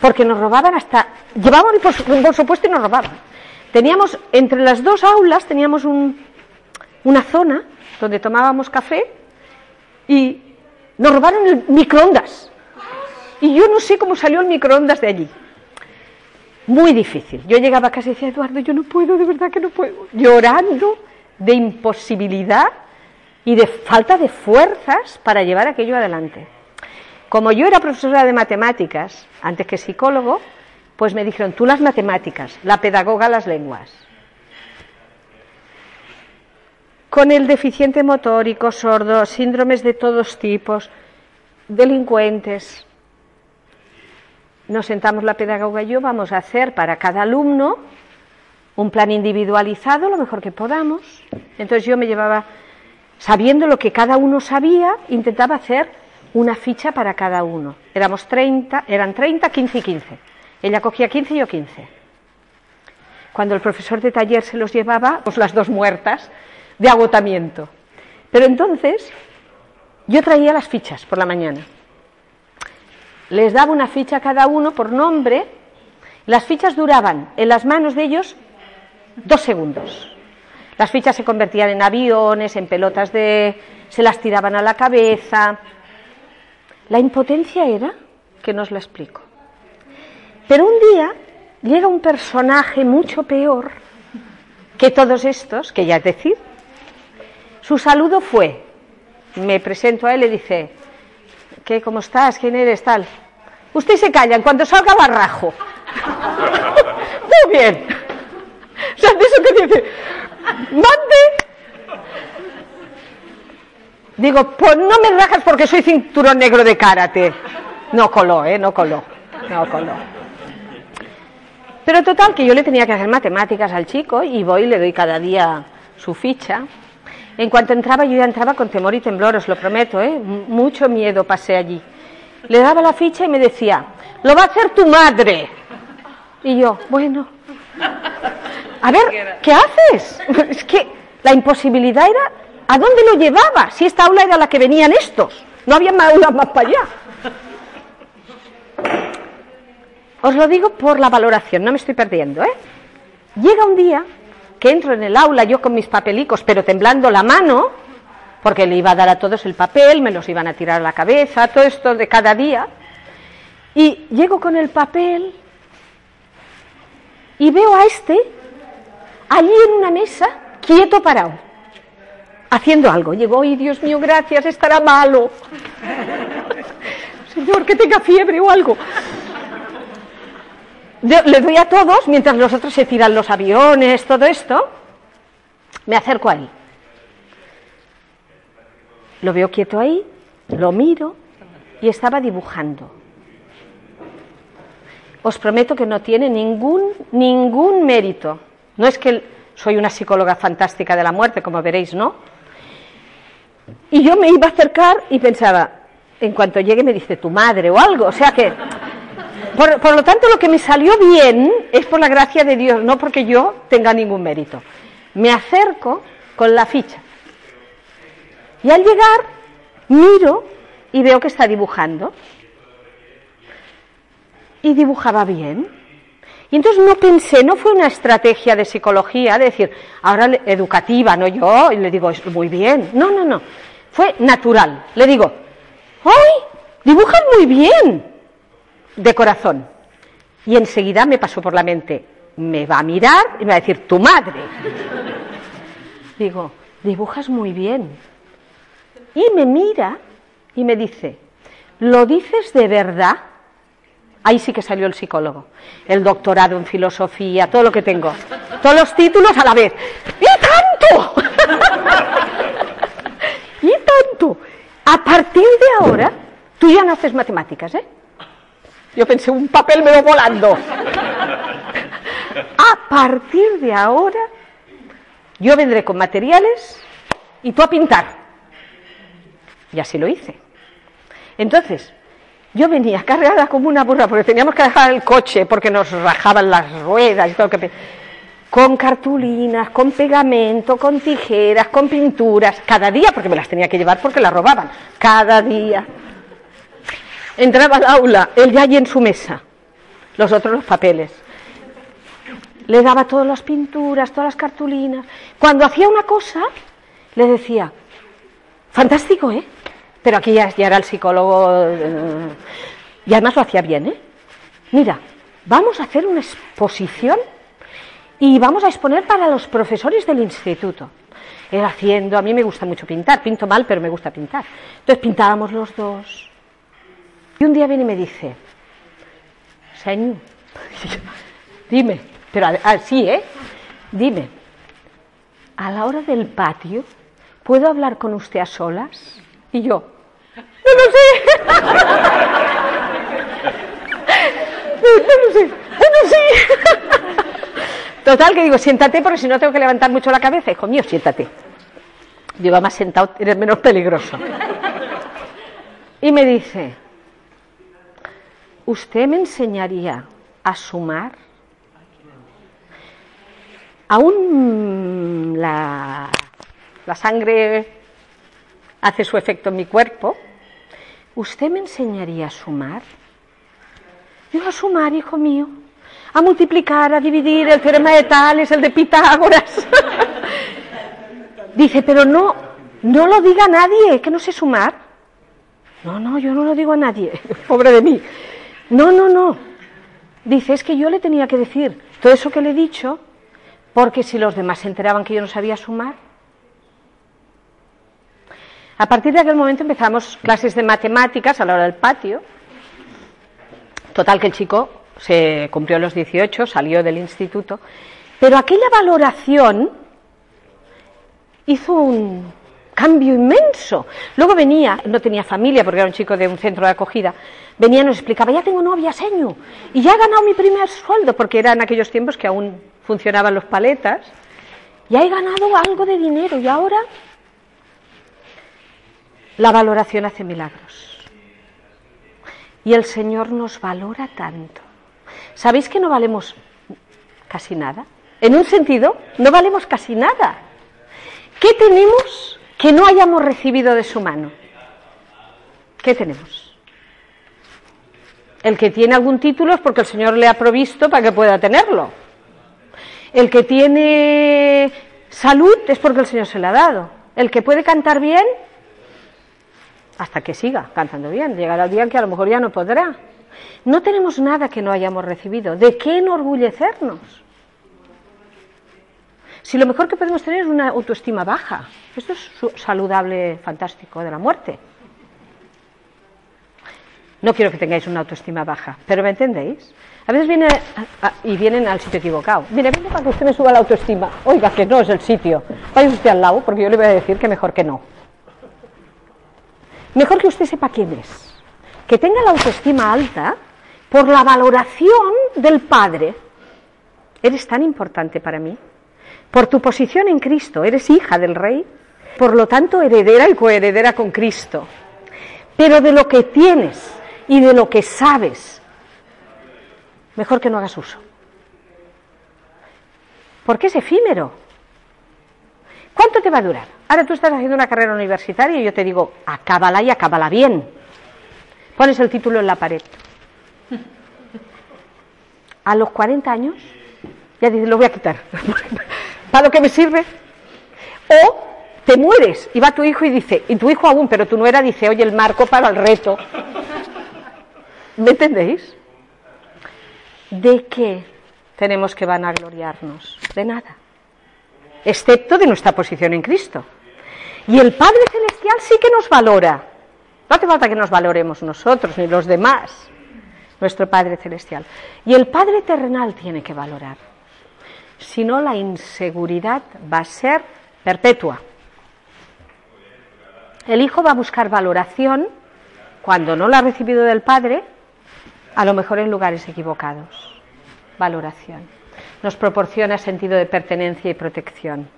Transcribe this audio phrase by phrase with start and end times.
[0.00, 1.06] porque nos robaban hasta...
[1.34, 1.74] Llevábamos
[2.08, 3.12] el bolso puesto y nos robaban.
[3.72, 7.62] Teníamos, entre las dos aulas, teníamos una zona
[8.00, 9.06] donde tomábamos café
[10.08, 10.42] y
[10.98, 12.50] nos robaron el microondas.
[13.40, 15.28] Y yo no sé cómo salió el microondas de allí.
[16.66, 17.42] Muy difícil.
[17.46, 20.06] Yo llegaba a casa y decía, Eduardo, yo no puedo, de verdad que no puedo.
[20.12, 20.98] Llorando
[21.38, 22.66] de imposibilidad
[23.44, 26.46] y de falta de fuerzas para llevar aquello adelante.
[27.28, 30.40] Como yo era profesora de matemáticas, antes que psicólogo,
[30.96, 33.90] pues me dijeron, tú las matemáticas, la pedagoga las lenguas.
[37.10, 40.90] Con el deficiente motórico, sordo, síndromes de todos tipos,
[41.68, 42.86] delincuentes,
[44.68, 47.76] nos sentamos la pedagoga y yo, vamos a hacer para cada alumno
[48.76, 51.22] un plan individualizado lo mejor que podamos.
[51.58, 52.44] Entonces yo me llevaba,
[53.22, 55.88] sabiendo lo que cada uno sabía, intentaba hacer
[56.34, 57.76] una ficha para cada uno.
[57.94, 60.18] Éramos 30, eran 30, 15 y 15.
[60.62, 61.88] Ella cogía 15 y yo 15.
[63.32, 66.30] Cuando el profesor de taller se los llevaba, pues las dos muertas
[66.78, 67.68] de agotamiento.
[68.30, 69.12] Pero entonces
[70.06, 71.60] yo traía las fichas por la mañana
[73.32, 75.46] les daba una ficha a cada uno por nombre,
[76.26, 78.36] las fichas duraban en las manos de ellos
[79.16, 80.11] dos segundos.
[80.82, 83.54] Las fichas se convertían en aviones, en pelotas de...
[83.88, 85.56] se las tiraban a la cabeza.
[86.88, 87.94] La impotencia era,
[88.42, 89.20] que no os la explico.
[90.48, 91.14] Pero un día
[91.62, 93.70] llega un personaje mucho peor
[94.76, 96.34] que todos estos, que ya es decir,
[97.60, 98.64] su saludo fue,
[99.36, 100.70] me presento a él y dice,
[101.64, 102.40] ¿qué, cómo estás?
[102.40, 102.82] ¿Quién eres?
[102.82, 103.06] Tal.
[103.72, 105.54] Usted se calla, en cuanto salga barrajo.
[107.22, 107.86] Muy bien.
[108.96, 109.84] O sea, que dice,
[110.70, 111.22] mande.
[114.16, 117.32] Digo, pues no me rajas porque soy cinturón negro de karate.
[117.92, 118.58] No coló, ¿eh?
[118.58, 119.02] No coló.
[119.48, 119.92] No coló.
[121.84, 124.78] Pero total, que yo le tenía que hacer matemáticas al chico y voy y le
[124.78, 125.64] doy cada día
[125.96, 126.62] su ficha.
[127.36, 130.18] En cuanto entraba, yo ya entraba con temor y temblor, os lo prometo, ¿eh?
[130.18, 131.82] Mucho miedo pasé allí
[132.48, 133.84] le daba la ficha y me decía,
[134.22, 135.48] lo va a hacer tu madre.
[136.44, 137.26] Y yo, bueno,
[138.82, 140.20] a ver, ¿qué haces?
[140.50, 140.86] Es que
[141.22, 142.32] la imposibilidad era,
[142.66, 143.70] ¿a dónde lo llevaba?
[143.70, 146.80] Si esta aula era la que venían estos, no había más aulas más para allá.
[150.20, 152.52] os lo digo por la valoración, no me estoy perdiendo, ¿eh?
[153.36, 154.04] Llega un día
[154.58, 157.70] que entro en el aula yo con mis papelicos, pero temblando la mano,
[158.42, 160.84] porque le iba a dar a todos el papel, me los iban a tirar a
[160.84, 162.66] la cabeza, todo esto de cada día,
[163.74, 165.34] y llego con el papel
[167.38, 168.41] y veo a este
[169.32, 170.28] allí en una mesa,
[170.60, 171.32] quieto parado,
[172.50, 173.14] haciendo algo.
[173.14, 175.30] Llegó, y Dios mío, gracias, estará malo.
[177.34, 178.76] Señor, que tenga fiebre o algo.
[181.02, 184.68] Le doy a todos, mientras los otros se tiran los aviones, todo esto,
[185.86, 186.48] me acerco a él.
[189.22, 190.04] Lo veo quieto ahí,
[190.48, 191.16] lo miro
[191.80, 192.90] y estaba dibujando.
[195.22, 198.38] Os prometo que no tiene ningún, ningún mérito.
[198.76, 199.22] No es que
[199.54, 202.14] soy una psicóloga fantástica de la muerte, como veréis, ¿no?
[203.90, 205.70] Y yo me iba a acercar y pensaba,
[206.20, 208.06] en cuanto llegue me dice tu madre o algo.
[208.06, 208.52] O sea que,
[209.56, 212.96] por, lo tanto, lo que me salió bien es por la gracia de Dios, no
[212.98, 214.62] porque yo tenga ningún mérito.
[215.14, 216.02] Me acerco
[216.36, 216.98] con la ficha.
[218.62, 219.20] Y al llegar,
[219.88, 220.44] miro
[220.92, 222.12] y veo que está dibujando.
[224.62, 225.81] Y dibujaba bien.
[226.52, 229.70] Y entonces no pensé, no fue una estrategia de psicología, de decir,
[230.02, 232.90] ahora educativa, no yo, y le digo, muy bien.
[232.92, 233.40] No, no, no.
[233.90, 234.84] Fue natural.
[234.94, 235.32] Le digo,
[236.04, 236.44] ¡ay!
[236.84, 238.04] Dibujan muy bien.
[238.96, 239.66] De corazón.
[240.44, 242.04] Y enseguida me pasó por la mente,
[242.36, 244.42] me va a mirar y me va a decir, tu madre.
[246.18, 247.88] Digo, dibujas muy bien.
[249.14, 249.96] Y me mira
[250.54, 251.16] y me dice,
[251.78, 253.16] ¿lo dices de verdad?
[254.24, 255.46] Ahí sí que salió el psicólogo.
[255.86, 258.12] El doctorado en filosofía, todo lo que tengo.
[258.62, 259.72] Todos los títulos a la vez.
[260.20, 261.14] ¡Y tanto!
[263.62, 264.38] ¡Y tanto!
[264.84, 266.12] A partir de ahora,
[266.58, 267.84] tú ya no haces matemáticas, ¿eh?
[268.94, 270.56] Yo pensé, un papel me va volando.
[272.58, 274.20] A partir de ahora,
[275.38, 276.80] yo vendré con materiales
[277.42, 278.22] y tú a pintar.
[279.72, 280.38] Y así lo hice.
[281.38, 281.92] Entonces,
[282.54, 286.50] yo venía cargada como una burra porque teníamos que dejar el coche porque nos rajaban
[286.50, 287.70] las ruedas y todo lo que
[288.52, 293.78] con cartulinas, con pegamento, con tijeras, con pinturas, cada día, porque me las tenía que
[293.78, 295.86] llevar porque las robaban, cada día.
[297.38, 299.40] Entraba al aula, él ya allí en su mesa,
[300.18, 301.10] los otros los papeles.
[302.66, 305.06] Le daba todas las pinturas, todas las cartulinas.
[305.38, 306.42] Cuando hacía una cosa,
[307.14, 307.72] le decía,
[308.70, 309.44] fantástico, ¿eh?
[310.02, 312.28] Pero aquí ya, era el psicólogo eh,
[313.06, 314.00] y además lo hacía bien, ¿eh?
[314.72, 314.98] Mira,
[315.46, 317.18] vamos a hacer una exposición
[318.18, 320.90] y vamos a exponer para los profesores del instituto.
[321.50, 324.44] Era haciendo, a mí me gusta mucho pintar, pinto mal, pero me gusta pintar.
[324.80, 326.30] Entonces pintábamos los dos.
[327.38, 328.34] Y un día viene y me dice,
[329.82, 330.16] Señor,
[331.70, 332.00] dime,
[332.32, 333.22] pero así, ¿eh?
[333.90, 334.28] Dime,
[335.56, 336.84] a la hora del patio,
[337.42, 339.21] ¿puedo hablar con usted a solas?
[339.52, 339.82] Y yo,
[340.36, 341.06] no lo sé.
[344.82, 344.88] No,
[345.26, 345.46] lo sé.
[345.46, 346.16] No sé.
[348.04, 350.50] Total, que digo, siéntate porque si no tengo que levantar mucho la cabeza.
[350.50, 351.28] Hijo mío, siéntate.
[352.38, 354.18] Digo, más sentado eres menos peligroso.
[356.00, 356.74] Y me dice,
[358.66, 360.04] ¿usted me enseñaría
[360.42, 361.12] a sumar?
[363.88, 366.08] Aún la,
[366.86, 367.81] la sangre
[368.82, 370.16] hace su efecto en mi cuerpo.
[371.14, 372.82] ¿Usted me enseñaría a sumar?
[374.30, 375.48] Digo, a sumar, hijo mío.
[376.12, 379.66] A multiplicar, a dividir, el teorema de Tales, el de Pitágoras.
[381.54, 382.34] Dice, pero no,
[382.82, 384.74] no lo diga a nadie, que no sé sumar.
[385.84, 387.12] No, no, yo no lo digo a nadie,
[387.48, 388.00] pobre de mí.
[388.70, 389.36] No, no, no.
[390.24, 392.98] Dice, es que yo le tenía que decir todo eso que le he dicho,
[393.74, 395.94] porque si los demás se enteraban que yo no sabía sumar,
[398.78, 402.22] a partir de aquel momento empezamos clases de matemáticas a la hora del patio.
[403.92, 404.68] Total que el chico
[404.98, 407.60] se cumplió los 18, salió del instituto,
[408.18, 409.70] pero aquella valoración
[411.46, 412.32] hizo un
[412.74, 413.86] cambio inmenso.
[414.16, 417.14] Luego venía, no tenía familia porque era un chico de un centro de acogida,
[417.58, 419.36] venía y nos explicaba, ya tengo novia, seño,
[419.74, 423.44] y ya he ganado mi primer sueldo, porque eran aquellos tiempos que aún funcionaban los
[423.44, 424.00] paletas,
[424.88, 426.76] ya he ganado algo de dinero y ahora
[429.38, 430.98] la valoración hace milagros.
[432.64, 434.60] Y el Señor nos valora tanto.
[435.34, 436.34] ¿Sabéis que no valemos
[437.28, 437.86] casi nada?
[438.20, 440.38] En un sentido, no valemos casi nada.
[441.40, 444.30] ¿Qué tenemos que no hayamos recibido de su mano?
[445.82, 446.54] ¿Qué tenemos?
[448.42, 451.38] El que tiene algún título es porque el Señor le ha provisto para que pueda
[451.38, 451.90] tenerlo.
[453.12, 454.72] El que tiene
[455.10, 456.90] salud es porque el Señor se la ha dado.
[457.14, 458.24] El que puede cantar bien,
[460.02, 461.36] hasta que siga cantando bien.
[461.36, 462.96] Llegará el día en que a lo mejor ya no podrá.
[463.64, 465.54] No tenemos nada que no hayamos recibido.
[465.56, 466.98] ¿De qué enorgullecernos?
[469.42, 474.10] Si lo mejor que podemos tener es una autoestima baja, esto es saludable, fantástico de
[474.10, 474.58] la muerte.
[477.20, 479.72] No quiero que tengáis una autoestima baja, pero ¿me entendéis?
[480.08, 480.48] A veces viene
[481.22, 482.44] y vienen al sitio equivocado.
[482.50, 484.10] Mire, vengo para que usted me suba la autoestima.
[484.24, 485.44] Oiga, que no es el sitio.
[485.72, 487.91] Vaya usted al lado, porque yo le voy a decir que mejor que no.
[489.94, 491.34] Mejor que usted sepa quién es.
[491.86, 493.36] Que tenga la autoestima alta
[493.88, 496.14] por la valoración del Padre.
[497.22, 498.56] Eres tan importante para mí.
[499.30, 501.64] Por tu posición en Cristo, eres hija del Rey,
[502.18, 504.66] por lo tanto heredera y coheredera con Cristo.
[505.56, 506.92] Pero de lo que tienes
[507.28, 508.60] y de lo que sabes,
[510.16, 510.98] mejor que no hagas uso.
[513.44, 514.41] Porque es efímero.
[516.02, 516.66] ¿Cuánto te va a durar?
[516.88, 520.68] Ahora tú estás haciendo una carrera universitaria y yo te digo, acábala y acábala bien.
[521.76, 522.82] Pones el título en la pared.
[525.64, 526.56] A los 40 años,
[527.40, 528.16] ya dices, lo voy a quitar.
[529.30, 530.04] ¿Para lo que me sirve?
[531.06, 531.38] O
[531.86, 534.60] te mueres y va tu hijo y dice, y tu hijo aún, pero tu nuera
[534.60, 536.18] dice, oye, el marco para el reto.
[537.96, 538.74] ¿Me entendéis?
[540.30, 541.04] ¿De qué
[541.54, 543.20] tenemos que vanagloriarnos?
[543.36, 543.76] De nada.
[544.84, 546.64] Excepto de nuestra posición en Cristo.
[547.46, 549.64] Y el Padre Celestial sí que nos valora.
[550.28, 552.88] No hace falta que nos valoremos nosotros ni los demás.
[553.60, 554.64] Nuestro Padre Celestial.
[555.04, 556.96] Y el Padre Terrenal tiene que valorar
[558.02, 559.62] si no la inseguridad
[559.92, 560.42] va a ser
[560.84, 561.40] perpetua.
[563.66, 565.28] El hijo va a buscar valoración
[566.02, 567.62] cuando no la ha recibido del padre,
[568.54, 570.40] a lo mejor en lugares equivocados.
[570.98, 571.62] Valoración.
[572.22, 574.88] Nos proporciona sentido de pertenencia y protección.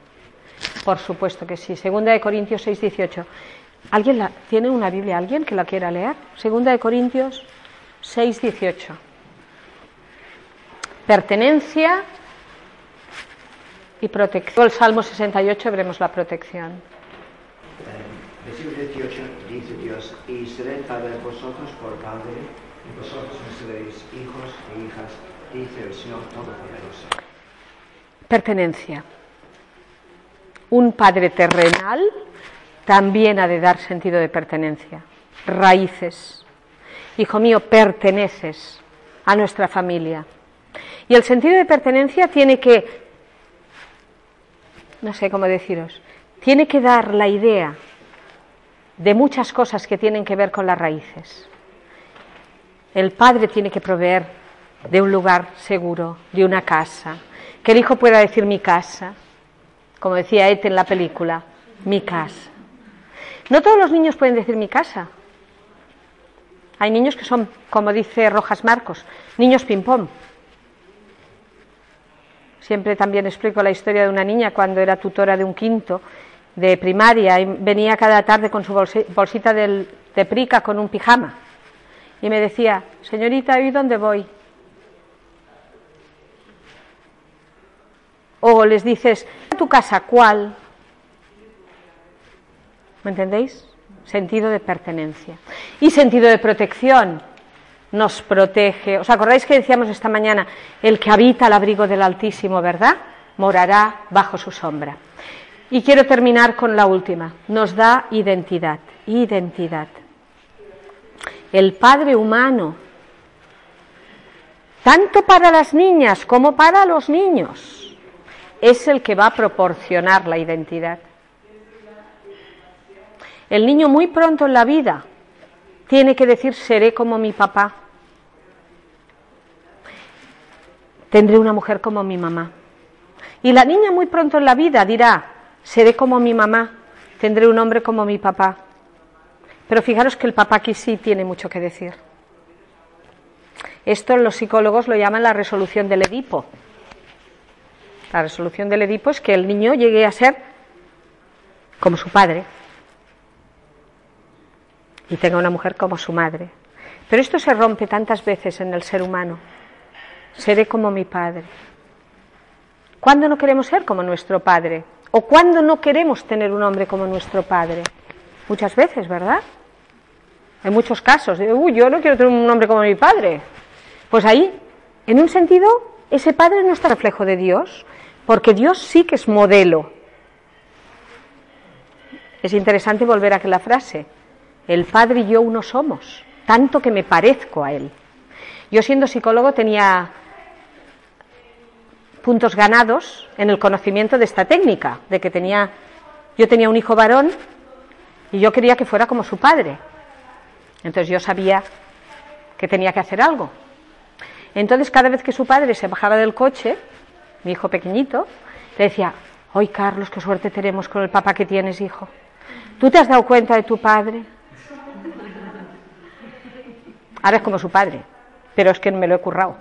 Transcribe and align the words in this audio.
Por 0.84 0.98
supuesto 0.98 1.46
que 1.46 1.56
sí. 1.56 1.76
Segunda 1.76 2.12
de 2.12 2.20
Corintios 2.20 2.62
6, 2.62 2.80
18. 2.80 3.26
¿Alguien 3.90 4.28
tiene 4.48 4.70
una 4.70 4.90
Biblia? 4.90 5.18
¿Alguien 5.18 5.44
que 5.44 5.54
la 5.54 5.64
quiera 5.64 5.90
leer? 5.90 6.14
Segunda 6.36 6.72
de 6.72 6.78
Corintios 6.78 7.44
6, 8.00 8.40
18. 8.40 8.94
Pertenencia 11.06 12.02
y 14.00 14.08
protección. 14.08 14.64
El 14.66 14.70
Salmo 14.70 15.02
68 15.02 15.70
veremos 15.70 16.00
la 16.00 16.10
protección. 16.10 16.80
Versículo 18.46 18.76
18 18.76 19.22
dice 19.48 19.74
Dios, 19.82 20.14
y 20.28 20.46
seré 20.46 20.76
para 20.86 21.16
vosotros 21.24 21.70
por 21.80 21.94
Padre, 22.04 22.36
y 22.84 23.00
vosotros 23.00 23.40
seréis 23.58 24.04
hijos 24.12 24.52
e 24.76 24.84
hijas, 24.84 25.10
dice 25.54 25.84
el 25.86 25.94
Señor 25.94 26.20
Todopoderoso. 26.30 27.08
Pertenencia. 28.26 29.04
Un 30.70 30.92
Padre 30.92 31.30
terrenal 31.30 32.02
también 32.84 33.38
ha 33.38 33.46
de 33.46 33.60
dar 33.60 33.78
sentido 33.78 34.18
de 34.18 34.28
pertenencia. 34.28 35.02
Raíces. 35.46 36.44
Hijo 37.16 37.38
mío, 37.38 37.60
perteneces 37.60 38.80
a 39.24 39.36
nuestra 39.36 39.68
familia. 39.68 40.26
Y 41.08 41.14
el 41.14 41.22
sentido 41.22 41.56
de 41.56 41.64
pertenencia 41.64 42.28
tiene 42.28 42.58
que 42.58 43.04
no 45.04 45.12
sé 45.12 45.30
cómo 45.30 45.44
deciros, 45.44 46.00
tiene 46.40 46.66
que 46.66 46.80
dar 46.80 47.14
la 47.14 47.28
idea 47.28 47.74
de 48.96 49.14
muchas 49.14 49.52
cosas 49.52 49.86
que 49.86 49.98
tienen 49.98 50.24
que 50.24 50.34
ver 50.34 50.50
con 50.50 50.66
las 50.66 50.78
raíces. 50.78 51.46
El 52.94 53.12
padre 53.12 53.48
tiene 53.48 53.70
que 53.70 53.82
proveer 53.82 54.24
de 54.90 55.02
un 55.02 55.10
lugar 55.10 55.48
seguro, 55.56 56.16
de 56.32 56.44
una 56.44 56.62
casa, 56.62 57.16
que 57.62 57.72
el 57.72 57.78
hijo 57.78 57.96
pueda 57.96 58.18
decir 58.18 58.44
mi 58.44 58.58
casa, 58.58 59.14
como 59.98 60.14
decía 60.14 60.48
Ete 60.50 60.68
en 60.68 60.74
la 60.74 60.84
película, 60.84 61.42
mi 61.84 62.02
casa. 62.02 62.50
No 63.50 63.62
todos 63.62 63.78
los 63.78 63.90
niños 63.90 64.16
pueden 64.16 64.34
decir 64.34 64.56
mi 64.56 64.68
casa. 64.68 65.08
Hay 66.78 66.90
niños 66.90 67.16
que 67.16 67.24
son, 67.24 67.48
como 67.70 67.92
dice 67.92 68.28
Rojas 68.30 68.64
Marcos, 68.64 69.04
niños 69.38 69.64
ping-pong. 69.64 70.06
Siempre 72.60 72.96
también 72.96 73.26
explico 73.26 73.62
la 73.62 73.70
historia 73.70 74.02
de 74.02 74.08
una 74.08 74.24
niña 74.24 74.52
cuando 74.52 74.80
era 74.80 74.96
tutora 74.96 75.36
de 75.36 75.44
un 75.44 75.54
quinto 75.54 76.00
de 76.56 76.76
primaria 76.76 77.40
y 77.40 77.44
venía 77.44 77.96
cada 77.96 78.22
tarde 78.22 78.50
con 78.50 78.64
su 78.64 78.72
bolsita 78.72 79.52
de 79.52 80.24
prica 80.28 80.60
con 80.62 80.78
un 80.78 80.88
pijama. 80.88 81.34
Y 82.22 82.30
me 82.30 82.40
decía, 82.40 82.82
señorita, 83.02 83.60
¿y 83.60 83.70
dónde 83.70 83.96
voy? 83.98 84.26
O 88.46 88.66
les 88.66 88.84
dices, 88.84 89.26
¿a 89.50 89.56
tu 89.56 89.66
casa 89.66 90.00
cuál? 90.00 90.54
¿Me 93.02 93.10
entendéis? 93.10 93.64
Sentido 94.04 94.50
de 94.50 94.60
pertenencia. 94.60 95.38
Y 95.80 95.90
sentido 95.90 96.28
de 96.28 96.36
protección 96.36 97.22
nos 97.92 98.20
protege. 98.20 98.98
¿Os 98.98 99.08
acordáis 99.08 99.46
que 99.46 99.54
decíamos 99.54 99.88
esta 99.88 100.10
mañana, 100.10 100.46
el 100.82 100.98
que 100.98 101.10
habita 101.10 101.46
al 101.46 101.54
abrigo 101.54 101.88
del 101.88 102.02
Altísimo, 102.02 102.60
¿verdad? 102.60 102.96
Morará 103.38 104.02
bajo 104.10 104.36
su 104.36 104.50
sombra. 104.50 104.94
Y 105.70 105.82
quiero 105.82 106.04
terminar 106.04 106.54
con 106.54 106.76
la 106.76 106.84
última. 106.84 107.32
Nos 107.48 107.74
da 107.74 108.08
identidad. 108.10 108.78
Identidad. 109.06 109.88
El 111.50 111.72
Padre 111.72 112.14
humano, 112.14 112.76
tanto 114.82 115.22
para 115.22 115.50
las 115.50 115.72
niñas 115.72 116.26
como 116.26 116.54
para 116.54 116.84
los 116.84 117.08
niños, 117.08 117.83
es 118.70 118.88
el 118.88 119.02
que 119.02 119.14
va 119.14 119.26
a 119.26 119.34
proporcionar 119.34 120.26
la 120.26 120.38
identidad. 120.38 120.98
El 123.50 123.66
niño 123.66 123.88
muy 123.88 124.06
pronto 124.06 124.46
en 124.46 124.52
la 124.52 124.64
vida 124.64 125.04
tiene 125.86 126.16
que 126.16 126.26
decir 126.26 126.54
seré 126.54 126.94
como 126.94 127.18
mi 127.18 127.32
papá. 127.32 127.74
tendré 131.14 131.38
una 131.38 131.52
mujer 131.52 131.80
como 131.80 132.02
mi 132.02 132.18
mamá. 132.18 132.50
Y 133.40 133.52
la 133.52 133.64
niña 133.64 133.92
muy 133.92 134.06
pronto 134.06 134.38
en 134.38 134.44
la 134.44 134.56
vida 134.56 134.84
dirá, 134.84 135.26
seré 135.62 135.94
como 135.94 136.18
mi 136.18 136.34
mamá, 136.34 136.72
tendré 137.20 137.46
un 137.46 137.56
hombre 137.56 137.84
como 137.84 138.04
mi 138.04 138.18
papá. 138.18 138.56
Pero 139.68 139.80
fijaros 139.80 140.16
que 140.16 140.26
el 140.26 140.34
papá 140.34 140.56
aquí 140.56 140.74
sí 140.74 140.96
tiene 140.96 141.24
mucho 141.24 141.48
que 141.48 141.60
decir. 141.60 141.94
Esto 143.86 144.16
los 144.16 144.34
psicólogos 144.34 144.88
lo 144.88 144.96
llaman 144.96 145.22
la 145.22 145.32
resolución 145.32 145.88
del 145.88 146.02
Edipo. 146.02 146.46
La 148.14 148.22
resolución 148.22 148.68
del 148.68 148.82
Edipo 148.82 149.10
es 149.10 149.20
que 149.20 149.34
el 149.34 149.44
niño 149.44 149.74
llegue 149.74 150.06
a 150.06 150.12
ser 150.12 150.36
como 151.80 151.96
su 151.96 152.10
padre 152.10 152.44
y 155.10 155.16
tenga 155.16 155.36
una 155.36 155.50
mujer 155.50 155.74
como 155.74 155.98
su 155.98 156.12
madre. 156.12 156.48
Pero 157.10 157.20
esto 157.20 157.40
se 157.40 157.52
rompe 157.52 157.88
tantas 157.88 158.24
veces 158.24 158.60
en 158.60 158.72
el 158.72 158.84
ser 158.84 159.02
humano 159.02 159.36
seré 160.36 160.66
como 160.66 160.92
mi 160.92 161.04
Padre. 161.04 161.42
¿Cuándo 163.00 163.28
no 163.28 163.36
queremos 163.36 163.66
ser 163.66 163.84
como 163.84 164.04
nuestro 164.04 164.38
Padre? 164.38 164.84
¿O 165.10 165.22
cuándo 165.22 165.60
no 165.60 165.80
queremos 165.80 166.24
tener 166.24 166.52
un 166.52 166.62
hombre 166.62 166.86
como 166.86 167.08
nuestro 167.08 167.42
Padre? 167.42 167.82
Muchas 168.48 168.76
veces, 168.76 169.08
¿verdad? 169.08 169.40
En 170.62 170.72
muchos 170.72 171.02
casos. 171.02 171.40
Uy, 171.40 171.72
yo 171.72 171.90
no 171.90 172.00
quiero 172.00 172.16
tener 172.16 172.32
un 172.32 172.48
hombre 172.48 172.68
como 172.68 172.82
mi 172.82 172.94
padre. 172.94 173.40
Pues 174.08 174.24
ahí, 174.24 174.56
en 175.04 175.18
un 175.18 175.28
sentido, 175.28 175.68
ese 176.12 176.32
padre 176.32 176.62
no 176.62 176.72
está 176.72 176.88
reflejo 176.88 177.24
de 177.24 177.36
Dios, 177.36 177.84
porque 178.26 178.54
Dios 178.54 178.78
sí 178.78 179.04
que 179.04 179.14
es 179.16 179.28
modelo. 179.28 179.92
Es 182.42 182.52
interesante 182.52 183.04
volver 183.04 183.32
a 183.32 183.36
aquella 183.36 183.58
frase. 183.58 184.06
El 184.66 184.84
padre 184.84 185.20
y 185.20 185.28
yo 185.28 185.40
uno 185.40 185.62
somos, 185.62 186.24
tanto 186.46 186.80
que 186.80 186.90
me 186.90 187.04
parezco 187.04 187.64
a 187.64 187.72
él. 187.72 187.90
Yo 188.70 188.82
siendo 188.82 189.06
psicólogo 189.06 189.52
tenía 189.52 190.10
puntos 192.22 192.56
ganados 192.56 193.28
en 193.36 193.50
el 193.50 193.58
conocimiento 193.58 194.16
de 194.16 194.24
esta 194.24 194.46
técnica, 194.46 195.00
de 195.10 195.20
que 195.20 195.30
tenía, 195.30 195.70
yo 196.38 196.48
tenía 196.48 196.70
un 196.70 196.76
hijo 196.76 196.96
varón 196.96 197.30
y 198.32 198.40
yo 198.40 198.50
quería 198.50 198.76
que 198.76 198.86
fuera 198.86 199.06
como 199.06 199.22
su 199.22 199.36
padre. 199.36 199.78
Entonces 200.82 201.08
yo 201.08 201.20
sabía 201.20 201.62
que 202.56 202.66
tenía 202.66 202.92
que 202.92 203.00
hacer 203.00 203.20
algo. 203.20 203.50
Entonces 204.54 204.90
cada 204.90 205.10
vez 205.10 205.22
que 205.22 205.32
su 205.32 205.44
padre 205.44 205.74
se 205.74 205.88
bajaba 205.88 206.16
del 206.16 206.32
coche, 206.32 206.78
mi 207.44 207.52
hijo 207.52 207.68
pequeñito, 207.68 208.26
le 208.78 208.84
decía, 208.84 209.12
hoy 209.52 209.68
Carlos, 209.68 210.10
qué 210.10 210.20
suerte 210.20 210.50
tenemos 210.50 210.88
con 210.88 211.02
el 211.02 211.10
papá 211.10 211.34
que 211.34 211.46
tienes, 211.46 211.80
hijo. 211.80 212.08
¿Tú 212.78 212.90
te 212.90 212.98
has 212.98 213.08
dado 213.08 213.24
cuenta 213.24 213.54
de 213.54 213.62
tu 213.62 213.78
padre? 213.78 214.22
Ahora 217.22 217.36
es 217.38 217.42
como 217.42 217.58
su 217.58 217.70
padre, 217.70 218.02
pero 218.54 218.70
es 218.70 218.80
que 218.80 218.90
me 218.90 219.06
lo 219.06 219.14
he 219.14 219.20
currado. 219.20 219.56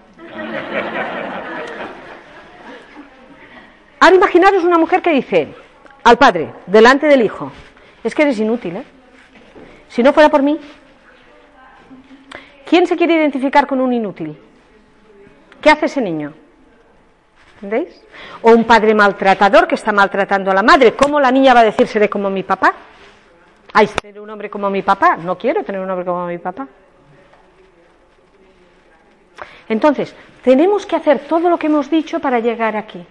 Ahora 3.99 4.15
imaginaros 4.15 4.63
una 4.63 4.77
mujer 4.77 5.01
que 5.01 5.11
dice 5.11 5.53
al 6.03 6.17
padre, 6.17 6.53
delante 6.67 7.07
del 7.07 7.21
hijo, 7.21 7.51
es 8.03 8.13
que 8.13 8.23
eres 8.23 8.37
inútil, 8.39 8.77
¿eh? 8.77 8.83
Si 9.87 10.03
no 10.03 10.11
fuera 10.11 10.27
por 10.27 10.41
mí, 10.41 10.59
¿quién 12.65 12.85
se 12.87 12.97
quiere 12.97 13.15
identificar 13.15 13.65
con 13.65 13.79
un 13.79 13.93
inútil? 13.93 14.37
¿Qué 15.61 15.69
hace 15.69 15.85
ese 15.85 16.01
niño? 16.01 16.33
¿Entendéis? 17.63 17.95
O 18.41 18.51
un 18.51 18.65
padre 18.65 18.93
maltratador 18.93 19.67
que 19.67 19.75
está 19.75 19.93
maltratando 19.93 20.51
a 20.51 20.53
la 20.53 20.63
madre. 20.63 20.93
¿Cómo 20.93 21.17
la 21.17 21.31
niña 21.31 21.53
va 21.53 21.61
a 21.61 21.71
decir 21.71 21.87
seré 21.87 22.09
como 22.09 22.29
mi 22.29 22.43
papá? 22.43 22.73
Ay, 23.71 23.87
ser 23.87 24.19
un 24.19 24.29
hombre 24.29 24.49
como 24.49 24.69
mi 24.69 24.81
papá. 24.81 25.15
No 25.15 25.37
quiero 25.37 25.63
tener 25.63 25.79
un 25.79 25.89
hombre 25.89 26.05
como 26.05 26.27
mi 26.27 26.39
papá. 26.39 26.67
Entonces, 29.69 30.13
tenemos 30.43 30.85
que 30.85 30.97
hacer 30.97 31.19
todo 31.19 31.49
lo 31.49 31.57
que 31.57 31.67
hemos 31.67 31.89
dicho 31.89 32.19
para 32.19 32.39
llegar 32.39 32.75
aquí. 32.75 33.01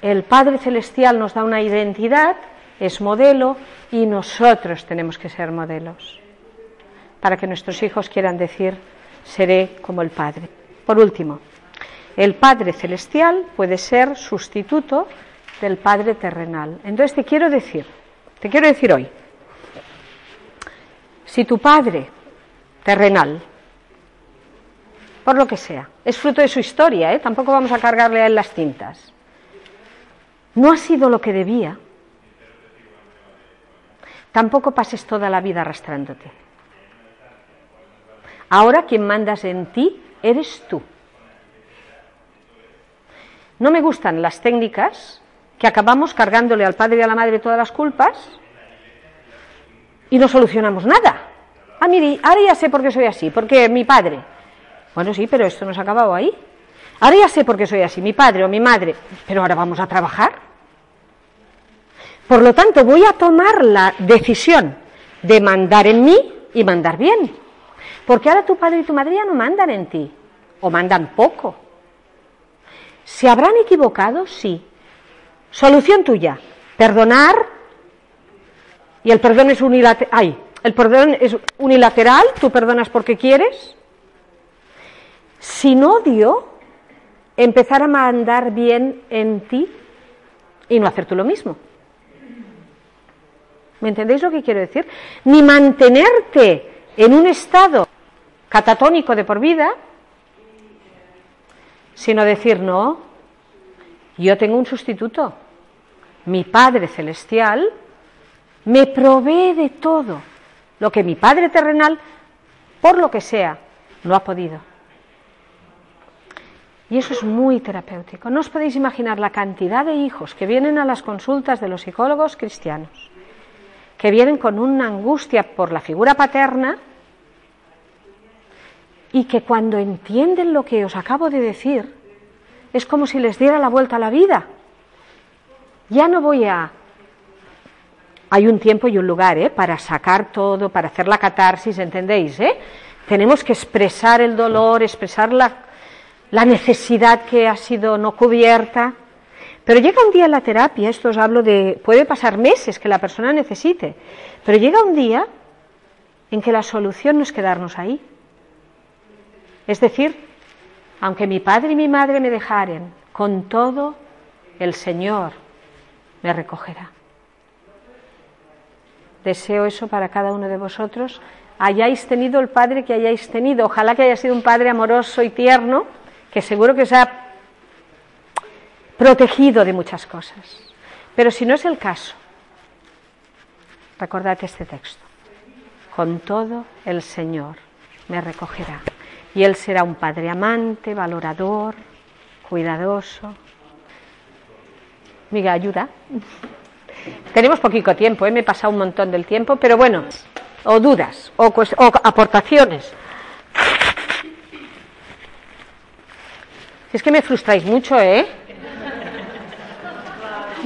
El 0.00 0.22
Padre 0.22 0.58
Celestial 0.58 1.18
nos 1.18 1.34
da 1.34 1.42
una 1.42 1.60
identidad, 1.60 2.36
es 2.78 3.00
modelo, 3.00 3.56
y 3.90 4.06
nosotros 4.06 4.86
tenemos 4.86 5.18
que 5.18 5.28
ser 5.28 5.50
modelos, 5.50 6.20
para 7.20 7.36
que 7.36 7.48
nuestros 7.48 7.82
hijos 7.82 8.08
quieran 8.08 8.38
decir, 8.38 8.76
seré 9.24 9.78
como 9.82 10.00
el 10.00 10.10
Padre. 10.10 10.48
Por 10.86 10.98
último, 10.98 11.40
el 12.16 12.34
Padre 12.34 12.72
Celestial 12.72 13.46
puede 13.56 13.78
ser 13.78 14.16
sustituto 14.16 15.08
del 15.60 15.78
Padre 15.78 16.14
terrenal. 16.14 16.80
Entonces 16.84 17.14
te 17.14 17.24
quiero 17.24 17.48
decir, 17.48 17.86
te 18.40 18.48
quiero 18.48 18.66
decir 18.66 18.92
hoy, 18.92 19.08
si 21.24 21.44
tu 21.44 21.58
Padre 21.58 22.08
terrenal 22.82 23.40
por 25.24 25.36
lo 25.36 25.46
que 25.46 25.56
sea. 25.56 25.88
Es 26.04 26.18
fruto 26.18 26.40
de 26.40 26.48
su 26.48 26.58
historia, 26.58 27.12
¿eh? 27.12 27.20
tampoco 27.20 27.52
vamos 27.52 27.72
a 27.72 27.78
cargarle 27.78 28.20
a 28.20 28.26
él 28.26 28.34
las 28.34 28.52
cintas. 28.52 29.12
No 30.54 30.72
ha 30.72 30.76
sido 30.76 31.08
lo 31.08 31.20
que 31.20 31.32
debía. 31.32 31.78
Tampoco 34.32 34.72
pases 34.72 35.04
toda 35.04 35.30
la 35.30 35.40
vida 35.40 35.60
arrastrándote. 35.60 36.30
Ahora 38.48 38.84
quien 38.84 39.06
mandas 39.06 39.44
en 39.44 39.66
ti 39.66 40.02
eres 40.22 40.62
tú. 40.68 40.82
No 43.62 43.70
me 43.70 43.80
gustan 43.80 44.20
las 44.20 44.40
técnicas 44.40 45.22
que 45.56 45.68
acabamos 45.68 46.14
cargándole 46.14 46.64
al 46.64 46.74
padre 46.74 46.98
y 46.98 47.02
a 47.02 47.06
la 47.06 47.14
madre 47.14 47.38
todas 47.38 47.56
las 47.56 47.70
culpas 47.70 48.28
y 50.10 50.18
no 50.18 50.26
solucionamos 50.26 50.84
nada. 50.84 51.28
Ah, 51.78 51.86
mire, 51.86 52.18
ahora 52.24 52.40
ya 52.44 52.56
sé 52.56 52.68
por 52.68 52.82
qué 52.82 52.90
soy 52.90 53.04
así, 53.04 53.30
porque 53.30 53.68
mi 53.68 53.84
padre, 53.84 54.18
bueno, 54.96 55.14
sí, 55.14 55.28
pero 55.28 55.46
esto 55.46 55.64
no 55.64 55.72
se 55.72 55.78
ha 55.78 55.84
acabado 55.84 56.12
ahí. 56.12 56.34
Ahora 56.98 57.18
ya 57.18 57.28
sé 57.28 57.44
por 57.44 57.56
qué 57.56 57.64
soy 57.64 57.82
así, 57.82 58.02
mi 58.02 58.12
padre 58.12 58.44
o 58.44 58.48
mi 58.48 58.58
madre, 58.58 58.96
pero 59.28 59.42
ahora 59.42 59.54
vamos 59.54 59.78
a 59.78 59.86
trabajar. 59.86 60.32
Por 62.26 62.42
lo 62.42 62.52
tanto, 62.52 62.84
voy 62.84 63.04
a 63.04 63.12
tomar 63.12 63.64
la 63.64 63.94
decisión 63.96 64.76
de 65.22 65.40
mandar 65.40 65.86
en 65.86 66.04
mí 66.04 66.34
y 66.52 66.64
mandar 66.64 66.96
bien. 66.96 67.32
Porque 68.08 68.28
ahora 68.28 68.44
tu 68.44 68.56
padre 68.56 68.80
y 68.80 68.82
tu 68.82 68.92
madre 68.92 69.14
ya 69.14 69.24
no 69.24 69.34
mandan 69.34 69.70
en 69.70 69.86
ti, 69.86 70.12
o 70.60 70.68
mandan 70.68 71.12
poco. 71.14 71.61
¿Se 73.04 73.28
habrán 73.28 73.52
equivocado? 73.62 74.26
Sí. 74.26 74.64
Solución 75.50 76.04
tuya, 76.04 76.38
perdonar, 76.76 77.34
y 79.04 79.10
el 79.10 79.20
perdón 79.20 79.50
es 79.50 79.60
unilateral. 79.60 80.08
Ay, 80.12 80.38
el 80.62 80.74
perdón 80.74 81.16
es 81.20 81.36
unilateral, 81.58 82.24
tú 82.40 82.50
perdonas 82.50 82.88
porque 82.88 83.16
quieres, 83.16 83.76
sin 85.40 85.82
odio, 85.84 86.46
empezar 87.36 87.82
a 87.82 87.88
mandar 87.88 88.52
bien 88.52 89.02
en 89.10 89.40
ti 89.40 89.68
y 90.68 90.78
no 90.78 90.86
hacer 90.86 91.06
tú 91.06 91.14
lo 91.16 91.24
mismo. 91.24 91.56
¿Me 93.80 93.88
entendéis 93.88 94.22
lo 94.22 94.30
que 94.30 94.42
quiero 94.42 94.60
decir? 94.60 94.86
Ni 95.24 95.42
mantenerte 95.42 96.84
en 96.96 97.12
un 97.12 97.26
estado 97.26 97.88
catatónico 98.48 99.16
de 99.16 99.24
por 99.24 99.40
vida, 99.40 99.74
sino 101.94 102.24
decir, 102.24 102.60
no, 102.60 102.98
yo 104.16 104.36
tengo 104.36 104.56
un 104.56 104.66
sustituto. 104.66 105.34
Mi 106.26 106.44
Padre 106.44 106.88
Celestial 106.88 107.68
me 108.64 108.86
provee 108.86 109.54
de 109.54 109.70
todo 109.70 110.20
lo 110.78 110.90
que 110.90 111.02
mi 111.02 111.14
Padre 111.14 111.48
terrenal, 111.48 111.98
por 112.80 112.98
lo 112.98 113.10
que 113.10 113.20
sea, 113.20 113.58
no 114.04 114.14
ha 114.14 114.24
podido. 114.24 114.60
Y 116.90 116.98
eso 116.98 117.14
es 117.14 117.22
muy 117.22 117.60
terapéutico. 117.60 118.28
No 118.28 118.40
os 118.40 118.50
podéis 118.50 118.76
imaginar 118.76 119.18
la 119.18 119.30
cantidad 119.30 119.84
de 119.84 119.94
hijos 119.94 120.34
que 120.34 120.46
vienen 120.46 120.78
a 120.78 120.84
las 120.84 121.02
consultas 121.02 121.60
de 121.60 121.68
los 121.68 121.82
psicólogos 121.82 122.36
cristianos, 122.36 123.10
que 123.96 124.10
vienen 124.10 124.36
con 124.36 124.58
una 124.58 124.88
angustia 124.88 125.42
por 125.42 125.72
la 125.72 125.80
figura 125.80 126.14
paterna 126.14 126.76
y 129.12 129.24
que 129.24 129.42
cuando 129.42 129.78
entienden 129.78 130.52
lo 130.52 130.64
que 130.64 130.84
os 130.84 130.96
acabo 130.96 131.28
de 131.28 131.40
decir, 131.40 131.94
es 132.72 132.86
como 132.86 133.06
si 133.06 133.18
les 133.18 133.38
diera 133.38 133.58
la 133.58 133.68
vuelta 133.68 133.96
a 133.96 133.98
la 133.98 134.10
vida. 134.10 134.46
Ya 135.90 136.08
no 136.08 136.20
voy 136.20 136.44
a... 136.44 136.70
Hay 138.30 138.46
un 138.46 138.58
tiempo 138.58 138.88
y 138.88 138.96
un 138.96 139.06
lugar 139.06 139.36
¿eh? 139.36 139.50
para 139.50 139.78
sacar 139.78 140.32
todo, 140.32 140.70
para 140.70 140.88
hacer 140.88 141.06
la 141.06 141.18
catarsis, 141.18 141.78
¿entendéis? 141.78 142.40
Eh? 142.40 142.56
Tenemos 143.06 143.44
que 143.44 143.52
expresar 143.52 144.22
el 144.22 144.34
dolor, 144.34 144.82
expresar 144.82 145.34
la, 145.34 145.52
la 146.30 146.46
necesidad 146.46 147.26
que 147.26 147.46
ha 147.46 147.56
sido 147.56 147.98
no 147.98 148.16
cubierta. 148.16 148.94
Pero 149.64 149.80
llega 149.80 150.04
un 150.06 150.12
día 150.12 150.24
en 150.24 150.30
la 150.30 150.40
terapia, 150.40 150.88
esto 150.88 151.10
os 151.10 151.18
hablo 151.18 151.42
de, 151.42 151.78
puede 151.84 152.06
pasar 152.06 152.38
meses 152.38 152.78
que 152.78 152.88
la 152.88 152.98
persona 152.98 153.32
necesite, 153.32 153.94
pero 154.44 154.58
llega 154.58 154.82
un 154.82 154.94
día 154.94 155.26
en 156.30 156.40
que 156.40 156.50
la 156.50 156.62
solución 156.62 157.18
no 157.18 157.22
es 157.22 157.32
quedarnos 157.32 157.78
ahí. 157.78 158.00
Es 159.66 159.80
decir, 159.80 160.16
aunque 161.00 161.26
mi 161.26 161.40
padre 161.40 161.72
y 161.72 161.76
mi 161.76 161.88
madre 161.88 162.20
me 162.20 162.30
dejaren, 162.30 162.92
con 163.12 163.48
todo 163.48 163.94
el 164.58 164.74
Señor 164.74 165.32
me 166.22 166.32
recogerá. 166.32 166.90
Deseo 169.24 169.66
eso 169.66 169.86
para 169.86 170.08
cada 170.08 170.32
uno 170.32 170.48
de 170.48 170.56
vosotros. 170.56 171.20
Hayáis 171.58 172.06
tenido 172.06 172.40
el 172.40 172.48
padre 172.48 172.84
que 172.84 172.94
hayáis 172.94 173.28
tenido. 173.28 173.66
Ojalá 173.66 173.94
que 173.94 174.02
haya 174.02 174.16
sido 174.16 174.34
un 174.34 174.42
padre 174.42 174.68
amoroso 174.70 175.22
y 175.22 175.30
tierno 175.30 175.86
que 176.32 176.42
seguro 176.42 176.74
que 176.74 176.82
os 176.82 176.92
ha 176.92 177.10
protegido 178.96 179.64
de 179.64 179.72
muchas 179.72 180.06
cosas. 180.06 180.72
Pero 181.14 181.30
si 181.30 181.44
no 181.44 181.54
es 181.54 181.64
el 181.64 181.78
caso, 181.78 182.14
recordad 183.98 184.38
este 184.42 184.64
texto. 184.64 185.02
Con 185.94 186.20
todo 186.20 186.64
el 186.84 187.02
Señor 187.02 187.56
me 188.08 188.20
recogerá. 188.20 188.80
Y 189.34 189.44
Él 189.44 189.56
será 189.56 189.82
un 189.82 189.94
padre 189.94 190.28
amante, 190.28 190.94
valorador, 190.94 191.74
cuidadoso. 192.48 193.34
Mira, 195.30 195.52
ayuda. 195.52 195.88
Tenemos 197.34 197.58
poquito 197.60 197.96
tiempo, 197.96 198.26
¿eh? 198.26 198.30
me 198.30 198.40
he 198.40 198.44
pasado 198.44 198.72
un 198.72 198.78
montón 198.78 199.10
del 199.10 199.24
tiempo, 199.24 199.56
pero 199.56 199.76
bueno, 199.76 200.04
o 200.64 200.78
dudas, 200.78 201.32
o, 201.36 201.46
o 201.46 201.92
aportaciones. 202.04 202.92
Es 206.92 207.02
que 207.02 207.10
me 207.10 207.22
frustráis 207.22 207.64
mucho, 207.64 207.98
¿eh? 207.98 208.26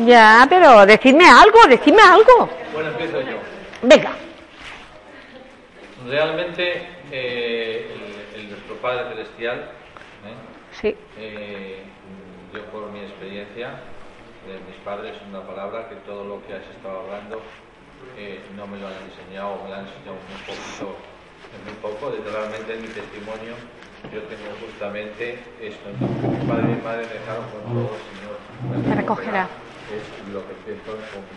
Ya, 0.05 0.47
pero 0.49 0.85
decidme 0.85 1.25
algo, 1.25 1.67
decidme 1.69 2.03
algo. 2.03 2.51
Bueno, 2.75 2.91
empiezo 2.91 3.21
yo. 3.21 3.39
Venga. 3.83 4.11
Realmente, 6.07 6.89
eh, 7.11 8.06
nuestro 8.77 8.83
Padre 8.83 9.09
Celestial, 9.09 9.59
¿eh? 9.61 10.37
sí. 10.73 10.97
Eh, 11.19 11.83
yo 12.53 12.65
por 12.67 12.91
mi 12.91 13.01
experiencia 13.01 13.81
de 14.47 14.61
mis 14.69 14.77
padres, 14.85 15.15
una 15.29 15.43
palabra 15.43 15.89
que 15.89 15.97
todo 16.07 16.25
lo 16.25 16.47
que 16.47 16.55
has 16.55 16.67
estado 16.77 17.01
hablando 17.01 17.43
no 18.57 18.67
me 18.67 18.79
lo 18.79 18.87
han 18.87 18.95
enseñado, 19.09 19.63
me 19.65 19.71
lo 19.71 19.75
han 19.77 19.87
enseñado 19.87 20.17
un 20.17 20.41
poquito, 20.47 20.97
muy 21.65 21.75
poco, 21.83 22.15
literalmente 22.15 22.75
en 22.75 22.83
mi 22.83 22.89
testimonio 22.89 23.55
yo 24.13 24.23
tengo 24.23 24.55
justamente 24.61 25.39
esto, 25.61 25.89
mi 25.99 26.47
padre 26.47 26.65
y 26.65 26.75
mi 26.77 26.83
madre 26.83 27.07
me 27.07 27.15
dejaron 27.15 27.45
con 27.51 27.63
todo 27.63 27.91
el 27.97 28.03
Señor. 28.07 28.89
Me 28.89 28.95
recogerá. 28.95 29.49
Es 29.91 30.33
lo 30.33 30.47
que 30.47 30.55
pienso 30.65 30.93
con 30.93 31.23
mi 31.27 31.37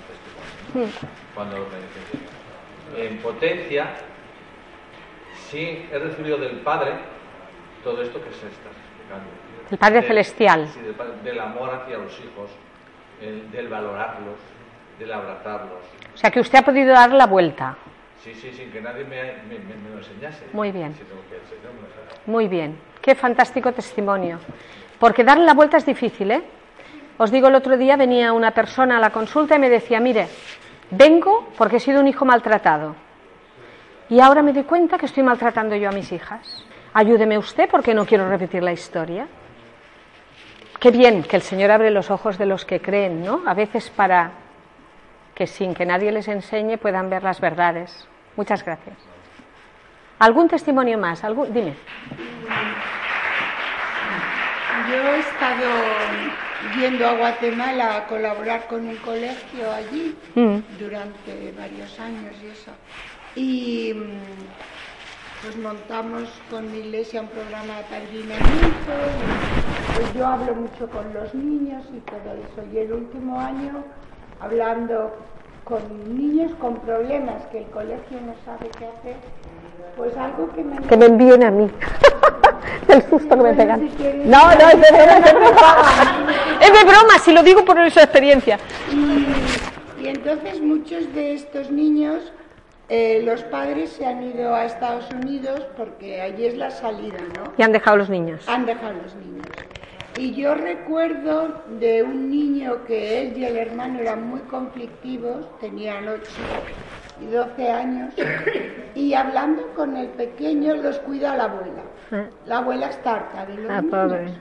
testimonio, 0.76 0.94
cuando 1.34 1.58
lo 1.58 3.02
En 3.02 3.18
potencia, 3.20 3.96
sí 5.50 5.88
he 5.92 6.00
recibido 6.00 6.38
del 6.38 6.58
Padre 6.58 6.94
todo 7.84 8.02
esto 8.02 8.20
que 8.24 8.32
se 8.32 8.48
está 8.48 8.70
explicando. 8.70 9.30
El 9.72 9.78
Padre 9.78 10.02
Celestial. 10.02 10.68
Sí, 10.68 10.80
del, 11.24 11.40
amor 11.40 11.70
hacia 11.70 11.98
los 11.98 12.12
hijos, 12.20 12.50
del 13.52 13.68
valorarlos, 13.68 14.40
del 14.98 15.12
abrazarlos. 15.12 15.84
O 16.14 16.18
sea 16.18 16.32
que 16.32 16.40
usted 16.40 16.60
ha 16.60 16.64
podido 16.64 16.94
dar 16.94 17.12
la 17.12 17.28
vuelta. 17.28 17.78
Sí, 18.24 18.34
sí, 18.34 18.52
sin 18.52 18.72
que 18.72 18.82
nadie 18.82 19.06
me, 19.06 19.92
lo 19.92 19.98
enseñase. 19.98 20.46
Muy 20.54 20.72
bien. 20.72 20.94
Muy 22.26 22.48
bien. 22.48 22.78
Qué 23.02 23.16
fantástico 23.16 23.72
testimonio. 23.72 24.40
Porque 25.00 25.24
darle 25.24 25.46
la 25.46 25.54
vuelta 25.54 25.78
es 25.78 25.86
difícil, 25.86 26.32
¿eh? 26.32 26.44
Os 27.18 27.32
digo, 27.32 27.48
el 27.48 27.56
otro 27.56 27.78
día 27.78 27.96
venía 27.96 28.34
una 28.34 28.52
persona 28.52 28.98
a 28.98 29.00
la 29.00 29.12
consulta 29.12 29.56
y 29.56 29.60
me 29.60 29.70
decía, 29.70 30.00
mire, 30.00 30.28
vengo 30.92 31.50
porque 31.58 31.78
he 31.78 31.80
sido 31.80 32.02
un 32.02 32.08
hijo 32.08 32.26
maltratado. 32.26 32.96
Y 34.10 34.20
ahora 34.20 34.42
me 34.42 34.54
doy 34.54 34.64
cuenta 34.64 34.98
que 34.98 35.06
estoy 35.06 35.24
maltratando 35.24 35.76
yo 35.76 35.90
a 35.90 35.92
mis 35.92 36.12
hijas. 36.12 36.66
Ayúdeme 36.94 37.38
usted 37.38 37.70
porque 37.70 37.94
no 37.94 38.06
quiero 38.06 38.28
repetir 38.28 38.64
la 38.64 38.72
historia. 38.72 39.28
Qué 40.80 40.92
bien 40.92 41.24
que 41.24 41.36
el 41.36 41.42
Señor 41.42 41.72
abre 41.72 41.92
los 41.92 42.10
ojos 42.10 42.38
de 42.38 42.46
los 42.46 42.66
que 42.66 42.82
creen, 42.82 43.24
¿no? 43.24 43.44
A 43.46 43.54
veces 43.54 43.90
para 43.90 44.32
que 45.36 45.46
sin 45.46 45.74
que 45.74 45.86
nadie 45.86 46.12
les 46.12 46.28
enseñe 46.28 46.78
puedan 46.78 47.10
ver 47.10 47.24
las 47.24 47.40
verdades. 47.42 48.08
Muchas 48.36 48.64
gracias. 48.64 48.98
¿Algún 50.20 50.48
testimonio 50.48 50.98
más? 50.98 51.24
¿Algún? 51.24 51.54
Dime. 51.54 51.76
Yo 54.90 54.96
he 54.96 55.20
estado 55.20 55.70
yendo 56.80 57.08
a 57.08 57.14
Guatemala 57.14 57.98
a 57.98 58.08
colaborar 58.08 58.68
con 58.68 58.88
un 58.88 58.96
colegio 58.98 59.72
allí 59.72 60.16
mm. 60.36 60.58
durante 60.80 61.54
varios 61.58 62.00
años 62.00 62.36
y 62.44 62.48
eso. 62.48 62.72
Y 63.36 63.94
mm, 63.94 64.69
pues 65.42 65.58
montamos 65.58 66.24
con 66.50 66.72
mi 66.72 66.80
iglesia 66.80 67.22
un 67.22 67.28
programa 67.28 67.78
de 67.78 67.84
padrinamiento. 67.84 68.94
Pues 69.96 70.14
yo 70.14 70.28
hablo 70.28 70.54
mucho 70.56 70.90
con 70.90 71.14
los 71.14 71.34
niños 71.34 71.84
y 71.96 72.00
todo 72.02 72.34
eso. 72.34 72.74
Y 72.74 72.78
el 72.78 72.94
último 72.94 73.40
año 73.40 73.84
hablando 74.40 75.14
con 75.64 75.82
niños 76.18 76.52
con 76.60 76.78
problemas 76.78 77.46
que 77.52 77.60
el 77.60 77.66
colegio 77.66 78.20
no 78.26 78.34
sabe 78.44 78.70
qué 78.78 78.86
hacer, 78.86 79.16
pues 79.96 80.16
algo 80.18 80.52
que 80.54 80.64
me... 80.64 80.78
Que 80.82 80.98
me 80.98 81.06
envíen 81.06 81.44
a 81.44 81.52
mí. 81.52 81.70
el 82.88 83.04
susto 83.04 83.38
que 83.38 83.44
me 83.44 83.54
pegan. 83.54 83.90
no, 84.26 84.56
no, 84.56 84.70
es 84.70 84.82
de 84.82 84.92
broma, 84.92 85.18
es 85.18 85.24
de 85.26 85.34
broma. 85.34 85.76
es 86.60 86.74
de 86.74 86.84
broma, 86.86 87.20
si 87.24 87.32
lo 87.34 87.44
digo 87.44 87.64
por 87.66 87.80
esa 87.80 88.02
experiencia. 88.02 88.58
Y, 90.02 90.08
entonces 90.08 90.60
muchos 90.60 91.14
de 91.14 91.36
estos 91.36 91.70
niños, 91.70 92.32
eh, 92.90 93.22
los 93.24 93.44
padres 93.44 93.92
se 93.92 94.06
han 94.06 94.24
ido 94.24 94.56
a 94.56 94.66
Estados 94.66 95.08
Unidos 95.12 95.66
porque 95.78 96.22
allí 96.22 96.48
es 96.48 96.58
la 96.58 96.72
salida, 96.72 97.20
¿no? 97.36 97.54
Y 97.56 97.62
han 97.62 97.72
dejado 97.72 97.98
los 97.98 98.10
niños. 98.10 98.48
Han 98.50 98.66
dejado 98.66 98.94
los 98.94 99.16
niños. 99.16 99.46
Y 100.18 100.34
yo 100.34 100.56
recuerdo 100.56 101.62
de 101.80 102.04
un 102.04 102.30
niño 102.30 102.84
que 102.86 103.22
él 103.22 103.38
y 103.38 103.46
el 103.46 103.58
hermano 103.58 104.00
eran 104.00 104.28
muy 104.28 104.42
conflictivos, 104.42 105.46
tenían 105.60 106.08
8 106.08 106.24
y 107.22 107.26
12 107.28 107.70
años, 107.70 108.14
y 108.96 109.14
hablando 109.14 109.68
con 109.76 109.96
el 109.96 110.08
pequeño 110.10 110.76
los 110.76 111.00
cuida 111.00 111.38
la 111.38 111.46
abuela. 111.46 111.84
Ah. 112.12 112.26
La 112.48 112.58
abuela 112.58 112.90
está 112.90 113.16
harta 113.16 113.46
de 113.46 113.56
los 113.56 113.72
ah, 113.72 113.82
niños. 113.82 114.32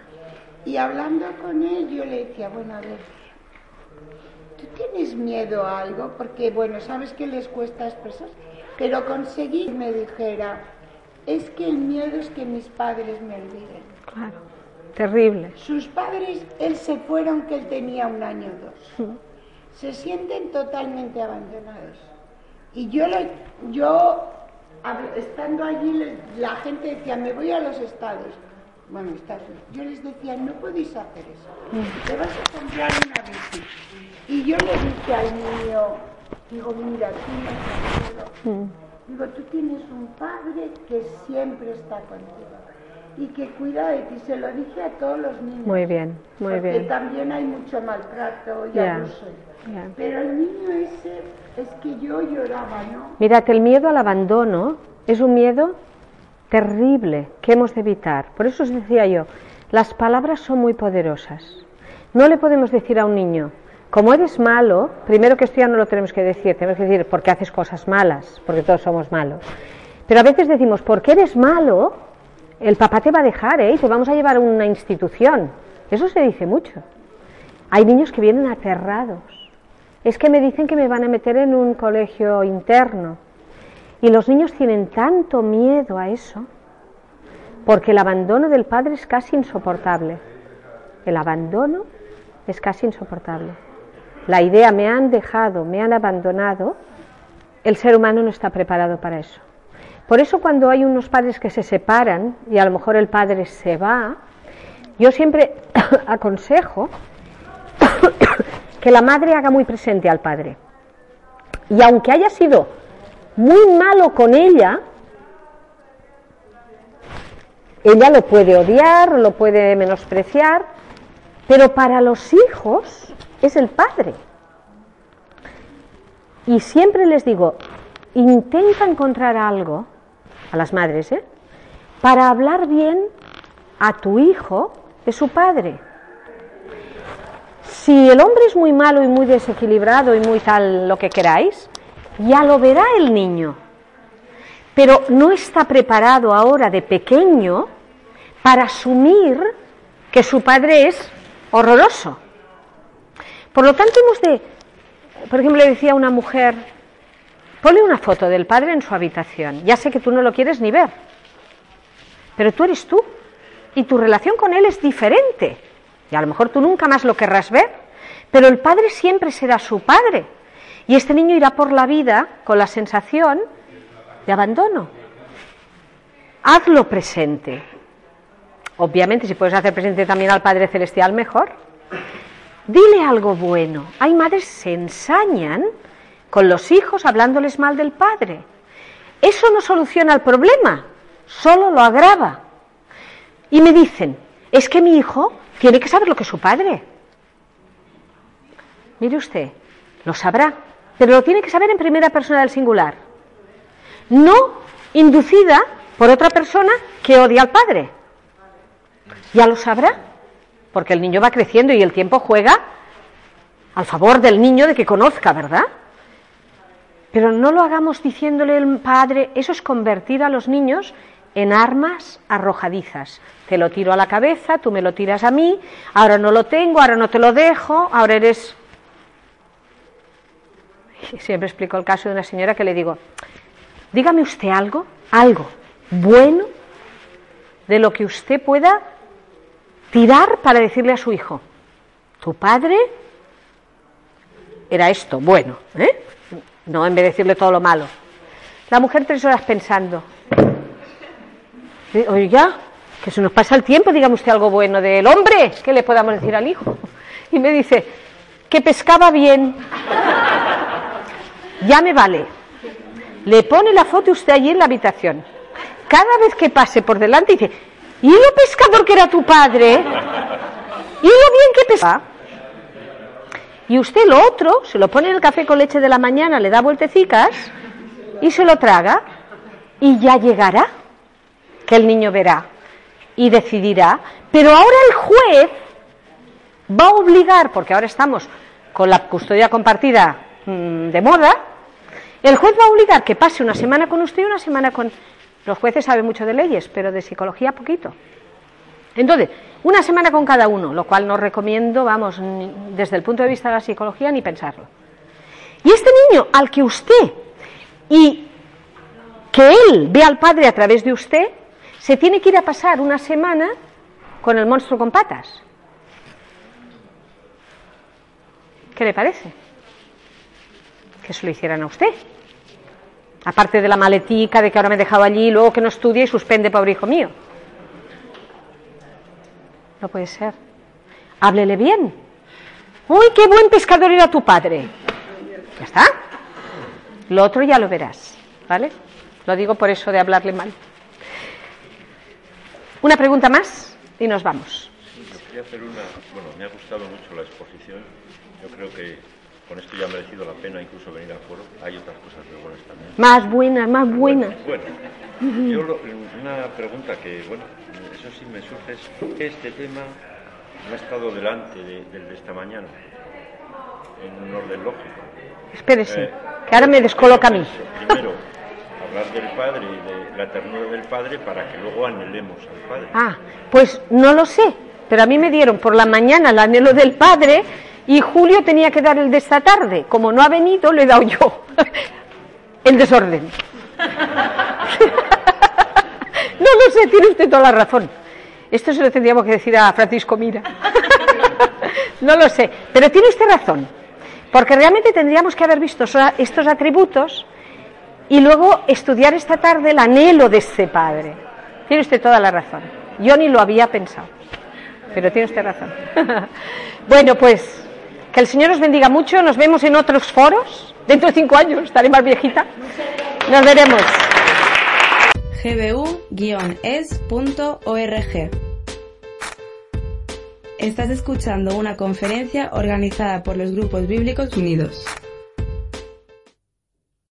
Y 0.65 0.77
hablando 0.79 1.27
con 1.43 1.63
él 1.63 1.89
yo 1.91 2.05
le 2.05 2.25
decía, 2.25 2.49
bueno, 2.49 2.75
a 2.75 2.81
ver, 2.81 2.99
¿tú 4.59 4.67
tienes 4.77 5.15
miedo 5.15 5.63
a 5.63 5.81
algo? 5.81 6.13
Porque, 6.19 6.51
bueno, 6.51 6.81
sabes 6.81 7.13
que 7.15 7.27
les 7.27 7.49
cuesta 7.49 7.87
expresar, 7.87 8.29
pero 8.77 9.07
conseguí 9.07 9.69
me 9.71 9.93
dijera, 9.93 10.61
es 11.27 11.49
que 11.51 11.69
el 11.69 11.79
miedo 11.79 12.19
es 12.19 12.31
que 12.31 12.45
mis 12.45 12.69
padres 12.69 13.21
me 13.23 13.37
olviden. 13.37 13.83
Claro. 14.13 14.49
Terrible. 14.95 15.53
Sus 15.55 15.87
padres, 15.89 16.45
él 16.59 16.77
se 16.77 16.97
fueron 16.97 17.43
que 17.43 17.57
él 17.57 17.69
tenía 17.69 18.07
un 18.07 18.23
año 18.23 18.49
o 18.49 19.07
dos. 19.07 19.17
Se 19.73 19.93
sienten 19.93 20.51
totalmente 20.51 21.23
abandonados. 21.23 21.99
Y 22.75 22.89
yo, 22.89 23.07
yo 23.71 24.29
estando 25.17 25.65
allí, 25.65 26.17
la 26.37 26.57
gente 26.57 26.97
decía, 26.97 27.17
me 27.17 27.33
voy 27.33 27.53
a 27.53 27.61
los 27.61 27.79
estados. 27.79 28.35
Bueno, 28.91 29.15
Estados 29.15 29.43
Yo 29.73 29.85
les 29.85 30.03
decía, 30.03 30.37
no 30.37 30.53
podéis 30.55 30.97
hacer 30.97 31.25
eso. 31.27 31.51
Te 32.07 32.17
vas 32.17 32.29
a 32.29 32.59
comprar 32.59 32.91
una 33.07 33.23
bici. 33.23 33.63
Y 34.29 34.45
yo 34.45 34.57
le 34.59 34.73
dije 34.73 35.15
al 35.15 35.35
niño, 35.35 35.81
digo, 36.51 36.75
mira, 36.75 37.09
tú 37.11 38.53
no 38.53 38.69
Digo, 39.09 39.25
tú 39.29 39.43
tienes 39.51 39.83
un 39.91 40.07
padre 40.19 40.71
que 40.87 41.03
siempre 41.27 41.73
está 41.73 41.97
contigo 42.03 42.59
y 43.17 43.27
que 43.29 43.49
cuida 43.53 43.89
de 43.89 44.03
ti. 44.03 44.19
Se 44.27 44.37
lo 44.37 44.49
dije 44.53 44.83
a 44.83 44.91
todos 44.99 45.19
los 45.19 45.43
niños. 45.43 45.67
Muy 45.67 45.87
bien, 45.87 46.19
muy 46.39 46.53
porque 46.55 46.71
bien. 46.71 46.89
también 46.89 47.33
hay 47.33 47.45
mucho 47.45 47.81
maltrato 47.81 48.67
y 48.75 48.79
abuso. 48.79 49.27
Pero 49.97 50.21
el 50.21 50.39
niño 50.39 50.71
ese 50.73 51.23
es 51.57 51.69
que 51.83 51.99
yo 51.99 52.21
lloraba, 52.21 52.83
¿no? 52.93 53.07
Mírate, 53.19 53.53
el 53.53 53.61
miedo 53.61 53.89
al 53.89 53.97
abandono 53.97 54.77
es 55.07 55.21
un 55.21 55.33
miedo 55.33 55.75
terrible 56.51 57.29
que 57.41 57.55
hemos 57.55 57.75
de 57.75 57.81
evitar. 57.81 58.27
Por 58.37 58.47
eso 58.47 58.63
os 58.63 58.71
decía 58.71 59.07
yo, 59.07 59.25
las 59.71 59.95
palabras 59.95 60.41
son 60.41 60.59
muy 60.59 60.75
poderosas. 60.75 61.65
No 62.13 62.29
le 62.29 62.37
podemos 62.39 62.71
decir 62.71 62.99
a 63.01 63.07
un 63.07 63.15
niño, 63.15 63.51
como 63.91 64.13
eres 64.13 64.39
malo, 64.39 64.91
primero 65.07 65.37
que 65.37 65.45
esto 65.45 65.61
ya 65.61 65.69
no 65.69 65.79
lo 65.79 65.87
tenemos 65.87 66.13
que 66.13 66.23
decir, 66.23 66.55
tenemos 66.57 66.77
que 66.77 66.85
decir 66.85 67.07
porque 67.07 67.31
haces 67.31 67.51
cosas 67.51 67.89
malas, 67.89 68.41
porque 68.45 68.63
todos 68.63 68.83
somos 68.83 69.11
malos. 69.11 69.43
Pero 70.07 70.21
a 70.21 70.23
veces 70.23 70.47
decimos, 70.47 70.83
porque 70.83 71.13
eres 71.13 71.37
malo, 71.37 71.95
el 72.61 72.77
papá 72.77 73.01
te 73.01 73.11
va 73.11 73.21
a 73.21 73.23
dejar, 73.23 73.61
¿eh? 73.61 73.79
Te 73.79 73.89
vamos 73.89 74.09
a 74.09 74.15
llevar 74.15 74.37
a 74.37 74.41
una 74.41 74.67
institución. 74.67 75.51
Eso 75.91 76.09
se 76.09 76.21
dice 76.21 76.45
mucho. 76.45 76.83
Hay 77.71 77.85
niños 77.85 78.13
que 78.13 78.21
vienen 78.21 78.47
aterrados. 78.47 79.23
Es 80.05 80.19
que 80.19 80.29
me 80.29 80.41
dicen 80.41 80.67
que 80.67 80.77
me 80.77 80.89
van 80.89 81.05
a 81.05 81.09
meter 81.09 81.37
en 81.37 81.55
un 81.55 81.75
colegio 81.75 82.45
interno. 82.45 83.17
Y 84.01 84.11
los 84.11 84.29
niños 84.29 84.53
tienen 84.53 84.89
tanto 84.89 85.43
miedo 85.43 85.99
a 85.99 86.09
eso, 86.11 86.45
porque 87.65 87.91
el 87.93 87.99
abandono 87.99 88.49
del 88.49 88.65
padre 88.65 88.95
es 88.95 89.07
casi 89.07 89.37
insoportable. 89.37 90.19
El 91.05 91.17
abandono 91.17 91.85
es 92.47 92.61
casi 92.61 92.87
insoportable. 92.87 93.68
La 94.29 94.43
idea 94.43 94.73
me 94.73 94.87
han 94.87 95.11
dejado, 95.11 95.65
me 95.65 95.81
han 95.81 95.95
abandonado, 95.95 96.77
el 97.65 97.77
ser 97.77 97.97
humano 97.97 98.23
no 98.23 98.29
está 98.29 98.51
preparado 98.51 98.99
para 98.99 99.19
eso. 99.19 99.41
Por 100.07 100.21
eso 100.21 100.39
cuando 100.39 100.69
hay 100.69 100.85
unos 100.85 101.09
padres 101.09 101.41
que 101.41 101.49
se 101.49 101.63
separan 101.63 102.37
y 102.51 102.59
a 102.59 102.65
lo 102.67 102.71
mejor 102.71 102.97
el 102.97 103.09
padre 103.09 103.47
se 103.47 103.79
va, 103.79 104.17
yo 104.99 105.11
siempre 105.13 105.55
aconsejo 106.07 106.91
que 108.83 108.91
la 108.91 109.01
madre 109.01 109.33
haga 109.33 109.49
muy 109.49 109.65
presente 109.65 110.11
al 110.11 110.21
padre. 110.21 110.59
Y 111.71 111.81
aunque 111.83 112.13
haya 112.13 112.29
sido 112.29 112.69
muy 113.37 113.79
malo 113.79 114.15
con 114.15 114.35
ella, 114.35 114.81
ella 117.83 118.11
lo 118.11 118.21
puede 118.27 118.59
odiar, 118.59 119.13
lo 119.13 119.31
puede 119.31 119.75
menospreciar, 119.75 120.67
pero 121.47 121.73
para 121.73 122.03
los 122.03 122.35
hijos 122.35 123.15
es 123.43 123.57
el 123.57 123.69
padre. 123.69 124.15
Y 126.47 126.61
siempre 126.61 127.07
les 127.07 127.25
digo, 127.25 127.57
intenta 128.15 128.85
encontrar 128.85 129.37
algo 129.37 129.87
a 130.51 130.57
las 130.57 130.73
madres, 130.73 131.13
¿eh? 131.13 131.25
para 132.01 132.29
hablar 132.29 132.67
bien 132.67 133.07
a 133.79 133.93
tu 133.93 134.19
hijo 134.19 134.73
de 135.05 135.13
su 135.13 135.29
padre. 135.29 135.79
Si 137.65 138.11
el 138.11 138.21
hombre 138.21 138.45
es 138.47 138.57
muy 138.57 138.73
malo 138.73 139.03
y 139.03 139.09
muy 139.09 139.27
desequilibrado 139.27 140.15
y 140.15 140.21
muy 140.21 140.41
tal 140.41 140.89
lo 140.89 140.97
que 140.97 141.11
queráis, 141.11 141.69
ya 142.19 142.43
lo 142.45 142.59
verá 142.59 142.85
el 142.97 143.13
niño. 143.13 143.55
Pero 144.75 145.03
no 145.09 145.33
está 145.33 145.65
preparado 145.65 146.35
ahora 146.35 146.71
de 146.71 146.83
pequeño 146.83 147.67
para 148.43 148.65
asumir 148.65 149.41
que 150.11 150.23
su 150.23 150.41
padre 150.41 150.89
es 150.89 151.11
horroroso. 151.51 152.19
Por 153.53 153.65
lo 153.65 153.75
tanto, 153.75 154.01
hemos 154.01 154.21
de, 154.21 154.41
por 155.29 155.41
ejemplo, 155.41 155.59
le 155.59 155.71
decía 155.71 155.93
a 155.93 155.95
una 155.95 156.11
mujer, 156.11 156.55
Ponle 157.61 157.83
una 157.83 157.99
foto 157.99 158.29
del 158.29 158.47
padre 158.47 158.73
en 158.73 158.83
su 158.83 158.95
habitación. 158.95 159.65
Ya 159.65 159.77
sé 159.77 159.91
que 159.91 160.01
tú 160.01 160.13
no 160.13 160.23
lo 160.23 160.33
quieres 160.33 160.61
ni 160.61 160.71
ver, 160.71 160.91
pero 162.37 162.53
tú 162.53 162.65
eres 162.65 162.87
tú 162.87 163.03
y 163.75 163.83
tu 163.85 163.99
relación 163.99 164.37
con 164.37 164.55
él 164.55 164.65
es 164.65 164.81
diferente. 164.81 165.57
Y 166.11 166.17
a 166.17 166.21
lo 166.21 166.29
mejor 166.29 166.51
tú 166.51 166.61
nunca 166.61 166.87
más 166.87 167.05
lo 167.05 167.15
querrás 167.15 167.51
ver, 167.51 167.69
pero 168.31 168.47
el 168.47 168.59
padre 168.59 168.91
siempre 168.91 169.33
será 169.33 169.59
su 169.59 169.81
padre. 169.81 170.25
Y 170.87 170.95
este 170.95 171.15
niño 171.15 171.37
irá 171.37 171.51
por 171.51 171.73
la 171.73 171.87
vida 171.87 172.29
con 172.45 172.59
la 172.59 172.67
sensación 172.67 173.41
de 174.25 174.33
abandono. 174.33 174.89
Hazlo 176.45 176.89
presente. 176.89 177.63
Obviamente, 178.79 179.27
si 179.27 179.35
puedes 179.35 179.55
hacer 179.55 179.75
presente 179.75 180.07
también 180.07 180.31
al 180.31 180.41
Padre 180.41 180.69
Celestial, 180.69 181.13
mejor. 181.13 181.51
Dile 182.69 183.03
algo 183.03 183.35
bueno. 183.35 183.87
Hay 183.99 184.15
madres 184.15 184.45
que 184.45 184.51
se 184.51 184.75
ensañan 184.75 185.65
con 186.29 186.49
los 186.51 186.71
hijos 186.71 187.07
hablándoles 187.07 187.59
mal 187.59 187.79
del 187.79 187.93
padre. 187.93 188.45
Eso 189.23 189.51
no 189.51 189.63
soluciona 189.63 190.13
el 190.13 190.21
problema, 190.21 190.85
solo 191.27 191.71
lo 191.71 191.81
agrava. 191.81 192.41
Y 193.51 193.63
me 193.63 193.73
dicen, 193.73 194.19
es 194.53 194.69
que 194.69 194.83
mi 194.83 194.99
hijo 194.99 195.33
tiene 195.59 195.81
que 195.81 195.89
saber 195.89 196.09
lo 196.09 196.15
que 196.15 196.25
es 196.25 196.29
su 196.29 196.39
padre. 196.39 196.85
Mire 199.01 199.17
usted, 199.17 199.51
lo 200.05 200.13
sabrá, 200.13 200.53
pero 200.99 201.13
lo 201.13 201.23
tiene 201.23 201.41
que 201.41 201.51
saber 201.51 201.71
en 201.71 201.79
primera 201.79 202.11
persona 202.11 202.41
del 202.41 202.51
singular, 202.51 202.97
no 204.11 204.59
inducida 204.93 205.61
por 205.97 206.11
otra 206.11 206.29
persona 206.29 206.73
que 207.03 207.19
odia 207.19 207.43
al 207.43 207.51
padre. 207.51 207.91
Ya 209.33 209.47
lo 209.47 209.57
sabrá, 209.57 210.08
porque 210.79 210.95
el 210.95 211.01
niño 211.01 211.21
va 211.21 211.33
creciendo 211.33 211.73
y 211.73 211.83
el 211.83 211.93
tiempo 211.93 212.21
juega 212.21 212.57
al 213.75 213.85
favor 213.85 214.21
del 214.21 214.41
niño 214.41 214.69
de 214.69 214.77
que 214.77 214.87
conozca, 214.87 215.33
¿verdad? 215.33 215.65
Pero 217.11 217.33
no 217.33 217.51
lo 217.51 217.63
hagamos 217.63 218.01
diciéndole 218.01 218.57
el 218.57 218.79
padre, 218.79 219.31
eso 219.35 219.51
es 219.51 219.61
convertir 219.61 220.23
a 220.23 220.29
los 220.29 220.47
niños 220.47 220.95
en 221.35 221.53
armas 221.53 222.21
arrojadizas. 222.29 223.21
Te 223.49 223.59
lo 223.59 223.71
tiro 223.71 223.93
a 223.93 223.97
la 223.97 224.07
cabeza, 224.07 224.59
tú 224.59 224.71
me 224.71 224.81
lo 224.81 224.95
tiras 224.95 225.25
a 225.25 225.33
mí, 225.33 225.59
ahora 225.95 226.17
no 226.17 226.31
lo 226.31 226.45
tengo, 226.45 226.81
ahora 226.81 226.95
no 226.95 227.11
te 227.11 227.19
lo 227.19 227.33
dejo, 227.33 227.89
ahora 227.93 228.15
eres... 228.15 228.55
Siempre 231.19 231.49
explico 231.49 231.77
el 231.77 231.85
caso 231.85 232.09
de 232.09 232.13
una 232.13 232.23
señora 232.23 232.55
que 232.55 232.63
le 232.63 232.73
digo, 232.73 232.99
dígame 233.93 234.23
usted 234.23 234.51
algo, 234.51 234.87
algo 235.11 235.51
bueno 235.91 236.45
de 237.67 237.81
lo 237.81 237.93
que 237.93 238.05
usted 238.05 238.41
pueda 238.41 238.81
tirar 239.91 240.39
para 240.39 240.61
decirle 240.61 240.93
a 240.93 240.97
su 240.97 241.13
hijo, 241.13 241.41
tu 242.21 242.35
padre 242.35 242.77
era 244.71 244.91
esto, 244.91 245.21
bueno, 245.21 245.57
¿eh? 245.77 246.05
no 246.67 246.87
en 246.87 246.95
vez 246.95 247.05
de 247.05 247.11
decirle 247.11 247.35
todo 247.35 247.53
lo 247.53 247.61
malo. 247.61 247.87
La 248.71 248.81
mujer 248.81 249.05
tres 249.07 249.25
horas 249.25 249.43
pensando, 249.43 250.03
oiga, 252.09 252.57
que 253.03 253.11
se 253.11 253.21
nos 253.21 253.33
pasa 253.33 253.55
el 253.55 253.63
tiempo, 253.63 253.93
dígame 253.93 254.15
usted 254.15 254.33
algo 254.33 254.51
bueno 254.51 254.81
del 254.81 255.07
hombre, 255.07 255.53
que 255.63 255.73
le 255.73 255.83
podamos 255.83 256.15
decir 256.15 256.35
al 256.35 256.47
hijo. 256.47 256.77
Y 257.31 257.39
me 257.39 257.51
dice, 257.51 257.85
que 258.49 258.61
pescaba 258.61 259.11
bien. 259.11 259.55
Ya 261.67 261.83
me 261.83 261.93
vale. 261.93 262.25
Le 263.25 263.43
pone 263.43 263.73
la 263.73 263.85
foto 263.85 264.13
usted 264.13 264.33
allí 264.33 264.51
en 264.51 264.59
la 264.59 264.67
habitación. 264.67 265.25
Cada 265.89 266.19
vez 266.21 266.37
que 266.37 266.51
pase 266.51 266.83
por 266.83 267.01
delante 267.01 267.33
dice, 267.33 267.51
¿y 268.03 268.11
lo 268.11 268.35
pesca 268.35 268.67
porque 268.73 268.93
era 268.93 269.09
tu 269.09 269.23
padre? 269.25 269.75
¿Y 271.03 271.07
lo 271.07 271.29
bien 271.33 271.51
que 271.55 271.65
pesca? 271.67 272.01
Y 273.69 273.79
usted 273.79 274.07
lo 274.07 274.27
otro, 274.27 274.63
se 274.65 274.79
lo 274.79 274.89
pone 274.89 275.09
en 275.09 275.17
el 275.17 275.21
café 275.21 275.45
con 275.45 275.59
leche 275.59 275.79
de 275.81 275.89
la 275.89 275.99
mañana, 275.99 276.41
le 276.41 276.49
da 276.49 276.63
vueltecicas 276.63 277.31
y 278.23 278.31
se 278.31 278.45
lo 278.45 278.57
traga 278.57 279.03
y 279.81 279.99
ya 279.99 280.17
llegará 280.17 280.69
que 281.67 281.77
el 281.77 281.87
niño 281.87 282.11
verá 282.11 282.47
y 283.15 283.29
decidirá. 283.29 284.01
Pero 284.33 284.51
ahora 284.51 284.77
el 284.89 284.95
juez 284.95 285.51
va 286.81 286.87
a 286.87 286.91
obligar, 286.91 287.53
porque 287.53 287.75
ahora 287.75 287.87
estamos 287.87 288.29
con 288.73 288.89
la 288.89 289.01
custodia 289.09 289.49
compartida 289.49 290.17
mmm, 290.47 290.89
de 290.89 291.01
moda, 291.03 291.37
el 292.23 292.37
juez 292.37 292.55
va 292.59 292.65
a 292.65 292.69
obligar 292.69 293.05
que 293.05 293.17
pase 293.17 293.43
una 293.43 293.55
semana 293.55 293.89
con 293.89 294.01
usted 294.01 294.23
y 294.23 294.27
una 294.27 294.39
semana 294.39 294.71
con... 294.71 294.91
Los 295.49 295.57
jueces 295.57 295.87
saben 295.87 296.05
mucho 296.05 296.27
de 296.27 296.35
leyes, 296.35 296.69
pero 296.69 296.93
de 296.93 297.01
psicología 297.01 297.53
poquito. 297.53 297.95
Entonces, 298.95 299.31
una 299.63 299.83
semana 299.83 300.11
con 300.11 300.27
cada 300.27 300.47
uno, 300.47 300.75
lo 300.75 300.85
cual 300.85 301.07
no 301.07 301.17
recomiendo, 301.17 301.87
vamos, 301.87 302.21
desde 302.77 302.97
el 302.97 303.03
punto 303.03 303.23
de 303.23 303.31
vista 303.31 303.49
de 303.49 303.55
la 303.55 303.61
psicología, 303.63 304.13
ni 304.13 304.21
pensarlo. 304.21 304.67
Y 305.65 305.71
este 305.71 305.89
niño 306.11 306.27
al 306.35 306.51
que 306.51 306.63
usted 306.63 307.13
y 307.89 308.29
que 309.33 309.49
él 309.71 309.89
ve 309.89 310.03
al 310.03 310.19
padre 310.19 310.47
a 310.47 310.53
través 310.53 310.85
de 310.85 310.93
usted, 310.93 311.29
se 311.79 311.97
tiene 311.97 312.21
que 312.21 312.29
ir 312.29 312.37
a 312.37 312.43
pasar 312.43 312.79
una 312.79 312.99
semana 312.99 313.49
con 314.21 314.37
el 314.37 314.45
monstruo 314.45 314.79
con 314.79 314.91
patas. 314.91 315.43
¿Qué 318.75 318.85
le 318.85 318.93
parece? 318.93 319.33
Que 321.07 321.15
se 321.15 321.25
lo 321.25 321.33
hicieran 321.33 321.63
a 321.63 321.67
usted. 321.67 321.95
Aparte 323.25 323.61
de 323.61 323.69
la 323.69 323.77
maletica, 323.77 324.41
de 324.41 324.51
que 324.51 324.59
ahora 324.59 324.69
me 324.69 324.75
he 324.77 324.79
dejado 324.79 325.03
allí, 325.03 325.31
luego 325.31 325.53
que 325.53 325.61
no 325.61 325.69
estudie 325.69 326.05
y 326.05 326.07
suspende, 326.07 326.51
pobre 326.51 326.73
hijo 326.73 326.87
mío. 326.87 327.11
No 329.81 329.89
puede 329.89 330.07
ser. 330.07 330.35
Háblele 331.21 331.57
bien. 331.57 331.95
Uy, 332.89 333.07
qué 333.15 333.27
buen 333.27 333.51
pescador 333.51 333.91
era 333.91 334.11
tu 334.11 334.25
padre. 334.25 334.67
Ya 335.59 335.65
está. 335.65 335.85
Lo 337.11 337.25
otro 337.25 337.43
ya 337.43 337.59
lo 337.59 337.69
verás. 337.69 338.17
¿Vale? 338.49 338.71
Lo 339.27 339.37
digo 339.37 339.55
por 339.55 339.69
eso 339.69 339.93
de 339.93 339.99
hablarle 339.99 340.33
mal. 340.33 340.53
Una 342.81 342.97
pregunta 342.97 343.29
más 343.29 343.77
y 343.99 344.07
nos 344.07 344.23
vamos. 344.23 344.71
quería 345.27 345.43
hacer 345.43 345.63
una. 345.63 345.83
Bueno, 346.15 346.29
me 346.39 346.45
ha 346.45 346.49
gustado 346.49 346.85
mucho 346.85 347.15
la 347.15 347.23
exposición. 347.23 347.85
Yo 348.43 348.49
creo 348.57 348.71
que 348.71 348.99
con 349.49 349.59
esto 349.59 349.77
ya 349.77 349.87
ha 349.87 349.89
merecido 349.89 350.25
la 350.25 350.33
pena 350.33 350.61
incluso 350.61 350.93
venir 350.93 351.13
al 351.13 351.19
foro. 351.21 351.43
Hay 351.65 351.77
otras 351.77 351.97
cosas 351.99 352.21
muy 352.31 352.43
buenas 352.43 352.61
también. 352.65 352.91
Más 352.99 353.31
buenas, 353.31 353.69
más 353.69 353.89
buenas. 353.91 354.35
Bueno, 354.47 354.63
bueno 355.21 355.49
yo 355.49 355.63
lo, 355.63 355.81
una 356.21 356.47
pregunta 356.57 356.95
que, 356.97 357.23
bueno, 357.27 357.45
eso 357.95 358.09
sí 358.19 358.27
me 358.27 358.41
surge 358.43 358.73
es 358.73 358.91
¿por 359.01 359.15
qué 359.15 359.27
este 359.27 359.51
tema 359.53 359.81
no 360.69 360.73
ha 360.73 360.77
estado 360.77 361.11
delante 361.11 361.59
de, 361.59 361.85
del 361.85 362.09
de 362.09 362.15
esta 362.15 362.33
mañana? 362.33 362.69
En 364.05 364.29
un 364.29 364.35
orden 364.35 364.63
lógico. 364.63 365.01
Espérese, 365.53 366.05
eh, 366.05 366.11
que 366.49 366.55
ahora 366.55 366.67
me 366.67 366.81
descoloca 366.81 367.29
a 367.29 367.31
mí. 367.31 367.43
Primero, 367.87 368.13
hablar 368.87 369.13
del 369.13 369.29
Padre 369.37 369.67
y 369.67 369.89
de 369.89 370.19
la 370.19 370.31
ternura 370.31 370.71
del 370.71 370.83
Padre 370.83 371.19
para 371.21 371.51
que 371.51 371.59
luego 371.59 371.87
anhelemos 371.87 372.39
al 372.43 372.69
Padre. 372.69 372.89
Ah, 372.93 373.17
pues 373.51 373.81
no 373.91 374.13
lo 374.13 374.27
sé, 374.27 374.55
pero 374.89 375.03
a 375.03 375.07
mí 375.07 375.19
me 375.19 375.31
dieron 375.31 375.59
por 375.59 375.75
la 375.75 375.87
mañana 375.87 376.31
el 376.31 376.39
anhelo 376.39 376.75
del 376.75 376.93
Padre 376.93 377.43
y 377.89 378.01
Julio 378.03 378.45
tenía 378.45 378.71
que 378.71 378.83
dar 378.83 378.99
el 378.99 379.11
de 379.11 379.17
esta 379.17 379.41
tarde. 379.41 379.87
Como 379.89 380.13
no 380.13 380.21
ha 380.23 380.29
venido, 380.29 380.71
le 380.73 380.83
he 380.83 380.87
dado 380.87 381.03
yo 381.03 381.43
el 382.65 382.77
desorden. 382.77 383.23
no 386.39 386.47
lo 386.67 386.71
sé, 386.71 386.87
tiene 386.89 387.09
usted 387.09 387.31
toda 387.31 387.45
la 387.45 387.53
razón. 387.53 387.89
Esto 388.51 388.75
se 388.75 388.83
lo 388.83 388.91
tendríamos 388.91 389.25
que 389.25 389.31
decir 389.31 389.57
a 389.57 389.73
Francisco 389.73 390.19
Mira. 390.19 390.43
no 392.03 392.15
lo 392.15 392.29
sé, 392.29 392.51
pero 392.75 392.91
tiene 392.91 393.09
usted 393.09 393.25
razón, 393.27 393.67
porque 394.31 394.55
realmente 394.55 394.93
tendríamos 394.93 395.35
que 395.35 395.45
haber 395.45 395.59
visto 395.59 395.85
estos 396.19 396.47
atributos 396.47 397.25
y 398.11 398.21
luego 398.21 398.65
estudiar 398.67 399.15
esta 399.15 399.39
tarde 399.39 399.71
el 399.71 399.79
anhelo 399.79 400.29
de 400.29 400.39
ese 400.39 400.67
padre. 400.67 401.15
Tiene 401.69 401.81
usted 401.81 402.03
toda 402.03 402.21
la 402.21 402.31
razón. 402.31 402.61
Yo 402.99 403.17
ni 403.17 403.29
lo 403.29 403.41
había 403.41 403.67
pensado, 403.69 404.09
pero 404.95 405.11
tiene 405.11 405.25
usted 405.25 405.43
razón. 405.43 405.73
bueno, 406.87 407.15
pues 407.15 407.68
que 408.19 408.23
el 408.23 408.27
Señor 408.27 408.51
os 408.51 408.59
bendiga 408.59 408.89
mucho. 408.89 409.23
Nos 409.23 409.37
vemos 409.37 409.63
en 409.63 409.77
otros 409.77 410.11
foros. 410.11 410.75
Dentro 410.89 411.09
de 411.09 411.15
cinco 411.15 411.37
años 411.37 411.63
estaré 411.63 411.89
más 411.89 412.03
viejita. 412.03 412.45
Nos 413.31 413.45
veremos. 413.45 413.81
gbu-es.org 415.45 416.61
Estás 420.59 420.91
escuchando 420.91 421.57
una 421.57 421.77
conferencia 421.77 422.51
organizada 422.53 423.23
por 423.23 423.37
los 423.37 423.53
Grupos 423.53 423.87
Bíblicos 423.87 424.37
Unidos. 424.37 424.85